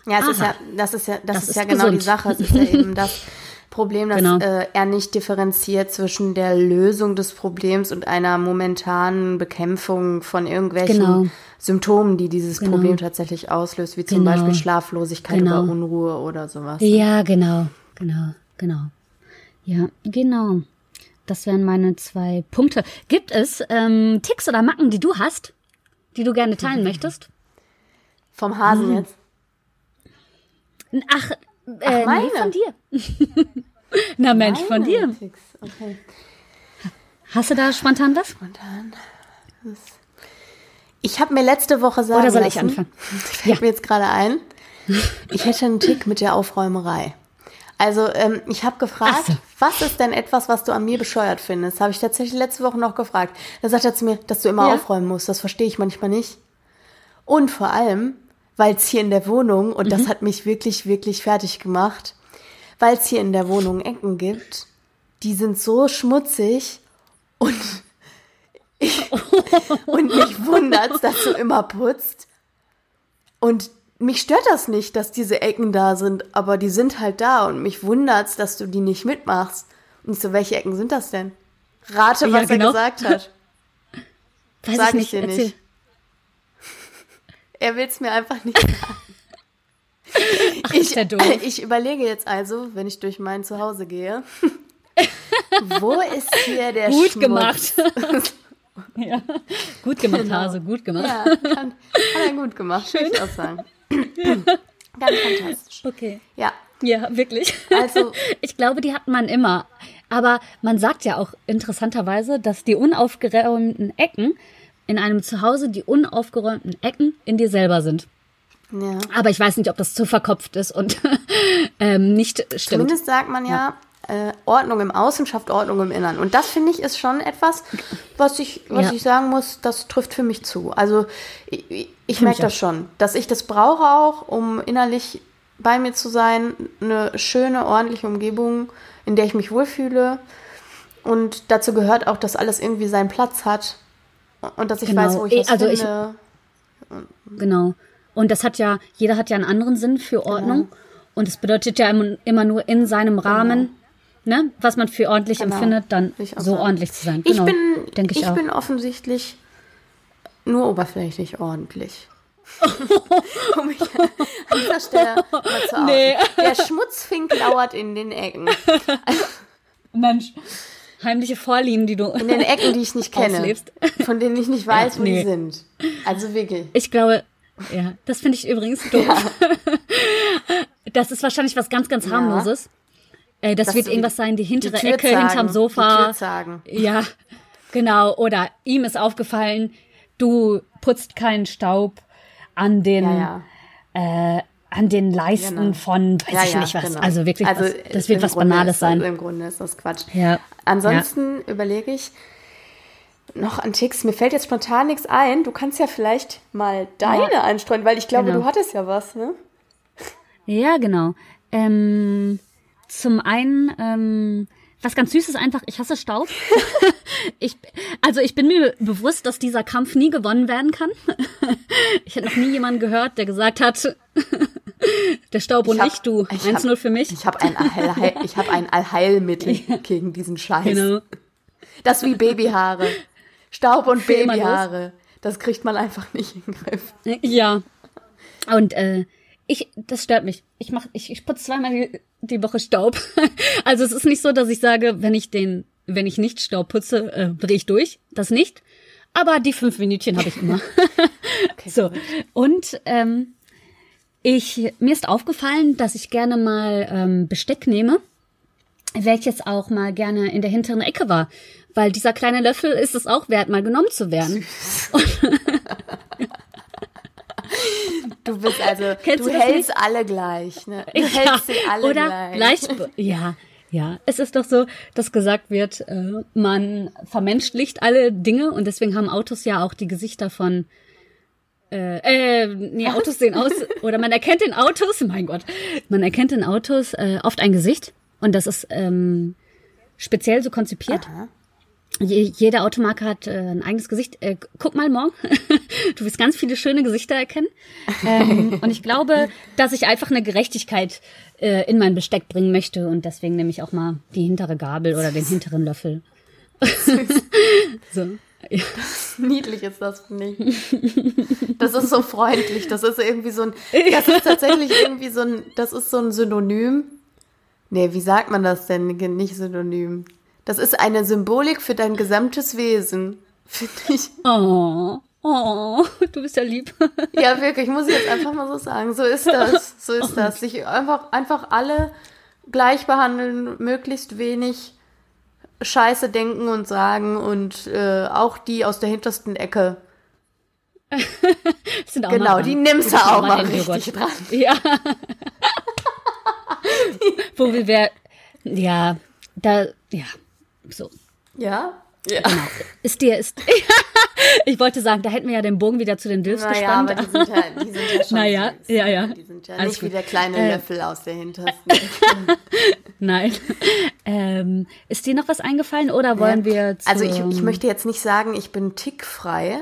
Ja, 0.05 0.19
es 0.19 0.29
ist 0.29 0.39
ja, 0.41 0.55
das 0.77 0.93
ist 0.93 1.07
ja, 1.07 1.15
das, 1.25 1.35
Das 1.35 1.43
ist, 1.43 1.49
ist 1.49 1.55
ja 1.55 1.63
genau 1.65 1.89
die. 1.89 1.99
Sache. 1.99 2.31
Es 2.31 2.39
ist 2.41 2.51
ja 2.55 2.63
eben 2.63 2.95
das 2.95 3.23
Problem, 3.69 4.09
dass 4.09 4.17
Genau. 4.19 4.37
äh, 4.39 4.67
er 4.73 4.85
nicht 4.85 5.13
differenziert 5.15 5.91
zwischen 5.91 6.33
der 6.33 6.55
Lösung 6.55 7.15
des 7.15 7.33
Problems 7.33 7.91
und 7.91 8.07
einer 8.07 8.37
momentanen 8.37 9.37
Bekämpfung 9.37 10.21
von 10.21 10.47
irgendwelchen 10.47 10.97
Genau. 10.99 11.25
Symptomen, 11.59 12.17
die 12.17 12.29
dieses 12.29 12.59
Genau. 12.59 12.71
Problem 12.71 12.97
tatsächlich 12.97 13.51
auslöst, 13.51 13.97
wie 13.97 14.05
zum 14.05 14.19
Genau. 14.19 14.31
Beispiel 14.31 14.53
Schlaflosigkeit 14.53 15.39
Genau. 15.39 15.63
oder 15.63 15.71
Unruhe 15.71 16.17
oder 16.17 16.47
sowas. 16.47 16.77
Ja, 16.81 17.23
genau, 17.23 17.67
genau, 17.95 18.33
genau. 18.57 18.79
Ja, 19.67 19.89
genau. 20.05 20.61
Das 21.25 21.45
wären 21.45 21.65
meine 21.65 21.97
zwei 21.97 22.45
Punkte. 22.51 22.83
Gibt 23.09 23.31
es 23.31 23.61
ähm, 23.67 24.21
Ticks 24.23 24.47
oder 24.47 24.61
Macken, 24.61 24.89
die 24.89 24.99
du 24.99 25.15
hast, 25.15 25.53
die 26.15 26.23
du 26.23 26.31
gerne 26.31 26.55
teilen 26.55 26.85
möchtest? 26.85 27.27
Vom 28.31 28.57
Hasen 28.57 28.91
Mhm. 28.91 28.95
jetzt. 28.95 29.15
Ach, 31.13 31.31
äh, 31.81 32.05
meine. 32.05 32.23
nee, 32.23 32.29
von 32.39 32.51
dir. 32.51 32.73
Na 34.17 34.33
Mensch, 34.33 34.59
von 34.61 34.85
dir. 34.85 35.01
Meine 35.01 35.15
Ticks, 35.19 35.39
Okay. 35.59 35.97
Hast 37.35 37.49
du 37.51 37.55
da 37.55 37.73
spontan 37.73 38.15
was? 38.15 38.29
Spontan. 38.29 38.93
Das- 39.65 39.99
Ich 41.01 41.19
habe 41.19 41.33
mir 41.33 41.43
letzte 41.43 41.81
Woche 41.81 42.05
sagen 42.05 42.21
Oder 42.21 42.31
soll 42.31 42.39
lassen, 42.41 42.53
ich 42.53 42.59
anfangen? 42.59 42.91
Fällt 42.95 43.59
mir 43.59 43.67
jetzt 43.67 43.83
gerade 43.83 44.05
ein. 44.07 44.39
Ich 45.29 45.43
hätte 45.43 45.65
einen 45.65 45.81
Tick 45.81 46.07
mit 46.07 46.21
der 46.21 46.35
Aufräumerei. 46.35 47.13
Also 47.79 48.11
ähm, 48.13 48.41
ich 48.47 48.63
habe 48.63 48.77
gefragt, 48.79 49.27
so. 49.27 49.33
was 49.59 49.81
ist 49.81 49.99
denn 49.99 50.11
etwas, 50.13 50.49
was 50.49 50.63
du 50.63 50.71
an 50.71 50.85
mir 50.85 50.97
bescheuert 50.97 51.39
findest? 51.39 51.79
Habe 51.79 51.91
ich 51.91 51.99
tatsächlich 51.99 52.37
letzte 52.37 52.63
Woche 52.63 52.77
noch 52.79 52.95
gefragt. 52.95 53.35
Da 53.61 53.69
sagt 53.69 53.85
er 53.85 53.93
zu 53.93 54.05
mir, 54.05 54.17
dass 54.27 54.41
du 54.41 54.49
immer 54.49 54.67
Ja. 54.67 54.73
aufräumen 54.75 55.07
musst. 55.07 55.29
Das 55.29 55.39
verstehe 55.39 55.67
ich 55.67 55.77
manchmal 55.77 56.09
nicht. 56.09 56.39
Und 57.25 57.51
vor 57.51 57.69
allem, 57.69 58.15
weil 58.55 58.75
es 58.75 58.87
hier 58.87 59.01
in 59.01 59.11
der 59.11 59.27
Wohnung, 59.27 59.73
und 59.73 59.85
Mhm. 59.87 59.89
das 59.91 60.07
hat 60.07 60.21
mich 60.23 60.45
wirklich, 60.45 60.87
wirklich 60.87 61.21
fertig 61.21 61.59
gemacht, 61.59 62.15
weil 62.79 62.95
es 62.97 63.05
hier 63.05 63.21
in 63.21 63.31
der 63.33 63.47
Wohnung 63.47 63.81
Ecken 63.81 64.17
gibt, 64.17 64.65
die 65.23 65.33
sind 65.35 65.59
so 65.59 65.87
schmutzig 65.87 66.79
und 67.37 67.55
und 69.87 70.15
mich 70.15 70.45
wundert's, 70.45 71.01
dass 71.01 71.23
du 71.23 71.31
immer 71.31 71.63
putzt. 71.63 72.27
Und 73.39 73.71
mich 73.99 74.21
stört 74.21 74.43
das 74.49 74.67
nicht, 74.67 74.95
dass 74.95 75.11
diese 75.11 75.41
Ecken 75.41 75.71
da 75.71 75.95
sind, 75.95 76.35
aber 76.35 76.57
die 76.57 76.69
sind 76.69 76.99
halt 76.99 77.19
da 77.21 77.45
und 77.47 77.61
mich 77.61 77.83
wundert's, 77.83 78.35
dass 78.35 78.57
du 78.57 78.67
die 78.67 78.79
nicht 78.81 79.05
mitmachst. 79.05 79.65
Und 80.03 80.13
ich 80.13 80.19
so, 80.19 80.33
welche 80.33 80.55
Ecken 80.55 80.75
sind 80.75 80.91
das 80.91 81.09
denn? 81.11 81.31
Rate, 81.89 82.27
Ja, 82.27 82.33
was 82.33 82.47
genau. 82.47 82.65
er 82.65 82.67
gesagt 82.91 83.03
hat. 83.03 83.31
Weiß 84.65 84.75
Sag 84.77 84.93
ich 84.93 84.95
ich 84.95 84.99
nicht. 84.99 85.13
dir 85.13 85.21
Erzähl. 85.23 85.43
nicht. 85.45 85.55
Er 87.59 87.75
will's 87.75 87.99
mir 87.99 88.11
einfach 88.11 88.43
nicht 88.45 88.59
sagen. 88.59 88.75
Ach, 90.63 90.73
Ich, 90.73 90.93
doof. 91.07 91.21
ich 91.41 91.61
überlege 91.63 92.03
jetzt 92.05 92.27
also, 92.27 92.69
wenn 92.75 92.85
ich 92.85 92.99
durch 92.99 93.17
mein 93.19 93.43
Zuhause 93.43 93.87
gehe, 93.87 94.21
wo 95.79 95.93
ist 96.01 96.33
hier 96.45 96.71
der 96.71 96.89
Gut 96.91 97.11
Schmutz? 97.13 97.19
gemacht. 97.23 97.73
Ja. 98.95 99.21
Gut 99.83 99.99
gemacht, 99.99 100.21
Genau. 100.21 100.35
Hase, 100.35 100.61
gut 100.61 100.85
gemacht. 100.85 101.05
Ja, 101.07 101.35
kann, 101.55 101.71
hat 101.71 102.27
er 102.27 102.33
gut 102.33 102.55
gemacht, 102.55 102.93
würde 102.93 103.07
ich 103.11 103.21
auch 103.21 103.29
sagen. 103.29 103.63
Ganz 104.99 105.17
fantastisch. 105.19 105.81
Okay. 105.85 106.19
Ja, 106.35 106.51
Ja, 106.81 107.15
wirklich. 107.15 107.53
Also- 107.71 108.11
ich 108.41 108.57
glaube, 108.57 108.81
die 108.81 108.93
hat 108.93 109.07
man 109.07 109.27
immer. 109.29 109.67
Aber 110.09 110.39
man 110.61 110.77
sagt 110.79 111.03
ja 111.05 111.17
auch 111.17 111.33
interessanterweise, 111.47 112.39
dass 112.39 112.63
die 112.63 112.75
unaufgeräumten 112.75 113.93
Ecken 113.97 114.33
in 114.87 114.97
einem 114.97 115.21
Zuhause 115.21 115.69
die 115.69 115.83
unaufgeräumten 115.83 116.75
Ecken 116.81 117.13
in 117.25 117.37
dir 117.37 117.49
selber 117.49 117.81
sind. 117.81 118.07
ja. 118.71 118.97
Aber 119.13 119.29
ich 119.29 119.39
weiß 119.39 119.57
nicht, 119.57 119.69
ob 119.69 119.75
das 119.77 119.93
zu 119.93 120.05
verkopft 120.05 120.55
ist 120.55 120.71
und 120.71 120.97
ähm, 121.79 122.13
nicht 122.13 122.39
stimmt. 122.55 122.61
Zumindest 122.83 123.05
sagt 123.05 123.29
man 123.29 123.45
ja, 123.45 123.75
äh, 124.07 124.31
Ordnung 124.45 124.79
im 124.79 124.91
Außen 124.91 125.25
schafft 125.25 125.49
Ordnung 125.49 125.81
im 125.81 125.91
Innern. 125.91 126.17
Und 126.19 126.33
das 126.33 126.47
finde 126.47 126.71
ich 126.71 126.81
ist 126.81 126.97
schon 126.97 127.19
etwas, 127.19 127.63
was 128.17 128.39
ich, 128.39 128.61
was 128.69 128.85
Ja. 128.87 128.91
ich 128.93 129.01
sagen 129.03 129.29
muss, 129.29 129.59
das 129.61 129.87
trifft 129.87 130.13
für 130.13 130.23
mich 130.23 130.43
zu. 130.45 130.71
Also 130.71 131.05
ich, 131.47 131.69
ich, 131.69 131.89
ich 132.07 132.21
merke 132.21 132.41
das 132.41 132.55
schon, 132.55 132.87
dass 132.97 133.15
ich 133.15 133.27
das 133.27 133.43
brauche 133.43 133.83
auch, 133.83 134.27
um 134.27 134.61
innerlich 134.61 135.21
bei 135.59 135.79
mir 135.79 135.93
zu 135.93 136.07
sein, 136.09 136.53
eine 136.81 137.17
schöne, 137.17 137.65
ordentliche 137.65 138.07
Umgebung, 138.07 138.69
in 139.05 139.15
der 139.15 139.25
ich 139.25 139.33
mich 139.33 139.51
wohlfühle. 139.51 140.19
Und 141.03 141.51
dazu 141.51 141.73
gehört 141.73 142.07
auch, 142.07 142.17
dass 142.17 142.35
alles 142.35 142.59
irgendwie 142.59 142.87
seinen 142.87 143.09
Platz 143.09 143.43
hat. 143.45 143.77
Und 144.55 144.69
dass 144.71 144.81
ich 144.83 144.89
Genau. 144.89 145.01
weiß, 145.03 145.17
wo 145.17 145.25
ich 145.25 145.33
Eh, 145.33 145.39
was 145.41 145.49
also 145.49 145.65
ich- 145.67 145.79
finde. 145.79 146.15
Genau. 147.37 147.73
Und 148.13 148.31
das 148.31 148.43
hat 148.43 148.57
ja, 148.57 148.79
jeder 148.95 149.17
hat 149.17 149.29
ja 149.29 149.35
einen 149.35 149.45
anderen 149.45 149.75
Sinn 149.75 149.97
für 149.97 150.25
Ordnung. 150.25 150.69
Und 151.13 151.27
es 151.27 151.37
bedeutet 151.37 151.79
ja 151.79 151.89
immer, 151.89 152.17
immer 152.25 152.43
nur 152.43 152.67
in 152.69 152.85
seinem 152.85 153.19
Rahmen, 153.19 153.75
ne, 154.27 154.51
was 154.59 154.77
man 154.77 154.87
für 154.87 155.09
ordentlich 155.09 155.39
Genau. 155.39 155.55
empfindet, 155.55 155.85
dann 155.89 156.13
ich 156.17 156.31
so 156.37 156.51
sagen. 156.51 156.57
ordentlich 156.57 156.91
zu 156.91 157.05
sein. 157.05 157.21
Ich 157.25 157.31
Genau. 157.33 157.45
bin, 157.45 157.55
denke 157.95 158.11
ich, 158.13 158.21
ich 158.21 158.27
auch. 158.27 158.35
bin 158.35 158.49
offensichtlich 158.49 159.35
nur 160.45 160.67
oberflächlich 160.69 161.39
ordentlich. 161.39 162.07
um 163.59 163.67
mich 163.67 163.81
an 163.81 164.57
dieser 164.61 164.79
Stelle 164.79 165.15
mal 165.31 165.43
zu. 165.69 165.83
Nee. 165.85 166.15
Der 166.37 166.55
Schmutzfink 166.55 167.37
lauert 167.37 167.73
in 167.73 167.93
den 167.93 168.11
Ecken. 168.13 168.47
Mensch. 169.93 170.31
Heimliche 171.03 171.35
Vorlieben, 171.35 171.85
die 171.87 171.95
du. 171.97 172.05
In 172.11 172.27
den 172.29 172.39
Ecken, 172.41 172.73
die 172.73 172.81
ich 172.81 172.95
nicht 172.95 173.11
kenne. 173.13 173.39
Auslebst. 173.39 173.71
Von 174.05 174.19
denen 174.19 174.35
ich 174.37 174.47
nicht 174.47 174.65
weiß, 174.65 174.93
Ja, 174.95 174.99
wo 174.99 175.03
nee. 175.03 175.23
die 175.23 175.29
sind. 175.29 175.63
Also 176.05 176.33
wirklich. 176.33 176.65
Ich 176.73 176.89
glaube, 176.89 177.23
ja, 177.75 177.93
das 178.05 178.21
finde 178.21 178.37
ich 178.37 178.47
übrigens 178.47 178.89
doof. 178.89 179.05
Das 180.93 181.11
ist 181.11 181.21
wahrscheinlich 181.21 181.55
was 181.57 181.69
ganz, 181.69 181.89
ganz 181.89 182.09
harmloses. 182.09 182.69
Äh, 183.41 183.55
das 183.55 183.75
wird 183.75 183.87
irgendwas 183.87 184.15
sein, 184.15 184.35
die 184.35 184.43
hintere 184.43 184.77
Tür 184.79 184.93
Ecke 184.95 185.09
zagen, 185.11 185.27
hinterm 185.27 185.47
Die 185.47 185.53
Sofa. 185.53 186.11
Ja, 186.65 187.03
genau. 187.71 188.15
Oder 188.15 188.49
ihm 188.63 188.83
ist 188.83 188.97
aufgefallen, 188.97 189.73
du 190.17 190.61
putzt 190.81 191.15
keinen 191.15 191.45
Staub 191.45 192.01
an 192.55 192.81
den, 192.83 193.03
Ja, 193.03 193.41
ja. 193.95 194.37
Äh, 194.37 194.41
an 194.69 194.89
den 194.89 195.11
Leisten 195.11 195.55
Genau. 195.55 195.73
von, 195.73 196.17
weiß 196.21 196.33
ja, 196.33 196.43
ich 196.43 196.55
nicht 196.55 196.75
was. 196.75 196.83
genau. 196.83 196.99
Also 196.99 197.25
wirklich, 197.25 197.47
Also, 197.47 197.63
was, 197.63 197.73
das 197.93 198.09
wird 198.09 198.21
was 198.21 198.33
Grunde 198.33 198.49
Banales 198.49 198.79
sein. 198.79 199.01
Im 199.01 199.17
Grunde 199.17 199.47
ist 199.47 199.61
das 199.61 199.77
Quatsch. 199.77 200.03
Ja. 200.13 200.39
Ansonsten 200.65 201.41
überlege 201.47 201.91
ich 201.91 202.11
noch 203.33 203.59
an 203.59 203.71
Ticks. 203.73 204.03
Mir 204.03 204.13
fällt 204.13 204.33
jetzt 204.33 204.45
spontan 204.45 204.87
nichts 204.87 205.05
ein. 205.05 205.43
Du 205.43 205.51
kannst 205.51 205.79
ja 205.79 205.87
vielleicht 205.87 206.41
mal 206.51 206.87
deine 206.97 207.43
einstreuen, 207.43 207.85
weil 207.85 207.97
ich 207.97 208.07
glaube, 208.07 208.25
Genau. 208.27 208.39
du 208.39 208.45
hattest 208.45 208.73
ja 208.73 208.85
was, 208.87 209.15
ne? 209.15 209.33
Ja, 210.45 210.77
genau. 210.77 211.13
Ähm, 211.51 212.39
zum 212.97 213.19
einen, 213.19 213.71
ähm, 213.79 214.47
was 214.81 214.95
ganz 214.95 215.11
süß 215.11 215.29
ist 215.29 215.35
einfach, 215.35 215.61
ich 215.65 215.79
hasse 215.79 215.97
Staub. 215.97 216.27
ich, 217.39 217.57
also 218.01 218.19
ich 218.21 218.35
bin 218.35 218.47
mir 218.47 218.73
bewusst, 218.79 219.25
dass 219.25 219.39
dieser 219.39 219.63
Kampf 219.63 219.95
nie 219.95 220.09
gewonnen 220.09 220.47
werden 220.47 220.71
kann. 220.71 220.89
ich 222.05 222.15
hätte 222.15 222.27
noch 222.27 222.35
nie 222.35 222.51
jemanden 222.51 222.79
gehört, 222.79 223.17
der 223.17 223.25
gesagt 223.25 223.61
hat, 223.61 223.95
der 225.33 225.39
Staub 225.39 225.67
und 225.67 225.79
hab- 225.79 225.87
ich, 225.87 225.99
du, 225.99 226.27
ich 226.31 226.41
1-0 226.41 226.69
hab- 226.71 226.77
für 226.77 226.89
mich. 226.89 227.11
Ich 227.11 227.25
habe 227.25 227.39
ein, 227.41 227.55
Allheil, 227.55 228.15
ich 228.23 228.37
hab 228.37 228.49
ein 228.49 228.69
Allheilmittel 228.69 229.53
gegen 229.83 230.13
diesen 230.13 230.37
Scheiß. 230.37 230.65
Genau. 230.65 231.01
Das 231.83 232.03
wie 232.03 232.15
Babyhaare. 232.15 232.87
Staub 233.51 233.87
und. 233.87 234.05
Babyhaare. 234.05 234.93
Das 235.21 235.39
kriegt 235.39 235.65
man 235.65 235.75
einfach 235.77 236.13
nicht 236.13 236.35
in 236.35 236.41
den 236.45 236.53
Griff. 236.53 236.93
Ja. 237.21 237.61
Und 238.51 238.73
äh, 238.73 239.05
ich, 239.47 239.69
das 239.75 240.03
stört 240.03 240.25
mich. 240.25 240.43
Ich 240.59 240.71
mach, 240.71 240.87
ich, 240.93 241.09
ich 241.09 241.25
putze 241.25 241.45
zweimal 241.45 241.71
die, 241.71 241.99
die 242.21 242.43
Woche 242.43 242.59
Staub. 242.59 242.99
Also 243.63 243.83
es 243.83 243.91
ist 243.91 244.05
nicht 244.05 244.21
so, 244.21 244.31
dass 244.31 244.49
ich 244.49 244.59
sage, 244.59 245.01
wenn 245.01 245.13
ich 245.13 245.29
den, 245.29 245.65
wenn 245.87 246.05
ich 246.05 246.17
nicht 246.17 246.39
Staub 246.39 246.69
putze, 246.69 247.11
äh, 247.11 247.29
drehe 247.29 247.57
ich 247.57 247.65
durch. 247.65 247.99
Das 248.11 248.29
nicht. 248.29 248.61
Aber 249.13 249.39
die 249.39 249.51
fünf 249.51 249.79
Minütchen 249.79 250.17
habe 250.17 250.29
ich 250.29 250.37
immer. 250.37 250.61
so. 251.65 251.91
Und 252.33 252.79
ähm, 252.85 253.33
ich, 254.21 254.73
mir 254.79 254.93
ist 254.93 255.07
aufgefallen, 255.07 255.75
dass 255.75 255.95
ich 255.95 256.09
gerne 256.09 256.37
mal 256.37 256.87
ähm, 256.89 257.27
Besteck 257.27 257.67
nehme, 257.67 257.99
welches 258.93 259.45
auch 259.45 259.69
mal 259.69 259.91
gerne 259.91 260.31
in 260.31 260.41
der 260.41 260.51
hinteren 260.51 260.81
Ecke 260.81 261.09
war. 261.09 261.29
Weil 261.73 261.91
dieser 261.91 262.13
kleine 262.13 262.41
Löffel 262.41 262.71
ist 262.71 262.95
es 262.95 263.07
auch 263.07 263.27
wert, 263.29 263.49
mal 263.49 263.63
genommen 263.63 263.89
zu 263.91 264.11
werden. 264.11 264.45
Du 268.23 268.37
bist 268.37 268.59
also, 268.61 268.83
Kennst 269.03 269.25
du 269.25 269.29
du 269.29 269.37
hältst 269.39 269.71
alle 269.75 270.05
gleich, 270.05 270.67
ne? 270.67 270.85
Du 270.93 271.01
Ja, 271.01 271.07
hältst 271.07 271.47
sie 271.47 271.53
alle 271.69 271.87
oder 271.87 272.31
gleich. 272.33 272.61
ja, 272.95 273.35
ja. 273.71 273.99
Es 274.05 274.19
ist 274.19 274.35
doch 274.35 274.45
so, 274.45 274.65
dass 274.93 275.11
gesagt 275.11 275.49
wird, 275.49 275.81
äh, 275.87 276.11
man 276.33 276.91
vermenschlicht 277.05 277.81
alle 277.83 278.11
Dinge 278.11 278.51
und 278.51 278.65
deswegen 278.65 278.95
haben 278.95 279.09
Autos 279.09 279.45
ja 279.45 279.63
auch 279.63 279.73
die 279.73 279.87
Gesichter 279.87 280.29
von 280.29 280.65
äh, 281.71 282.43
äh, 282.43 282.47
nee, 282.47 282.87
Autos 282.87 283.19
sehen 283.19 283.35
aus, 283.35 283.51
oder 283.81 283.97
man 283.97 284.11
erkennt 284.11 284.41
in 284.41 284.53
Autos, 284.53 285.01
mein 285.01 285.25
Gott, 285.25 285.41
man 285.89 286.01
erkennt 286.01 286.31
in 286.31 286.43
Autos 286.45 286.93
äh, 286.93 287.19
oft 287.23 287.41
ein 287.41 287.51
Gesicht 287.51 287.93
und 288.21 288.33
das 288.33 288.47
ist 288.47 288.67
ähm, 288.69 289.35
speziell 289.97 290.41
so 290.43 290.49
konzipiert. 290.49 291.05
Je, 291.05 291.11
jede 291.99 292.61
Automarke 292.61 293.05
hat 293.05 293.27
äh, 293.27 293.31
ein 293.31 293.63
eigenes 293.63 293.89
Gesicht. 293.89 294.17
Äh, 294.21 294.37
guck 294.59 294.75
mal 294.75 294.89
morgen. 294.89 295.11
du 295.95 296.05
wirst 296.05 296.17
ganz 296.17 296.35
viele 296.35 296.55
schöne 296.55 296.83
Gesichter 296.83 297.15
erkennen. 297.15 297.47
Ähm, 298.05 298.59
und 298.61 298.69
ich 298.69 298.83
glaube, 298.83 299.29
dass 299.55 299.73
ich 299.73 299.87
einfach 299.87 300.11
eine 300.11 300.21
Gerechtigkeit 300.21 301.01
äh, 301.39 301.69
in 301.69 301.79
mein 301.79 301.95
Besteck 301.95 302.27
bringen 302.29 302.51
möchte. 302.51 302.87
Und 302.87 303.05
deswegen 303.05 303.35
nehme 303.35 303.49
ich 303.49 303.63
auch 303.63 303.71
mal 303.71 303.97
die 304.13 304.23
hintere 304.23 304.57
Gabel 304.57 304.93
oder 304.93 305.11
den 305.11 305.25
hinteren 305.25 305.65
Löffel. 305.65 306.01
so. 307.93 308.07
Ja. 308.49 308.63
Niedlich 309.17 309.63
ist 309.63 309.81
das, 309.81 310.01
finde 310.01 310.35
ich. 310.37 311.57
Das 311.57 311.73
ist 311.73 311.89
so 311.89 312.01
freundlich. 312.01 312.67
Das 312.67 312.83
ist 312.83 312.99
irgendwie 312.99 313.31
so 313.31 313.43
ein, 313.43 313.53
das 313.91 314.07
ist 314.07 314.23
tatsächlich 314.23 314.71
irgendwie 314.83 315.09
so 315.09 315.21
ein, 315.21 315.43
das 315.55 315.73
ist 315.73 315.89
so 315.89 315.97
ein 315.97 316.11
Synonym. 316.11 316.83
Nee, 317.69 317.89
wie 317.93 318.01
sagt 318.01 318.29
man 318.29 318.43
das 318.43 318.67
denn? 318.67 318.87
Nicht 318.87 319.35
Synonym. 319.35 320.05
Das 320.47 320.57
ist 320.59 320.79
eine 320.79 321.03
Symbolik 321.03 321.61
für 321.61 321.75
dein 321.75 321.97
gesamtes 321.97 322.55
Wesen. 322.55 323.21
Finde 323.45 323.73
ich. 323.89 324.09
Oh, 324.23 324.99
oh, 325.21 325.85
du 326.13 326.21
bist 326.21 326.37
ja 326.37 326.43
lieb. 326.43 326.73
Ja, 327.11 327.41
wirklich, 327.41 327.67
muss 327.67 327.89
ich 327.89 327.95
jetzt 327.95 328.07
einfach 328.07 328.31
mal 328.31 328.47
so 328.47 328.57
sagen. 328.57 328.93
So 328.93 329.03
ist 329.03 329.27
das. 329.27 329.75
So 329.85 329.91
ist 329.91 330.15
das. 330.15 330.39
Sich 330.39 330.65
einfach, 330.65 331.11
einfach 331.11 331.51
alle 331.51 331.91
gleich 332.49 332.85
behandeln, 332.85 333.57
möglichst 333.59 334.17
wenig 334.17 334.73
Scheiße 335.61 336.07
denken 336.07 336.47
und 336.47 336.65
sagen 336.65 337.17
und 337.17 337.67
äh, 337.67 338.07
auch 338.07 338.37
die 338.37 338.63
aus 338.63 338.79
der 338.79 338.87
hintersten 338.87 339.35
Ecke. 339.35 339.75
Genau, 341.93 342.39
die 342.39 342.55
nimmst 342.55 342.93
du 342.93 342.97
auch 342.97 343.21
mal 343.21 343.45
den 343.45 343.59
richtig 343.59 343.93
dran. 343.93 344.07
Ja. 344.29 344.53
Wo 347.35 347.51
wir, 347.51 347.89
ja, 348.43 348.95
da, 349.35 349.65
ja, 349.91 350.05
so. 350.73 350.89
Ja? 351.37 351.73
Ja. 352.09 352.21
Genau. 352.21 352.41
Ist 352.83 353.01
dir, 353.01 353.17
ist, 353.17 353.37
ich 354.45 354.59
wollte 354.59 354.81
sagen, 354.81 355.01
da 355.01 355.09
hätten 355.09 355.27
wir 355.27 355.35
ja 355.35 355.41
den 355.41 355.57
Bogen 355.59 355.77
wieder 355.79 355.97
zu 355.97 356.07
den 356.07 356.23
Dilfs 356.23 356.43
Naja, 356.43 356.83
gespannt. 356.83 356.91
aber 356.91 357.01
die 357.03 357.11
sind 357.11 357.27
ja, 357.29 357.43
die 357.63 357.71
sind 357.71 357.91
ja 357.97 358.03
schon 358.07 358.17
Naja, 358.17 358.53
süß. 358.61 358.67
ja, 358.77 358.87
ja. 358.87 359.07
Die 359.07 359.23
sind 359.23 359.47
ja 359.47 359.55
Alles 359.55 359.67
nicht 359.73 359.81
wie 359.81 359.85
gut. 359.87 359.93
der 359.95 360.03
kleine 360.03 360.37
Äh, 360.37 360.51
Löffel 360.55 360.79
aus 360.81 361.03
der 361.03 361.13
hintersten. 361.15 361.71
Nein. 362.99 363.33
Ähm, 364.05 364.67
ist 364.89 365.05
dir 365.05 365.13
noch 365.15 365.27
was 365.27 365.39
eingefallen 365.41 365.91
oder 365.91 366.17
wollen 366.19 366.45
wir 366.45 366.79
zu, 366.79 366.89
Also 366.89 367.03
ich, 367.03 367.19
ich 367.19 367.41
möchte 367.41 367.67
jetzt 367.67 367.85
nicht 367.85 367.99
sagen, 367.99 368.33
ich 368.35 368.51
bin 368.51 368.75
tickfrei. 368.75 369.61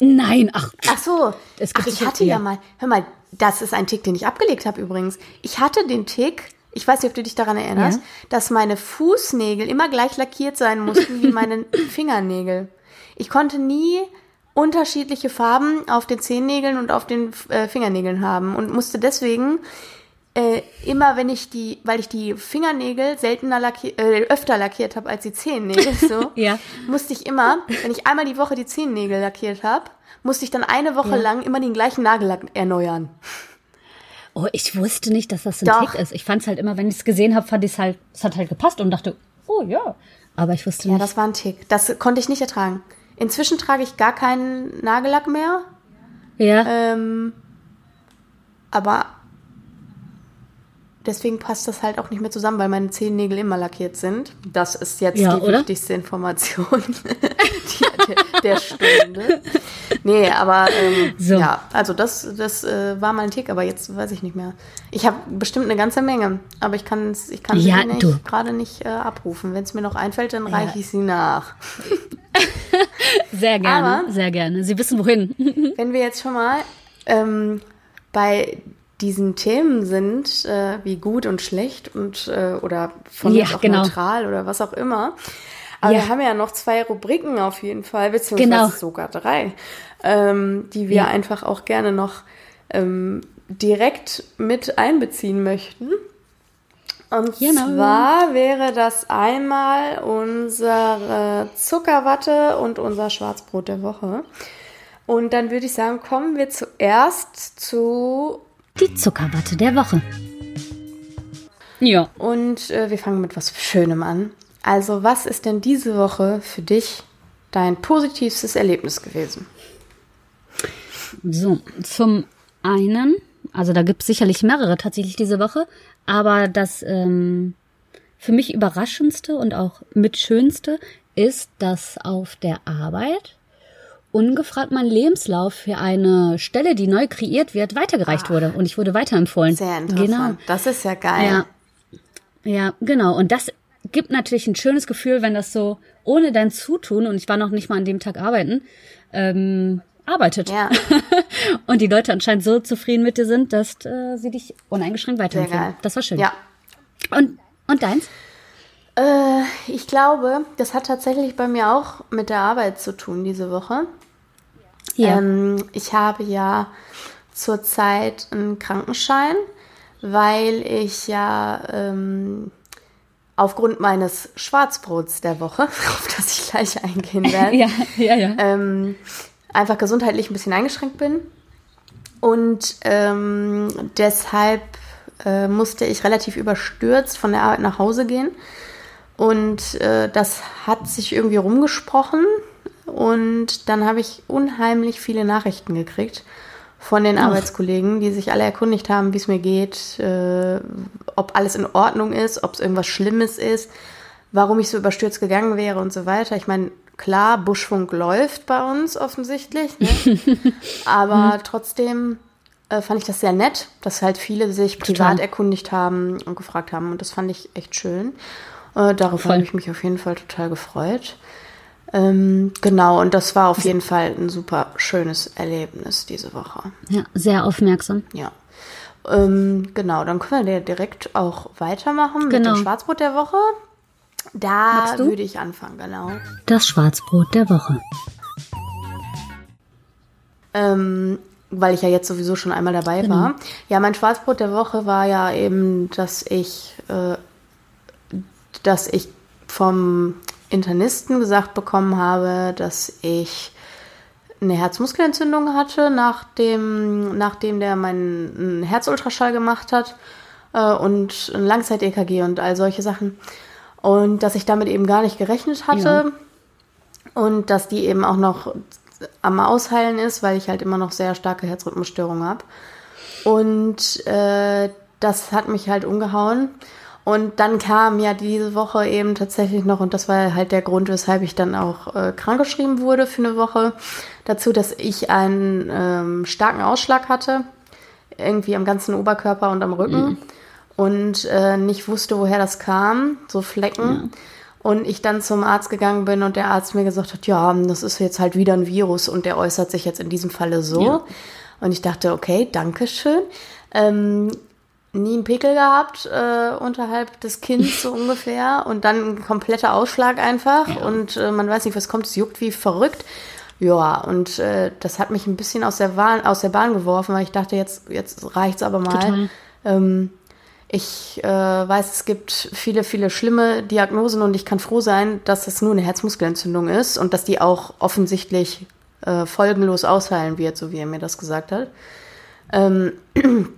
Nein, 0.00 0.50
ach, 0.52 0.74
Ach 0.88 0.98
so. 0.98 1.32
Es 1.58 1.70
Ach, 1.74 1.86
ich 1.86 2.04
hatte 2.04 2.24
ja. 2.24 2.34
ja. 2.34 2.38
mal, 2.38 2.58
hör 2.78 2.88
mal, 2.88 3.06
das 3.32 3.62
ist 3.62 3.72
ein 3.72 3.86
Tick, 3.86 4.02
den 4.02 4.14
ich 4.14 4.26
abgelegt 4.26 4.66
habe 4.66 4.80
übrigens. 4.80 5.18
Ich 5.42 5.58
hatte 5.58 5.86
den 5.86 6.04
Tick, 6.06 6.42
ich 6.76 6.86
weiß 6.86 7.02
nicht, 7.02 7.10
ob 7.10 7.14
du 7.14 7.22
dich 7.22 7.34
daran 7.34 7.56
erinnerst, 7.56 7.98
Ja. 8.00 8.04
dass 8.28 8.50
meine 8.50 8.76
Fußnägel 8.76 9.68
immer 9.68 9.88
gleich 9.88 10.16
lackiert 10.16 10.56
sein 10.56 10.78
mussten 10.80 11.22
wie 11.22 11.32
meine 11.32 11.64
Fingernägel. 11.90 12.68
Ich 13.16 13.30
konnte 13.30 13.58
nie 13.58 13.98
unterschiedliche 14.54 15.28
Farben 15.30 15.88
auf 15.88 16.06
den 16.06 16.20
Zehennägeln 16.20 16.78
und 16.78 16.90
auf 16.90 17.06
den 17.06 17.32
äh, 17.48 17.68
Fingernägeln 17.68 18.20
haben 18.22 18.56
und 18.56 18.72
musste 18.72 18.98
deswegen 18.98 19.58
äh, 20.34 20.62
immer, 20.84 21.16
wenn 21.16 21.28
ich 21.28 21.50
die, 21.50 21.78
weil 21.84 21.98
ich 22.00 22.08
die 22.08 22.34
Fingernägel 22.34 23.18
seltener 23.18 23.58
lackiert, 23.60 23.98
äh, 24.00 24.26
öfter 24.28 24.58
lackiert 24.58 24.94
habe 24.96 25.08
als 25.08 25.22
die 25.22 25.32
Zehennägel, 25.32 25.94
so, 26.08 26.30
Ja. 26.34 26.58
musste 26.86 27.12
ich 27.14 27.26
immer, 27.26 27.58
wenn 27.82 27.90
ich 27.90 28.06
einmal 28.06 28.24
die 28.26 28.36
Woche 28.36 28.54
die 28.54 28.66
Zehennägel 28.66 29.20
lackiert 29.20 29.62
habe, 29.62 29.84
musste 30.22 30.44
ich 30.44 30.50
dann 30.50 30.64
eine 30.64 30.94
Woche 30.96 31.10
Ja. 31.10 31.16
lang 31.16 31.42
immer 31.42 31.60
den 31.60 31.72
gleichen 31.72 32.02
Nagellack 32.02 32.40
erneuern. 32.54 33.08
Oh, 34.36 34.46
ich 34.52 34.76
wusste 34.76 35.10
nicht, 35.12 35.32
dass 35.32 35.44
das 35.44 35.62
ein 35.62 35.64
Doch. 35.66 35.92
Tick 35.92 36.00
ist. 36.00 36.12
Ich 36.12 36.24
fand 36.24 36.42
es 36.42 36.46
halt 36.48 36.58
immer, 36.58 36.76
wenn 36.76 36.88
ich 36.88 36.96
es 36.96 37.04
gesehen 37.04 37.34
habe, 37.34 37.46
fand 37.46 37.64
ich 37.64 37.72
es 37.72 37.78
halt, 37.78 37.98
es 38.12 38.22
hat 38.22 38.36
halt 38.36 38.48
gepasst 38.50 38.80
und 38.80 38.90
dachte, 38.90 39.16
oh 39.46 39.62
ja. 39.62 39.94
Aber 40.36 40.52
ich 40.52 40.66
wusste 40.66 40.88
Ja, 40.88 40.94
nicht. 40.94 41.02
das 41.02 41.16
war 41.16 41.24
ein 41.24 41.32
Tick. 41.32 41.66
Das 41.68 41.98
konnte 41.98 42.20
ich 42.20 42.28
nicht 42.28 42.42
ertragen. 42.42 42.82
Inzwischen 43.16 43.56
trage 43.56 43.82
ich 43.82 43.96
gar 43.96 44.14
keinen 44.14 44.84
Nagellack 44.84 45.26
mehr, 45.26 45.62
ja. 46.36 46.66
ähm, 46.68 47.32
aber 48.70 49.06
deswegen 51.06 51.38
passt 51.38 51.66
das 51.66 51.82
halt 51.82 51.98
auch 51.98 52.10
nicht 52.10 52.20
mehr 52.20 52.30
zusammen, 52.30 52.58
weil 52.58 52.68
meine 52.68 52.90
Zehennägel 52.90 53.38
immer 53.38 53.56
lackiert 53.56 53.96
sind. 53.96 54.32
Das 54.52 54.74
ist 54.74 55.00
jetzt 55.00 55.18
Ja, 55.18 55.36
die 55.36 55.42
oder? 55.42 55.58
wichtigste 55.60 55.94
Information 55.94 56.66
die, 56.84 57.95
der, 58.42 58.56
Stunde. 58.56 59.42
Nee, 60.04 60.30
aber 60.30 60.68
ähm, 60.70 61.14
So. 61.18 61.34
ja, 61.38 61.60
also 61.72 61.92
das, 61.92 62.26
das 62.36 62.64
äh, 62.64 63.00
war 63.00 63.12
mal 63.12 63.22
ein 63.22 63.30
Tick, 63.30 63.50
aber 63.50 63.62
jetzt 63.62 63.94
weiß 63.94 64.12
ich 64.12 64.22
nicht 64.22 64.36
mehr. 64.36 64.54
Ich 64.90 65.06
habe 65.06 65.16
bestimmt 65.28 65.64
eine 65.66 65.76
ganze 65.76 66.02
Menge, 66.02 66.40
aber 66.60 66.76
ich 66.76 66.84
kann 66.84 67.10
es 67.10 67.28
ich 67.30 67.40
Ja, 67.54 67.78
gerade 68.24 68.52
nicht 68.52 68.84
äh, 68.84 68.88
abrufen. 68.88 69.54
Wenn 69.54 69.64
es 69.64 69.74
mir 69.74 69.82
noch 69.82 69.94
einfällt, 69.94 70.32
dann 70.32 70.46
Ja. 70.46 70.54
reiche 70.56 70.78
ich 70.78 70.88
sie 70.88 70.98
nach. 70.98 71.54
Sehr 73.32 73.58
gerne, 73.58 73.86
aber- 74.02 74.12
sehr 74.12 74.30
gerne. 74.30 74.64
Sie 74.64 74.76
wissen 74.78 74.98
wohin. 74.98 75.34
Wenn 75.76 75.92
wir 75.92 76.00
jetzt 76.00 76.22
schon 76.22 76.34
mal 76.34 76.58
ähm, 77.06 77.60
bei 78.12 78.58
diesen 79.00 79.36
Themen 79.36 79.84
sind, 79.84 80.44
äh, 80.46 80.78
wie 80.84 80.96
gut 80.96 81.26
und 81.26 81.42
schlecht 81.42 81.94
und 81.94 82.28
äh, 82.28 82.54
oder 82.62 82.92
von 83.10 83.34
Ja, 83.34 83.46
genau. 83.60 83.82
neutral 83.82 84.26
oder 84.26 84.46
was 84.46 84.60
auch 84.60 84.72
immer. 84.72 85.14
Aber 85.80 85.92
Ja. 85.92 86.00
wir 86.02 86.08
haben 86.08 86.20
ja 86.20 86.34
noch 86.34 86.50
zwei 86.52 86.82
Rubriken 86.82 87.38
auf 87.38 87.62
jeden 87.62 87.84
Fall, 87.84 88.10
beziehungsweise 88.10 88.48
Genau. 88.50 88.68
sogar 88.68 89.08
drei, 89.08 89.52
ähm, 90.02 90.68
die 90.72 90.88
wir 90.88 90.96
Ja. 90.96 91.06
einfach 91.06 91.42
auch 91.42 91.64
gerne 91.64 91.92
noch 91.92 92.22
ähm, 92.70 93.20
direkt 93.48 94.24
mit 94.38 94.76
einbeziehen 94.76 95.42
möchten. 95.44 95.90
Und 97.10 97.38
Genau. 97.38 97.68
zwar 97.76 98.34
wäre 98.34 98.72
das 98.72 99.08
einmal 99.08 99.98
unsere 100.02 101.48
Zuckerwatte 101.54 102.58
und 102.58 102.80
unser 102.80 103.08
Schwarzbrot 103.10 103.68
der 103.68 103.82
Woche. 103.82 104.24
Und 105.06 105.32
dann 105.32 105.52
würde 105.52 105.66
ich 105.66 105.74
sagen, 105.74 106.00
kommen 106.00 106.36
wir 106.36 106.50
zuerst 106.50 107.60
zu 107.60 108.40
Die 108.80 108.92
Zuckerwatte 108.94 109.56
der 109.56 109.76
Woche. 109.76 110.02
Ja. 111.78 112.08
und 112.18 112.70
äh, 112.70 112.90
wir 112.90 112.98
fangen 112.98 113.20
mit 113.20 113.36
was 113.36 113.52
Schönem 113.56 114.02
an. 114.02 114.32
Also, 114.66 115.04
was 115.04 115.26
ist 115.26 115.44
denn 115.44 115.60
diese 115.60 115.96
Woche 115.96 116.40
für 116.42 116.60
dich 116.60 117.04
dein 117.52 117.76
positivstes 117.76 118.56
Erlebnis 118.56 119.00
gewesen? 119.00 119.46
So, 121.22 121.60
zum 121.84 122.24
einen, 122.64 123.14
also 123.52 123.72
da 123.72 123.82
gibt 123.82 124.02
es 124.02 124.08
sicherlich 124.08 124.42
mehrere 124.42 124.76
tatsächlich 124.76 125.14
diese 125.14 125.38
Woche, 125.38 125.68
aber 126.04 126.48
das 126.48 126.82
ähm, 126.82 127.54
für 128.18 128.32
mich 128.32 128.52
überraschendste 128.52 129.36
und 129.36 129.54
auch 129.54 129.82
mitschönste 129.94 130.80
ist, 131.14 131.48
dass 131.60 131.96
auf 132.02 132.34
der 132.34 132.58
Arbeit 132.64 133.36
ungefragt 134.10 134.72
mein 134.72 134.86
Lebenslauf 134.86 135.54
für 135.54 135.78
eine 135.78 136.40
Stelle, 136.40 136.74
die 136.74 136.88
neu 136.88 137.06
kreiert 137.06 137.54
wird, 137.54 137.76
weitergereicht 137.76 138.30
wurde 138.30 138.52
und 138.56 138.66
ich 138.66 138.76
wurde 138.76 138.94
weiterempfohlen. 138.94 139.54
Ah. 139.54 139.58
Sehr 139.58 139.78
interessant. 139.78 140.08
Genau. 140.08 140.34
Das 140.48 140.66
ist 140.66 140.84
ja 140.84 140.94
geil. 140.94 141.24
Ja. 141.24 141.46
Ja, 142.42 142.74
genau. 142.80 143.16
Und 143.16 143.30
das 143.30 143.52
gibt 143.92 144.10
natürlich 144.10 144.46
ein 144.46 144.54
schönes 144.54 144.86
Gefühl, 144.86 145.22
wenn 145.22 145.34
das 145.34 145.52
so 145.52 145.78
ohne 146.04 146.32
dein 146.32 146.50
Zutun, 146.50 147.06
und 147.06 147.16
ich 147.16 147.28
war 147.28 147.36
noch 147.36 147.50
nicht 147.50 147.68
mal 147.68 147.76
an 147.76 147.84
dem 147.84 148.00
Tag 148.00 148.18
arbeiten, 148.18 148.62
ähm, 149.12 149.82
arbeitet. 150.06 150.50
Ja. 150.50 150.70
und 151.66 151.80
die 151.80 151.86
Leute 151.86 152.12
anscheinend 152.12 152.44
so 152.44 152.60
zufrieden 152.60 153.02
mit 153.02 153.18
dir 153.18 153.26
sind, 153.26 153.52
dass 153.52 153.84
äh, 153.84 154.16
sie 154.16 154.30
dich 154.30 154.54
uneingeschränkt 154.68 155.20
weiterempfehlen. 155.20 155.76
Das 155.82 155.96
war 155.96 156.02
schön. 156.02 156.18
Ja. 156.18 156.32
Und, 157.10 157.38
und 157.66 157.82
deins? 157.82 158.08
Äh, 158.96 159.42
ich 159.66 159.86
glaube, 159.86 160.46
das 160.56 160.74
hat 160.74 160.86
tatsächlich 160.86 161.36
bei 161.36 161.48
mir 161.48 161.72
auch 161.72 162.04
mit 162.10 162.30
der 162.30 162.38
Arbeit 162.38 162.80
zu 162.80 162.96
tun 162.96 163.24
diese 163.24 163.50
Woche. 163.50 163.86
Ja. 164.94 165.18
Ähm, 165.18 165.64
ich 165.72 165.92
habe 165.92 166.22
ja 166.22 166.68
zurzeit 167.32 168.28
einen 168.30 168.58
Krankenschein, 168.58 169.34
weil 170.00 170.62
ich 170.66 171.06
ja 171.06 171.62
ähm, 171.70 172.50
aufgrund 173.36 173.80
meines 173.80 174.30
Schwarzbrots 174.34 175.20
der 175.20 175.40
Woche, 175.40 175.62
auf 175.68 176.08
das 176.16 176.38
ich 176.38 176.50
gleich 176.50 176.82
eingehen 176.82 177.24
werde, 177.32 177.56
ja, 177.56 177.68
ja, 177.96 178.14
ja. 178.14 178.34
ähm, 178.38 178.96
einfach 179.52 179.78
gesundheitlich 179.78 180.30
ein 180.30 180.32
bisschen 180.32 180.52
eingeschränkt 180.52 180.98
bin. 180.98 181.20
Und 182.20 182.76
ähm, 182.84 183.68
deshalb 183.96 184.62
äh, 185.24 185.48
musste 185.48 185.84
ich 185.84 186.02
relativ 186.02 186.36
überstürzt 186.36 187.18
von 187.18 187.32
der 187.32 187.42
Arbeit 187.42 187.60
nach 187.60 187.78
Hause 187.78 188.06
gehen. 188.06 188.30
Und 189.16 189.80
äh, 189.80 190.10
das 190.10 190.42
hat 190.66 190.88
sich 190.88 191.14
irgendwie 191.14 191.36
rumgesprochen. 191.36 192.24
Und 192.86 193.68
dann 193.68 193.84
habe 193.84 194.00
ich 194.00 194.22
unheimlich 194.28 195.00
viele 195.00 195.24
Nachrichten 195.24 195.74
gekriegt 195.74 196.24
von 196.78 197.04
den 197.04 197.18
Arbeitskollegen, 197.18 198.00
die 198.00 198.12
sich 198.12 198.30
alle 198.30 198.44
erkundigt 198.44 198.88
haben, 198.88 199.12
wie 199.12 199.16
es 199.16 199.28
mir 199.28 199.38
geht, 199.38 199.98
äh, 199.98 200.60
ob 201.16 201.36
alles 201.36 201.56
in 201.56 201.66
Ordnung 201.66 202.12
ist, 202.12 202.44
ob 202.44 202.54
es 202.54 202.60
irgendwas 202.60 202.86
Schlimmes 202.86 203.38
ist, 203.38 203.70
warum 204.32 204.58
ich 204.60 204.68
so 204.68 204.76
überstürzt 204.76 205.20
gegangen 205.20 205.56
wäre 205.56 205.80
und 205.80 205.92
so 205.92 206.06
weiter. 206.06 206.36
Ich 206.36 206.46
meine, 206.46 206.70
klar, 206.96 207.38
Buschfunk 207.38 207.92
läuft 207.92 208.46
bei 208.46 208.62
uns 208.70 208.96
offensichtlich, 208.96 209.78
ne? 209.78 210.52
aber 210.84 211.40
trotzdem 211.42 212.18
äh, 212.68 212.82
fand 212.82 213.00
ich 213.00 213.06
das 213.06 213.20
sehr 213.20 213.32
nett, 213.32 213.68
dass 213.80 214.02
halt 214.02 214.18
viele 214.18 214.52
sich 214.52 214.78
privat 214.78 215.12
Total. 215.12 215.20
erkundigt 215.20 215.72
haben 215.72 216.18
und 216.24 216.36
gefragt 216.36 216.72
haben 216.72 216.92
und 216.92 217.00
das 217.00 217.10
fand 217.10 217.30
ich 217.30 217.48
echt 217.54 217.74
schön. 217.74 218.12
Äh, 218.74 218.94
darauf 218.94 219.24
habe 219.24 219.42
ich 219.42 219.54
mich 219.54 219.70
auf 219.70 219.82
jeden 219.82 219.98
Fall 219.98 220.16
total 220.16 220.50
gefreut. 220.50 221.16
Ähm, 221.92 222.52
genau, 222.60 223.00
und 223.00 223.14
das 223.14 223.36
war 223.36 223.48
auf 223.48 223.60
jeden 223.64 223.80
Fall 223.80 224.14
ein 224.18 224.28
super 224.28 224.72
schönes 224.76 225.28
Erlebnis 225.28 226.04
diese 226.06 226.34
Woche. 226.34 226.72
ja, 226.88 227.04
sehr 227.14 227.44
aufmerksam. 227.44 228.02
Ja. 228.12 228.32
Ähm, 229.08 229.70
genau, 229.72 230.04
dann 230.04 230.18
können 230.18 230.46
wir 230.46 230.60
direkt 230.60 231.14
auch 231.14 231.50
weitermachen 231.58 232.22
mit 232.24 232.30
Genau. 232.32 232.54
dem 232.54 232.62
Schwarzbrot 232.62 232.98
der 232.98 233.14
Woche. 233.14 233.36
Da 234.32 234.94
würde 234.98 235.22
ich 235.22 235.38
anfangen, 235.38 235.78
genau. 235.78 236.10
Das 236.46 236.66
Schwarzbrot 236.66 237.32
der 237.34 237.48
Woche. 237.48 237.80
Ähm, 240.54 241.18
weil 241.50 241.74
ich 241.74 241.82
ja 241.82 241.88
jetzt 241.88 242.08
sowieso 242.08 242.34
schon 242.34 242.50
einmal 242.52 242.72
dabei 242.72 243.08
war. 243.08 243.34
Ja, 243.68 243.78
mein 243.78 243.94
Schwarzbrot 243.94 244.40
der 244.40 244.52
Woche 244.52 244.84
war 244.86 245.06
ja 245.06 245.32
eben, 245.32 245.88
dass 245.90 246.24
ich, 246.28 246.74
äh, 246.88 247.16
dass 248.64 248.88
ich 248.88 249.08
vom 249.46 250.14
Internisten 250.48 251.20
gesagt 251.20 251.54
bekommen 251.54 251.96
habe, 251.96 252.54
dass 252.56 252.92
ich 253.02 253.52
eine 254.40 254.54
Herzmuskelentzündung 254.54 255.54
hatte, 255.54 255.90
nachdem, 255.90 257.16
nachdem 257.16 257.60
der 257.60 257.74
meinen 257.76 258.62
Herzultraschall 258.62 259.32
gemacht 259.32 259.72
hat. 259.72 259.96
äh, 260.56 260.72
und 260.72 261.30
ein 261.34 261.46
Langzeit-EKG 261.46 262.22
und 262.22 262.40
all 262.40 262.56
solche 262.56 262.82
Sachen. 262.82 263.18
Und 263.82 264.22
dass 264.22 264.34
ich 264.34 264.46
damit 264.46 264.68
eben 264.68 264.86
gar 264.86 265.02
nicht 265.02 265.18
gerechnet 265.18 265.68
hatte 265.68 266.12
und 267.14 267.50
dass 267.50 267.68
die 267.68 267.86
eben 267.86 268.04
auch 268.04 268.16
noch 268.16 268.54
am 269.22 269.38
Ausheilen 269.38 269.98
ist, 269.98 270.22
weil 270.22 270.36
ich 270.36 270.48
halt 270.48 270.62
immer 270.62 270.78
noch 270.78 270.90
sehr 270.90 271.14
starke 271.14 271.46
Herzrhythmusstörungen 271.46 272.24
habe. 272.24 272.44
Und 273.24 274.06
äh, 274.06 274.70
das 274.98 275.32
hat 275.32 275.48
mich 275.48 275.68
halt 275.68 275.84
umgehauen. 275.84 276.48
Und 277.06 277.38
dann 277.38 277.58
kam 277.60 278.00
ja 278.00 278.14
diese 278.14 278.56
Woche 278.56 278.84
eben 278.84 279.14
tatsächlich 279.14 279.64
noch, 279.64 279.78
und 279.78 279.94
das 279.94 280.08
war 280.08 280.34
halt 280.34 280.50
der 280.50 280.60
Grund, 280.60 280.88
weshalb 280.88 281.22
ich 281.22 281.36
dann 281.36 281.54
auch 281.54 281.94
äh, 281.94 282.10
krankgeschrieben 282.10 282.80
wurde 282.80 283.06
für 283.06 283.24
eine 283.24 283.36
Woche, 283.36 283.74
dazu, 284.24 284.52
dass 284.52 284.72
ich 284.72 285.08
einen 285.08 285.70
ähm, 285.70 286.26
starken 286.26 286.62
Ausschlag 286.62 287.08
hatte, 287.08 287.44
irgendwie 288.18 288.56
am 288.56 288.64
ganzen 288.64 288.92
Oberkörper 288.96 289.52
und 289.52 289.62
am 289.62 289.72
Rücken. 289.72 290.04
Mhm. 290.04 290.18
Und 290.74 291.24
äh, 291.26 291.56
nicht 291.56 291.86
wusste, 291.86 292.18
woher 292.18 292.38
das 292.38 292.58
kam, 292.58 293.18
so 293.28 293.40
Flecken. 293.40 293.88
Ja. 293.88 294.18
Und 294.68 294.84
ich 294.84 295.00
dann 295.00 295.22
zum 295.22 295.44
Arzt 295.44 295.70
gegangen 295.70 296.06
bin 296.06 296.24
und 296.24 296.34
der 296.34 296.48
Arzt 296.48 296.74
mir 296.74 296.82
gesagt 296.82 297.12
hat, 297.12 297.28
ja, 297.28 297.54
das 297.54 297.84
ist 297.84 298.00
jetzt 298.00 298.18
halt 298.18 298.34
wieder 298.34 298.54
ein 298.54 298.66
Virus 298.66 299.08
und 299.08 299.26
der 299.26 299.38
äußert 299.38 299.70
sich 299.70 299.84
jetzt 299.84 300.00
in 300.00 300.08
diesem 300.08 300.30
Falle 300.30 300.60
so. 300.60 300.82
Ja. 300.82 301.00
Und 301.60 301.70
ich 301.70 301.82
dachte, 301.82 302.12
okay, 302.12 302.48
danke 302.50 302.88
schön. 302.88 303.22
Ähm, 303.72 304.32
nie 305.02 305.14
einen 305.14 305.24
Pickel 305.24 305.54
gehabt 305.54 306.06
äh, 306.06 306.54
unterhalb 306.56 307.20
des 307.20 307.40
Kinns 307.40 307.82
so 307.82 307.92
ungefähr 307.92 308.64
und 308.66 308.84
dann 308.84 309.16
ein 309.16 309.24
kompletter 309.24 309.74
Ausschlag 309.74 310.18
einfach 310.18 310.68
ja. 310.68 310.86
und 310.86 311.16
äh, 311.16 311.30
man 311.30 311.48
weiß 311.48 311.64
nicht, 311.64 311.76
was 311.76 311.88
kommt, 311.88 312.06
es 312.06 312.16
juckt 312.16 312.40
wie 312.40 312.52
verrückt. 312.52 313.04
Ja, 313.58 313.98
und 314.02 314.38
äh, 314.38 314.70
das 314.80 314.98
hat 314.98 315.10
mich 315.10 315.26
ein 315.26 315.36
bisschen 315.36 315.64
aus 315.64 315.78
der, 315.78 315.88
Bahn, 315.88 316.26
aus 316.26 316.42
der 316.42 316.50
Bahn 316.50 316.74
geworfen, 316.74 317.14
weil 317.14 317.22
ich 317.22 317.32
dachte, 317.32 317.56
jetzt, 317.56 317.88
jetzt 317.88 318.36
reicht's 318.36 318.62
aber 318.62 318.80
mal. 318.80 319.30
Ähm, 319.64 320.10
ich 320.68 321.22
äh, 321.22 321.28
weiß, 321.28 321.94
es 321.94 322.04
gibt 322.04 322.32
viele, 322.32 322.84
viele 322.84 323.08
schlimme 323.08 323.62
Diagnosen 323.62 324.20
und 324.20 324.34
ich 324.34 324.44
kann 324.44 324.58
froh 324.58 324.80
sein, 324.80 325.20
dass 325.24 325.46
es 325.46 325.62
nur 325.62 325.72
eine 325.72 325.80
Herzmuskelentzündung 325.80 326.68
ist 326.68 326.98
und 326.98 327.14
dass 327.14 327.24
die 327.24 327.40
auch 327.40 327.74
offensichtlich 327.78 328.66
äh, 329.02 329.26
folgenlos 329.26 329.84
ausheilen 329.84 330.38
wird, 330.38 330.56
so 330.56 330.72
wie 330.72 330.78
er 330.78 330.86
mir 330.86 330.98
das 330.98 331.18
gesagt 331.18 331.52
hat. 331.52 331.68
Ähm, 332.52 332.92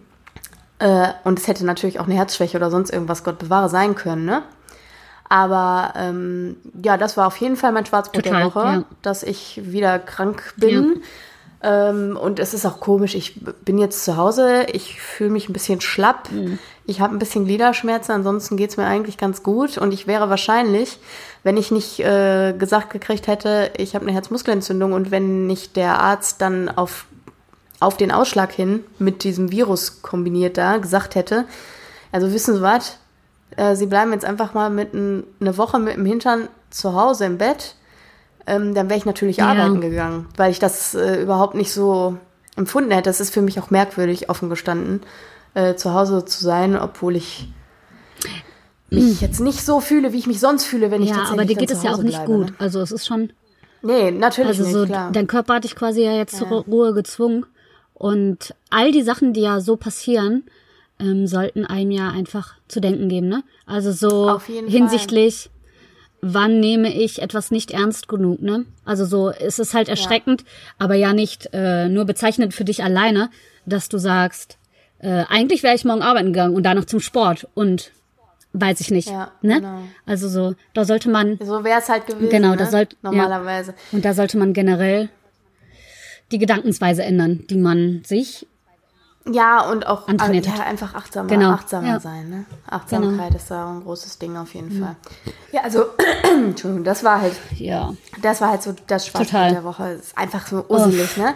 äh, 0.78 1.08
und 1.24 1.38
es 1.38 1.48
hätte 1.48 1.64
natürlich 1.64 2.00
auch 2.00 2.06
eine 2.06 2.14
Herzschwäche 2.14 2.56
oder 2.56 2.70
sonst 2.70 2.90
irgendwas, 2.90 3.24
Gott 3.24 3.38
bewahre, 3.38 3.68
sein 3.68 3.94
können, 3.94 4.24
ne? 4.24 4.42
Aber 5.30 5.92
ähm, 5.96 6.56
ja, 6.82 6.96
das 6.96 7.18
war 7.18 7.26
auf 7.26 7.36
jeden 7.36 7.56
Fall 7.56 7.72
mein 7.72 7.84
Schwarzbrot 7.84 8.24
Total, 8.24 8.40
der 8.40 8.46
Woche, 8.46 8.60
ja. 8.60 8.84
dass 9.02 9.22
ich 9.22 9.60
wieder 9.62 9.98
krank 9.98 10.54
bin. 10.56 10.94
Ja 10.94 11.00
ähm, 11.60 12.16
und 12.20 12.38
es 12.38 12.54
ist 12.54 12.64
auch 12.66 12.78
komisch, 12.78 13.14
ich 13.14 13.40
bin 13.64 13.78
jetzt 13.78 14.04
zu 14.04 14.16
Hause, 14.16 14.66
ich 14.72 15.00
fühle 15.00 15.30
mich 15.30 15.48
ein 15.48 15.52
bisschen 15.52 15.80
schlapp, 15.80 16.30
mhm. 16.30 16.58
ich 16.86 17.00
habe 17.00 17.14
ein 17.14 17.18
bisschen 17.18 17.46
Gliederschmerzen, 17.46 18.14
ansonsten 18.14 18.56
geht 18.56 18.70
es 18.70 18.76
mir 18.76 18.86
eigentlich 18.86 19.18
ganz 19.18 19.42
gut 19.42 19.76
und 19.76 19.92
ich 19.92 20.06
wäre 20.06 20.30
wahrscheinlich, 20.30 21.00
wenn 21.42 21.56
ich 21.56 21.72
nicht 21.72 21.98
äh, 21.98 22.52
gesagt 22.56 22.90
gekriegt 22.90 23.26
hätte, 23.26 23.72
ich 23.76 23.96
habe 23.96 24.04
eine 24.04 24.14
Herzmuskelentzündung 24.14 24.92
und 24.92 25.10
wenn 25.10 25.48
nicht 25.48 25.74
der 25.74 25.98
Arzt 26.00 26.40
dann 26.40 26.68
auf, 26.68 27.06
auf 27.80 27.96
den 27.96 28.10
Ausschlag 28.10 28.52
hin 28.52 28.84
mit 28.98 29.24
diesem 29.24 29.50
Virus 29.50 30.02
kombiniert 30.02 30.56
da 30.56 30.78
gesagt 30.78 31.14
hätte, 31.14 31.44
also 32.10 32.32
wissen 32.32 32.54
Sie 32.56 32.62
was, 32.62 32.98
äh, 33.56 33.76
Sie 33.76 33.86
bleiben 33.86 34.12
jetzt 34.12 34.24
einfach 34.24 34.54
mal 34.54 34.70
mit 34.70 34.94
ein, 34.94 35.24
eine 35.40 35.56
Woche 35.58 35.78
mit 35.78 35.96
dem 35.96 36.06
Hintern 36.06 36.48
zu 36.70 36.94
Hause 36.94 37.26
im 37.26 37.38
Bett 37.38 37.76
ähm, 38.48 38.74
dann 38.74 38.88
wäre 38.88 38.98
ich 38.98 39.04
natürlich 39.04 39.36
ja. 39.36 39.48
arbeiten 39.48 39.80
gegangen, 39.80 40.26
weil 40.36 40.50
ich 40.50 40.58
das 40.58 40.94
äh, 40.94 41.22
überhaupt 41.22 41.54
nicht 41.54 41.72
so 41.72 42.16
empfunden 42.56 42.90
hätte. 42.90 43.10
Das 43.10 43.20
ist 43.20 43.32
für 43.32 43.42
mich 43.42 43.60
auch 43.60 43.70
merkwürdig, 43.70 44.30
offen 44.30 44.48
gestanden, 44.48 45.02
äh, 45.54 45.74
zu 45.74 45.92
Hause 45.92 46.24
zu 46.24 46.42
sein, 46.42 46.76
obwohl 46.76 47.16
ich 47.16 47.48
mich 48.90 49.20
jetzt 49.20 49.40
nicht 49.40 49.64
so 49.64 49.80
fühle, 49.80 50.14
wie 50.14 50.18
ich 50.18 50.26
mich 50.26 50.40
sonst 50.40 50.64
fühle, 50.64 50.90
wenn 50.90 51.02
ich 51.02 51.10
ja, 51.10 51.16
tatsächlich 51.16 51.40
aber 51.40 51.46
dir 51.46 51.56
geht 51.56 51.70
es 51.70 51.82
ja 51.82 51.92
auch 51.92 52.02
nicht 52.02 52.24
bleibe, 52.24 52.32
gut. 52.32 52.46
Ne? 52.46 52.54
Also 52.58 52.80
es 52.80 52.90
ist 52.90 53.06
schon. 53.06 53.32
Nee, 53.82 54.10
natürlich 54.10 54.58
also 54.58 54.62
nicht. 54.62 54.72
So, 54.72 54.86
klar. 54.86 55.12
Dein 55.12 55.26
Körper 55.26 55.54
hat 55.54 55.64
dich 55.64 55.76
quasi 55.76 56.02
ja 56.02 56.12
jetzt 56.12 56.40
ja. 56.40 56.48
zur 56.48 56.64
Ruhe 56.64 56.94
gezwungen. 56.94 57.44
Und 57.99 58.55
all 58.70 58.92
die 58.92 59.03
Sachen, 59.03 59.32
die 59.32 59.40
ja 59.42 59.61
so 59.61 59.76
passieren, 59.76 60.44
ähm, 61.01 61.26
sollten 61.26 61.64
einem 61.64 61.90
ja 61.90 62.11
einfach 62.11 62.55
zu 62.68 62.80
denken 62.80 63.09
geben, 63.09 63.28
ne? 63.28 63.42
Also 63.66 63.92
so 63.92 64.40
hinsichtlich, 64.66 65.44
Fall 65.44 65.59
wann 66.20 66.61
nehme 66.61 66.92
ich 66.92 67.22
etwas 67.22 67.51
nicht 67.51 67.70
ernst 67.70 68.09
genug, 68.09 68.42
ne? 68.42 68.64
Also 68.84 69.05
so, 69.05 69.30
es 69.30 69.59
ist 69.59 69.74
halt 69.74 69.88
erschreckend, 69.88 70.42
ja. 70.42 70.46
aber 70.78 70.94
ja 70.94 71.12
nicht 71.12 71.51
äh, 71.53 71.88
nur 71.88 72.05
bezeichnend 72.05 72.55
für 72.55 72.64
dich 72.64 72.82
alleine, 72.82 73.30
dass 73.66 73.88
du 73.88 73.99
sagst, 73.99 74.59
äh, 74.99 75.24
eigentlich 75.28 75.62
wäre 75.62 75.74
ich 75.74 75.84
morgen 75.84 76.03
arbeiten 76.03 76.32
gegangen 76.32 76.57
und 76.57 76.64
danach 76.64 76.86
zum 76.86 77.01
Sport 77.01 77.46
und 77.55 77.92
weiß 78.53 78.80
ich 78.80 78.90
nicht, 78.90 79.11
ja, 79.11 79.30
ne? 79.42 79.57
Genau. 79.57 79.82
Also 80.07 80.28
so, 80.28 80.55
da 80.74 80.84
sollte 80.84 81.11
man 81.11 81.38
so 81.40 81.62
wäre 81.62 81.80
es 81.80 81.88
halt 81.88 82.07
gewesen, 82.07 82.30
genau, 82.30 82.51
ne? 82.51 82.57
da 82.57 82.66
sollte 82.66 82.96
normalerweise 83.03 83.72
ja, 83.72 83.76
und 83.92 84.05
da 84.05 84.14
sollte 84.14 84.38
man 84.38 84.53
generell 84.53 85.11
die 86.32 86.38
Gedankensweise 86.38 87.02
ändern, 87.02 87.44
die 87.48 87.56
man 87.56 88.02
sich 88.04 88.46
ja, 89.30 89.60
und 89.60 89.86
auch 89.86 90.08
also, 90.08 90.32
ja, 90.32 90.64
einfach 90.64 90.94
achtsamer, 90.94 91.28
genau. 91.28 91.50
achtsamer 91.50 91.88
ja. 91.88 92.00
sein. 92.00 92.30
Ne? 92.30 92.44
Achtsamkeit 92.66 93.28
genau. 93.28 93.36
ist 93.36 93.50
da 93.50 93.70
ein 93.70 93.82
großes 93.82 94.18
Ding 94.18 94.36
auf 94.36 94.54
jeden 94.54 94.78
mhm. 94.78 94.84
Fall. 94.84 94.96
Ja, 95.52 95.62
also, 95.62 95.86
Entschuldigung, 96.22 96.84
das 96.84 97.04
war 97.04 97.20
halt, 97.20 97.34
ja. 97.56 97.94
das 98.22 98.40
war 98.40 98.50
halt 98.50 98.62
so 98.62 98.74
das 98.86 99.06
Schwarze 99.06 99.32
der 99.32 99.64
Woche. 99.64 99.92
Ist 99.92 100.16
einfach 100.16 100.46
so 100.46 100.64
usselig, 100.68 101.16
ne? 101.16 101.34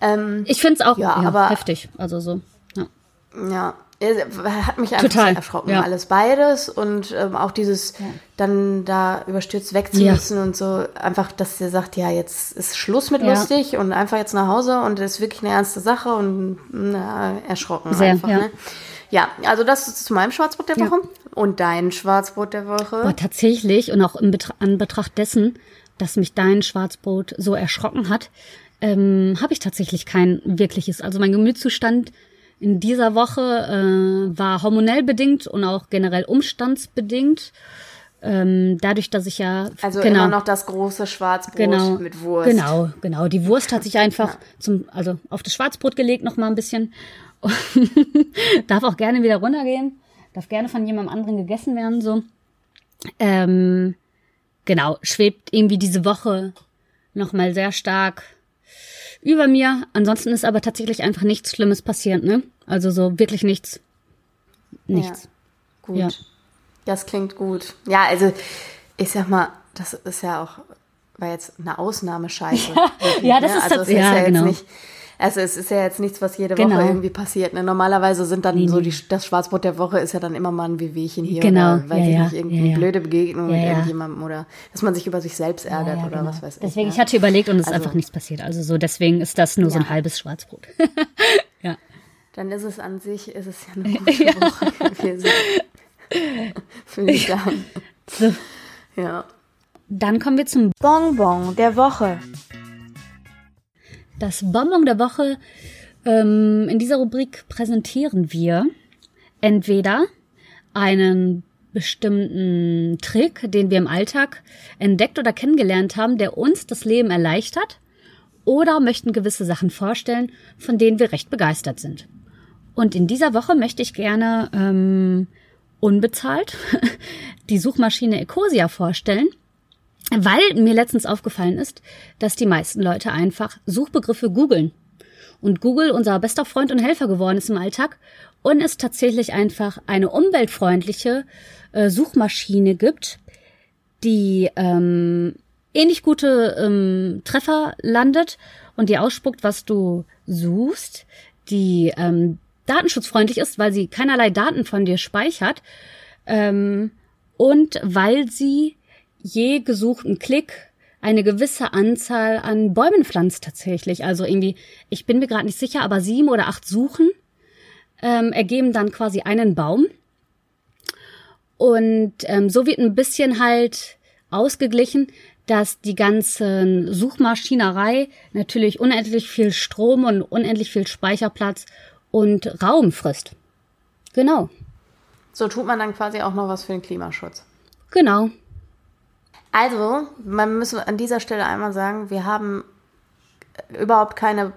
Ähm, 0.00 0.44
ich 0.46 0.60
finde 0.60 0.74
es 0.74 0.86
auch 0.86 0.98
ja, 0.98 1.14
aber, 1.14 1.48
heftig. 1.48 1.88
Also 1.96 2.20
so. 2.20 2.40
Ja. 3.34 3.74
Hat 4.02 4.76
mich 4.78 4.92
einfach 4.92 5.08
Total. 5.08 5.34
erschrocken, 5.36 5.70
ja. 5.70 5.80
alles 5.80 6.06
beides 6.06 6.68
und 6.68 7.14
ähm, 7.16 7.34
auch 7.34 7.50
dieses 7.50 7.98
ja. 7.98 8.04
dann 8.36 8.84
da 8.84 9.24
überstürzt 9.26 9.72
wegzulassen 9.72 10.36
ja. 10.36 10.42
und 10.42 10.54
so 10.54 10.84
einfach, 10.94 11.32
dass 11.32 11.58
der 11.58 11.70
sagt, 11.70 11.96
ja, 11.96 12.10
jetzt 12.10 12.52
ist 12.52 12.76
Schluss 12.76 13.10
mit 13.10 13.22
lustig 13.22 13.78
und 13.78 13.92
einfach 13.92 14.18
jetzt 14.18 14.34
nach 14.34 14.48
Hause 14.48 14.80
und 14.80 14.98
das 14.98 15.12
ist 15.12 15.20
wirklich 15.20 15.42
eine 15.42 15.52
ernste 15.52 15.80
Sache 15.80 16.14
und 16.14 16.58
na, 16.70 17.38
erschrocken 17.48 17.94
Sehr, 17.94 18.12
einfach, 18.12 18.28
ja. 18.28 18.38
Ne? 18.38 18.50
Ja, 19.10 19.28
also 19.46 19.64
das 19.64 19.88
ist 19.88 20.04
zu 20.04 20.12
meinem 20.12 20.32
Schwarzbrot 20.32 20.68
der 20.68 20.78
Woche 20.78 21.00
und 21.34 21.60
dein 21.60 21.90
Schwarzbrot 21.92 22.52
der 22.52 22.66
Woche. 22.66 23.04
Oh, 23.06 23.12
tatsächlich 23.12 23.92
und 23.92 24.02
auch 24.02 24.16
in 24.16 24.30
Betra 24.30 24.54
an 24.58 24.78
Betracht 24.78 25.16
dessen, 25.16 25.54
dass 25.96 26.16
mich 26.16 26.34
dein 26.34 26.62
Schwarzbrot 26.62 27.34
so 27.38 27.54
erschrocken 27.54 28.10
hat, 28.10 28.30
ähm, 28.80 29.38
habe 29.40 29.52
ich 29.52 29.60
tatsächlich 29.60 30.04
kein 30.04 30.42
wirkliches. 30.44 31.00
Also 31.00 31.18
mein 31.18 31.32
Gemütszustand 31.32 32.12
in 32.58 32.80
dieser 32.80 33.14
Woche 33.14 33.40
äh, 33.40 34.38
war 34.38 34.62
hormonell 34.62 35.02
bedingt 35.02 35.46
und 35.46 35.64
auch 35.64 35.90
generell 35.90 36.24
umstandsbedingt. 36.24 37.52
Ähm, 38.22 38.78
dadurch, 38.80 39.10
dass 39.10 39.26
ich 39.26 39.38
ja 39.38 39.70
also 39.82 40.00
genau, 40.00 40.24
immer 40.24 40.28
noch 40.38 40.44
das 40.44 40.64
große 40.66 41.06
Schwarzbrot 41.06 41.56
genau, 41.56 41.90
mit 41.98 42.22
Wurst. 42.22 42.48
Genau, 42.48 42.90
genau. 43.02 43.28
Die 43.28 43.46
Wurst 43.46 43.72
hat 43.72 43.84
sich 43.84 43.98
einfach 43.98 44.34
ja. 44.34 44.40
zum 44.58 44.86
also 44.90 45.18
auf 45.28 45.42
das 45.42 45.54
Schwarzbrot 45.54 45.96
gelegt 45.96 46.24
noch 46.24 46.36
mal 46.36 46.46
ein 46.46 46.54
bisschen. 46.54 46.94
Darf 48.66 48.82
auch 48.82 48.96
gerne 48.96 49.22
wieder 49.22 49.36
runtergehen. 49.36 50.00
Darf 50.32 50.48
gerne 50.48 50.68
von 50.68 50.86
jemandem 50.86 51.12
anderen 51.12 51.36
gegessen 51.36 51.76
werden 51.76 52.00
so. 52.00 52.22
Ähm, 53.18 53.94
genau, 54.64 54.98
schwebt 55.02 55.50
irgendwie 55.52 55.78
diese 55.78 56.04
Woche 56.04 56.54
noch 57.12 57.32
mal 57.32 57.52
sehr 57.54 57.70
stark 57.70 58.22
über 59.26 59.48
mir. 59.48 59.86
Ansonsten 59.92 60.30
ist 60.30 60.44
aber 60.44 60.60
tatsächlich 60.60 61.02
einfach 61.02 61.22
nichts 61.22 61.50
Schlimmes 61.50 61.82
passiert, 61.82 62.22
ne? 62.22 62.42
Also 62.66 62.90
so 62.90 63.18
wirklich 63.18 63.42
nichts. 63.42 63.80
Nichts. 64.86 65.24
Ja, 65.24 65.28
gut. 65.82 65.96
Ja. 65.98 66.08
Das 66.84 67.06
klingt 67.06 67.34
gut. 67.34 67.74
Ja, 67.88 68.04
also 68.04 68.32
ich 68.96 69.10
sag 69.10 69.28
mal, 69.28 69.48
das 69.74 69.94
ist 69.94 70.22
ja 70.22 70.42
auch, 70.42 70.58
war 71.18 71.30
jetzt 71.30 71.54
eine 71.58 71.78
Ausnahmescheiße. 71.78 72.72
ja, 73.22 73.40
das 73.40 73.50
ne? 73.50 73.58
ist, 73.58 73.64
also, 73.64 73.76
das, 73.76 73.88
ja, 73.90 74.16
ja 74.16 74.24
genau. 74.24 74.44
Nicht, 74.44 74.64
also 75.18 75.40
es 75.40 75.56
ist 75.56 75.70
ja 75.70 75.82
jetzt 75.82 75.98
nichts, 75.98 76.20
was 76.20 76.36
jede 76.36 76.54
genau. 76.54 76.76
Woche 76.76 76.86
irgendwie 76.86 77.10
passiert. 77.10 77.54
Ne? 77.54 77.62
Normalerweise 77.62 78.24
sind 78.24 78.44
dann 78.44 78.56
nee, 78.56 78.68
so 78.68 78.80
die, 78.80 78.92
das 79.08 79.26
Schwarzbrot 79.26 79.64
der 79.64 79.78
Woche 79.78 79.98
ist 79.98 80.12
ja 80.12 80.20
dann 80.20 80.34
immer 80.34 80.50
mal 80.50 80.68
ein 80.68 80.78
Wehwehchen 80.80 81.24
hier 81.24 81.40
genau. 81.40 81.74
oder 81.74 81.90
weiß 81.90 81.98
ja, 81.98 82.04
ich 82.04 82.12
ja. 82.12 82.22
nicht, 82.24 82.32
irgendeine 82.34 82.68
ja, 82.68 82.76
blöde 82.76 83.00
Begegnung 83.00 83.46
mit 83.46 83.62
irgendjemandem 83.62 84.22
oder 84.22 84.46
dass 84.72 84.82
man 84.82 84.94
sich 84.94 85.06
über 85.06 85.20
sich 85.20 85.36
selbst 85.36 85.64
ärgert 85.64 85.98
oder 85.98 86.18
genau. 86.18 86.28
was 86.28 86.42
weiß 86.42 86.56
ich. 86.56 86.62
Deswegen, 86.62 86.88
ich 86.88 86.98
hatte 86.98 87.16
überlegt 87.16 87.48
und 87.48 87.56
es 87.56 87.66
also, 87.66 87.70
ist 87.70 87.76
einfach 87.82 87.94
nichts 87.94 88.10
passiert. 88.10 88.42
Also 88.42 88.62
so, 88.62 88.76
deswegen 88.76 89.20
ist 89.20 89.38
das 89.38 89.56
nur 89.56 89.70
so 89.70 89.78
ein 89.78 89.88
halbes 89.88 90.18
Schwarzbrot. 90.18 90.66
ja. 91.62 91.76
Dann 92.34 92.52
ist 92.52 92.64
es 92.64 92.78
an 92.78 93.00
sich, 93.00 93.34
ist 93.34 93.46
es 93.46 93.56
ja 93.66 93.82
eine 93.82 93.94
gute 93.98 94.40
Woche 94.40 94.72
gewesen. 94.94 95.30
Finde 96.84 97.12
ich 97.12 97.26
sagen. 97.26 97.64
So. 98.10 98.34
Ja. 98.96 99.24
Dann 99.88 100.18
kommen 100.18 100.36
wir 100.36 100.46
zum 100.46 100.72
Bonbon 100.80 101.56
der 101.56 101.76
Woche. 101.76 102.18
Das 104.18 104.42
Bonbon 104.42 104.86
der 104.86 104.98
Woche. 104.98 105.36
Ähm, 106.04 106.68
in 106.70 106.78
dieser 106.78 106.96
Rubrik 106.96 107.44
präsentieren 107.48 108.32
wir 108.32 108.66
entweder 109.40 110.06
einen 110.72 111.42
bestimmten 111.72 112.96
Trick, 113.02 113.40
den 113.50 113.70
wir 113.70 113.76
im 113.76 113.86
Alltag 113.86 114.42
entdeckt 114.78 115.18
oder 115.18 115.34
kennengelernt 115.34 115.96
haben, 115.96 116.16
der 116.16 116.38
uns 116.38 116.66
das 116.66 116.86
Leben 116.86 117.10
erleichtert, 117.10 117.78
oder 118.46 118.80
möchten 118.80 119.12
gewisse 119.12 119.44
Sachen 119.44 119.70
vorstellen, 119.70 120.32
von 120.56 120.78
denen 120.78 120.98
wir 120.98 121.12
recht 121.12 121.28
begeistert 121.28 121.80
sind. 121.80 122.08
Und 122.74 122.94
in 122.94 123.06
dieser 123.06 123.34
Woche 123.34 123.54
möchte 123.54 123.82
ich 123.82 123.92
gerne 123.92 124.48
ähm, 124.54 125.26
unbezahlt 125.80 126.56
die 127.50 127.58
Suchmaschine 127.58 128.20
Ecosia 128.20 128.68
vorstellen, 128.68 129.28
weil 130.10 130.54
mir 130.54 130.74
letztens 130.74 131.06
aufgefallen 131.06 131.58
ist, 131.58 131.82
dass 132.18 132.36
die 132.36 132.46
meisten 132.46 132.80
Leute 132.80 133.12
einfach 133.12 133.56
Suchbegriffe 133.66 134.30
googeln. 134.30 134.72
Und 135.40 135.60
Google 135.60 135.90
unser 135.90 136.18
bester 136.18 136.44
Freund 136.44 136.72
und 136.72 136.78
Helfer 136.78 137.08
geworden 137.08 137.36
ist 137.36 137.50
im 137.50 137.58
Alltag 137.58 137.98
und 138.42 138.60
es 138.60 138.76
tatsächlich 138.76 139.32
einfach 139.32 139.78
eine 139.86 140.08
umweltfreundliche 140.08 141.24
äh, 141.72 141.90
Suchmaschine 141.90 142.74
gibt, 142.74 143.18
die 144.02 144.50
ähm, 144.56 145.34
ähnlich 145.74 146.02
gute 146.02 146.56
ähm, 146.58 147.22
Treffer 147.24 147.74
landet 147.82 148.38
und 148.76 148.88
die 148.88 148.98
ausspuckt, 148.98 149.42
was 149.42 149.64
du 149.64 150.04
suchst, 150.26 151.06
die 151.50 151.92
ähm, 151.96 152.38
datenschutzfreundlich 152.66 153.38
ist, 153.38 153.58
weil 153.58 153.72
sie 153.72 153.88
keinerlei 153.88 154.30
Daten 154.30 154.64
von 154.64 154.84
dir 154.84 154.98
speichert 154.98 155.62
ähm, 156.26 156.92
und 157.36 157.80
weil 157.82 158.28
sie 158.28 158.75
je 159.26 159.60
gesuchten 159.60 160.18
Klick 160.18 160.52
eine 161.00 161.22
gewisse 161.22 161.72
Anzahl 161.72 162.38
an 162.38 162.74
Bäumen 162.74 163.04
pflanzt 163.04 163.44
tatsächlich. 163.44 164.04
Also 164.04 164.24
irgendwie, 164.24 164.56
ich 164.88 165.06
bin 165.06 165.18
mir 165.18 165.26
gerade 165.26 165.46
nicht 165.46 165.58
sicher, 165.58 165.82
aber 165.82 166.00
sieben 166.00 166.28
oder 166.28 166.48
acht 166.48 166.66
Suchen 166.66 167.10
ähm, 168.02 168.32
ergeben 168.32 168.72
dann 168.72 168.90
quasi 168.90 169.20
einen 169.20 169.54
Baum. 169.54 169.86
Und 171.58 172.14
ähm, 172.24 172.50
so 172.50 172.66
wird 172.66 172.78
ein 172.78 172.94
bisschen 172.94 173.40
halt 173.40 173.96
ausgeglichen, 174.30 175.08
dass 175.46 175.80
die 175.80 175.94
ganze 175.94 176.92
Suchmaschinerei 176.92 178.08
natürlich 178.32 178.80
unendlich 178.80 179.30
viel 179.30 179.52
Strom 179.52 180.04
und 180.04 180.22
unendlich 180.22 180.72
viel 180.72 180.86
Speicherplatz 180.86 181.66
und 182.10 182.62
Raum 182.62 182.90
frisst. 182.92 183.32
Genau. 184.12 184.50
So 185.32 185.48
tut 185.48 185.66
man 185.66 185.78
dann 185.78 185.94
quasi 185.94 186.20
auch 186.20 186.34
noch 186.34 186.48
was 186.48 186.64
für 186.64 186.72
den 186.72 186.82
Klimaschutz. 186.82 187.44
Genau. 187.90 188.30
Also, 189.58 190.06
man 190.22 190.58
muss 190.58 190.74
an 190.74 190.98
dieser 190.98 191.18
Stelle 191.18 191.46
einmal 191.46 191.72
sagen, 191.72 192.10
wir 192.10 192.26
haben 192.26 192.62
überhaupt 193.80 194.14
keine 194.14 194.52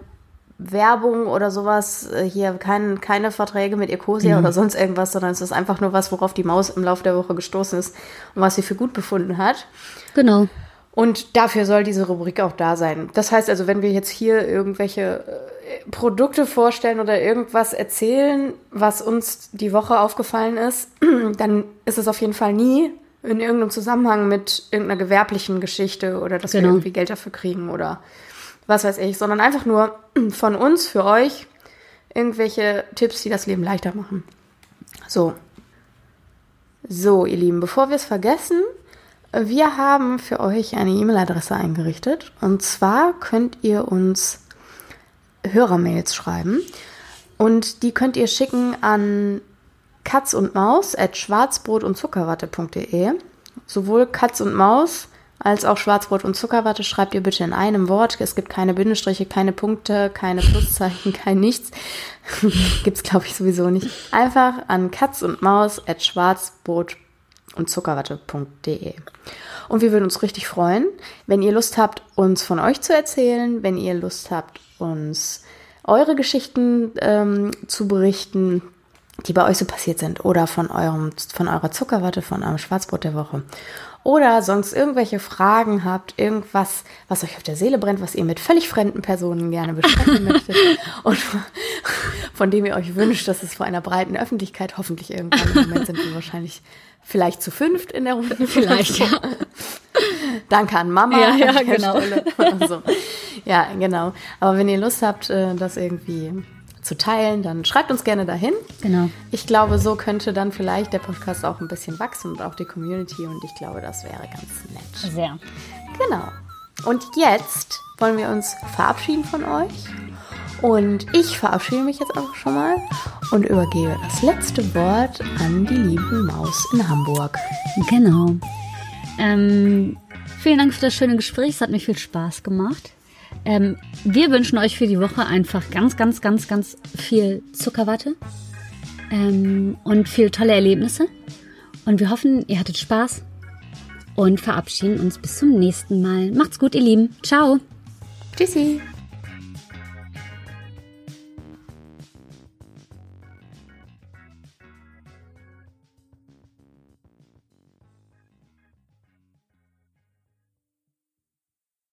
Werbung 0.58 1.28
oder 1.28 1.52
sowas, 1.52 2.12
äh, 2.12 2.30
hier 2.30 2.52
kein, 2.56 3.00
keine 3.00 3.32
Verträge 3.32 3.78
mit 3.78 3.90
Ecosia 3.90 4.32
genau. 4.32 4.40
oder 4.40 4.52
sonst 4.52 4.76
irgendwas, 4.76 5.14
sondern 5.14 5.32
es 5.32 5.40
ist 5.40 5.54
einfach 5.54 5.80
nur 5.80 5.94
was, 5.94 6.12
worauf 6.12 6.34
die 6.34 6.44
Maus 6.44 6.70
im 6.70 6.84
Laufe 6.84 7.04
der 7.04 7.16
Woche 7.16 7.34
gestoßen 7.34 7.80
ist 7.80 7.96
und 8.36 8.42
was 8.42 8.56
sie 8.56 8.62
für 8.62 8.76
gut 8.76 8.92
befunden 8.92 9.38
hat. 9.38 9.68
Genau. 10.16 10.48
Und 10.92 11.38
dafür 11.38 11.66
soll 11.66 11.86
diese 11.86 12.08
Rubrik 12.08 12.42
auch 12.42 12.52
da 12.52 12.76
sein. 12.76 13.10
Das 13.14 13.32
heißt 13.32 13.50
also, 13.50 13.68
wenn 13.68 13.82
wir 13.82 13.94
jetzt 13.94 14.10
hier 14.10 14.46
irgendwelche 14.46 15.24
äh, 15.26 15.90
Produkte 15.92 16.46
vorstellen 16.46 17.00
oder 17.00 17.22
irgendwas 17.22 17.72
erzählen, 17.72 18.52
was 18.70 19.02
uns 19.02 19.50
die 19.54 19.72
Woche 19.72 19.98
aufgefallen 19.98 20.58
ist, 20.58 20.90
dann 21.38 21.64
ist 21.86 21.98
es 21.98 22.10
auf 22.10 22.20
jeden 22.20 22.34
Fall 22.34 22.52
nie 22.52 22.92
in 23.24 23.40
irgendeinem 23.40 23.70
Zusammenhang 23.70 24.28
mit 24.28 24.64
irgendeiner 24.72 25.00
gewerblichen 25.00 25.60
Geschichte 25.60 26.20
oder 26.20 26.40
dass 26.40 26.52
genau. 26.52 26.64
wir 26.64 26.70
irgendwie 26.70 26.92
Geld 26.92 27.10
dafür 27.10 27.32
kriegen 27.32 27.70
oder 27.70 28.02
was 28.68 28.84
weiß 28.84 29.00
ich, 29.00 29.18
sondern 29.18 29.42
einfach 29.42 29.66
nur 29.66 30.00
von 30.30 30.56
uns 30.56 30.88
für 30.88 31.04
euch 31.04 31.48
irgendwelche 32.14 32.86
Tipps, 32.96 33.22
die 33.24 33.30
das 33.30 33.46
Leben 33.46 33.64
leichter 33.64 33.94
machen. 33.96 34.24
So. 35.08 35.34
So, 36.88 37.26
ihr 37.26 37.38
Lieben, 37.38 37.60
bevor 37.60 37.90
wir 37.90 37.98
es 37.98 38.06
vergessen, 38.06 38.62
wir 39.32 39.78
haben 39.78 40.18
für 40.18 40.40
euch 40.40 40.76
eine 40.76 40.92
E-Mail-Adresse 40.92 41.56
eingerichtet. 41.56 42.32
Und 42.42 42.64
zwar 42.64 43.14
könnt 43.20 43.60
ihr 43.62 43.88
uns 43.88 44.40
Hörermails 45.44 46.16
schreiben. 46.16 46.62
Und 47.38 47.84
die 47.84 47.92
könnt 47.92 48.18
ihr 48.18 48.28
schicken 48.28 48.76
an 48.82 49.42
katz 50.04 50.34
und 50.34 50.56
maus 50.56 50.96
at 50.96 51.18
schwarzbrot 51.18 51.84
und 51.84 51.98
Zuckerwatte.de. 51.98 53.12
Sowohl 53.66 54.06
Katz 54.08 54.42
und 54.42 54.54
Maus 54.54 55.10
als 55.40 55.64
auch 55.64 55.78
Schwarzbrot 55.78 56.26
und 56.26 56.36
Zuckerwatte 56.36 56.84
schreibt 56.84 57.14
ihr 57.14 57.24
bitte 57.24 57.46
in 57.46 57.54
einem 57.54 57.88
Wort. 57.88 58.18
Es 58.20 58.36
gibt 58.36 58.50
keine 58.50 58.74
Bindestriche, 58.74 59.26
keine 59.26 59.54
Punkte, 59.54 60.10
keine 60.14 60.42
Pluszeichen, 60.42 61.14
kein 61.24 61.40
nichts. 61.40 61.72
Gibt's 62.84 63.04
glaube 63.04 63.26
ich 63.26 63.36
sowieso 63.36 63.70
nicht. 63.70 63.90
Einfach 64.12 64.68
an 64.68 64.92
katz 64.92 65.22
und 65.22 65.42
maus 65.42 65.82
at 65.88 66.04
schwarzbrot 66.04 66.98
und 67.56 67.70
Zuckerwatte.de. 67.70 68.94
Und 69.70 69.82
wir 69.82 69.92
würden 69.92 70.04
uns 70.04 70.22
richtig 70.22 70.48
freuen, 70.48 70.88
wenn 71.26 71.42
ihr 71.42 71.54
Lust 71.54 71.78
habt, 71.78 72.04
uns 72.16 72.44
von 72.44 72.60
euch 72.60 72.82
zu 72.82 72.94
erzählen, 72.94 73.64
wenn 73.64 73.78
ihr 73.78 73.94
Lust 73.94 74.32
habt, 74.32 74.60
uns 74.78 75.44
eure 75.84 76.16
Geschichten 76.16 76.92
ähm, 77.02 77.52
zu 77.68 77.88
berichten, 77.88 78.62
die 79.26 79.34
bei 79.34 79.48
euch 79.48 79.58
so 79.58 79.66
passiert 79.66 80.00
sind 80.00 80.24
oder 80.24 80.48
von 80.48 80.70
eurem, 80.70 81.12
von 81.34 81.48
eurer 81.48 81.72
Zuckerwatte, 81.72 82.22
von 82.22 82.44
eurem 82.44 82.58
Schwarzbrot 82.58 83.04
der 83.04 83.14
Woche 83.14 83.44
oder 84.04 84.42
sonst 84.42 84.74
irgendwelche 84.74 85.20
Fragen 85.20 85.84
habt, 85.84 86.14
irgendwas, 86.18 86.84
was 87.10 87.24
euch 87.24 87.36
auf 87.36 87.44
der 87.44 87.56
Seele 87.56 87.78
brennt, 87.78 88.02
was 88.02 88.16
ihr 88.16 88.24
mit 88.24 88.40
völlig 88.40 88.70
fremden 88.70 89.02
Personen 89.02 89.52
gerne 89.52 89.74
besprechen 89.74 90.24
möchtet 90.32 90.56
und 91.04 91.18
von 92.34 92.50
dem 92.50 92.66
ihr 92.66 92.76
euch 92.76 92.96
wünscht, 92.96 93.28
dass 93.28 93.44
es 93.44 93.56
vor 93.56 93.66
einer 93.66 93.82
breiten 93.82 94.16
Öffentlichkeit 94.16 94.78
hoffentlich 94.78 95.12
irgendwann 95.12 95.52
im 95.54 95.70
Moment 95.70 95.86
sind 95.86 95.98
wir 95.98 96.16
wahrscheinlich 96.16 96.62
vielleicht 97.02 97.42
zu 97.42 97.52
fünft 97.52 97.92
in 97.92 98.06
der 98.06 98.14
Runde. 98.14 98.36
Vielleicht, 98.48 99.00
ja. 99.00 99.08
Danke 100.50 100.78
an 100.78 100.92
Mama. 100.92 101.20
Ja, 101.20 101.36
ja, 101.36 101.64
genau. 101.64 102.00
So. 102.68 102.84
Ja, 103.46 103.68
genau. 103.78 104.14
Aber 104.40 104.58
wenn 104.58 104.70
ihr 104.70 104.78
Lust 104.78 105.02
habt, 105.02 105.30
äh, 105.30 105.56
das 105.56 105.76
irgendwie 105.76 106.44
zu 106.90 106.98
teilen, 106.98 107.44
dann 107.44 107.64
schreibt 107.66 107.92
uns 107.92 108.04
gerne 108.04 108.26
dahin. 108.26 108.54
Genau. 108.82 109.10
Ich 109.32 109.46
glaube, 109.46 109.78
so 109.78 109.96
könnte 109.96 110.34
dann 110.34 110.52
vielleicht 110.52 110.92
der 110.92 110.98
Podcast 111.00 111.46
auch 111.46 111.62
ein 111.62 111.68
bisschen 111.68 112.00
wachsen 112.00 112.32
und 112.32 112.42
auch 112.42 112.56
die 112.56 112.66
Community 112.66 113.28
und 113.28 113.42
ich 113.44 113.54
glaube, 113.56 113.80
das 113.80 114.04
wäre 114.04 114.24
ganz 114.24 114.74
nett. 114.74 115.14
Sehr. 115.14 115.38
Genau. 116.00 116.24
Und 116.86 117.04
jetzt 117.16 117.80
wollen 118.00 118.18
wir 118.18 118.30
uns 118.30 118.56
verabschieden 118.76 119.24
von 119.24 119.44
euch. 119.44 119.86
Und 120.64 121.06
ich 121.16 121.38
verabschiede 121.38 121.84
mich 121.84 122.00
jetzt 122.00 122.18
auch 122.18 122.34
schon 122.36 122.56
mal 122.56 122.76
und 123.32 123.46
übergebe 123.46 123.96
das 124.04 124.22
letzte 124.24 124.76
Wort 124.76 125.22
an 125.40 125.66
die 125.66 125.76
liebe 125.76 126.24
Maus 126.24 126.68
in 126.74 126.90
Hamburg. 126.90 127.38
Genau. 127.90 128.36
Ähm, 129.20 129.96
vielen 130.40 130.58
Dank 130.58 130.74
für 130.74 130.82
das 130.82 130.94
schöne 130.96 131.16
Gespräch. 131.16 131.52
Es 131.52 131.62
hat 131.62 131.70
mir 131.70 131.80
viel 131.80 131.98
Spaß 131.98 132.42
gemacht. 132.44 132.92
Ähm, 133.46 133.78
wir 134.04 134.32
wünschen 134.32 134.58
euch 134.58 134.78
für 134.78 134.88
die 134.88 135.00
Woche 135.00 135.26
einfach 135.26 135.70
ganz, 135.72 135.98
ganz, 135.98 136.22
ganz, 136.22 136.48
ganz 136.48 136.78
viel 136.98 137.42
Zuckerwatte 137.54 138.16
ähm, 139.12 139.78
und 139.84 140.10
viel 140.10 140.30
tolle 140.30 140.54
Erlebnisse. 140.54 141.08
Und 141.86 142.00
wir 142.00 142.10
hoffen, 142.10 142.46
ihr 142.48 142.60
hattet 142.60 142.78
Spaß 142.78 143.24
und 144.16 144.40
verabschieden 144.40 145.00
uns 145.00 145.18
bis 145.18 145.38
zum 145.40 145.58
nächsten 145.58 146.02
Mal. 146.02 146.32
Macht's 146.32 146.60
gut, 146.60 146.76
ihr 146.76 146.82
Lieben. 146.82 147.16
Ciao. 147.24 147.60
Tschüssi. 148.36 148.82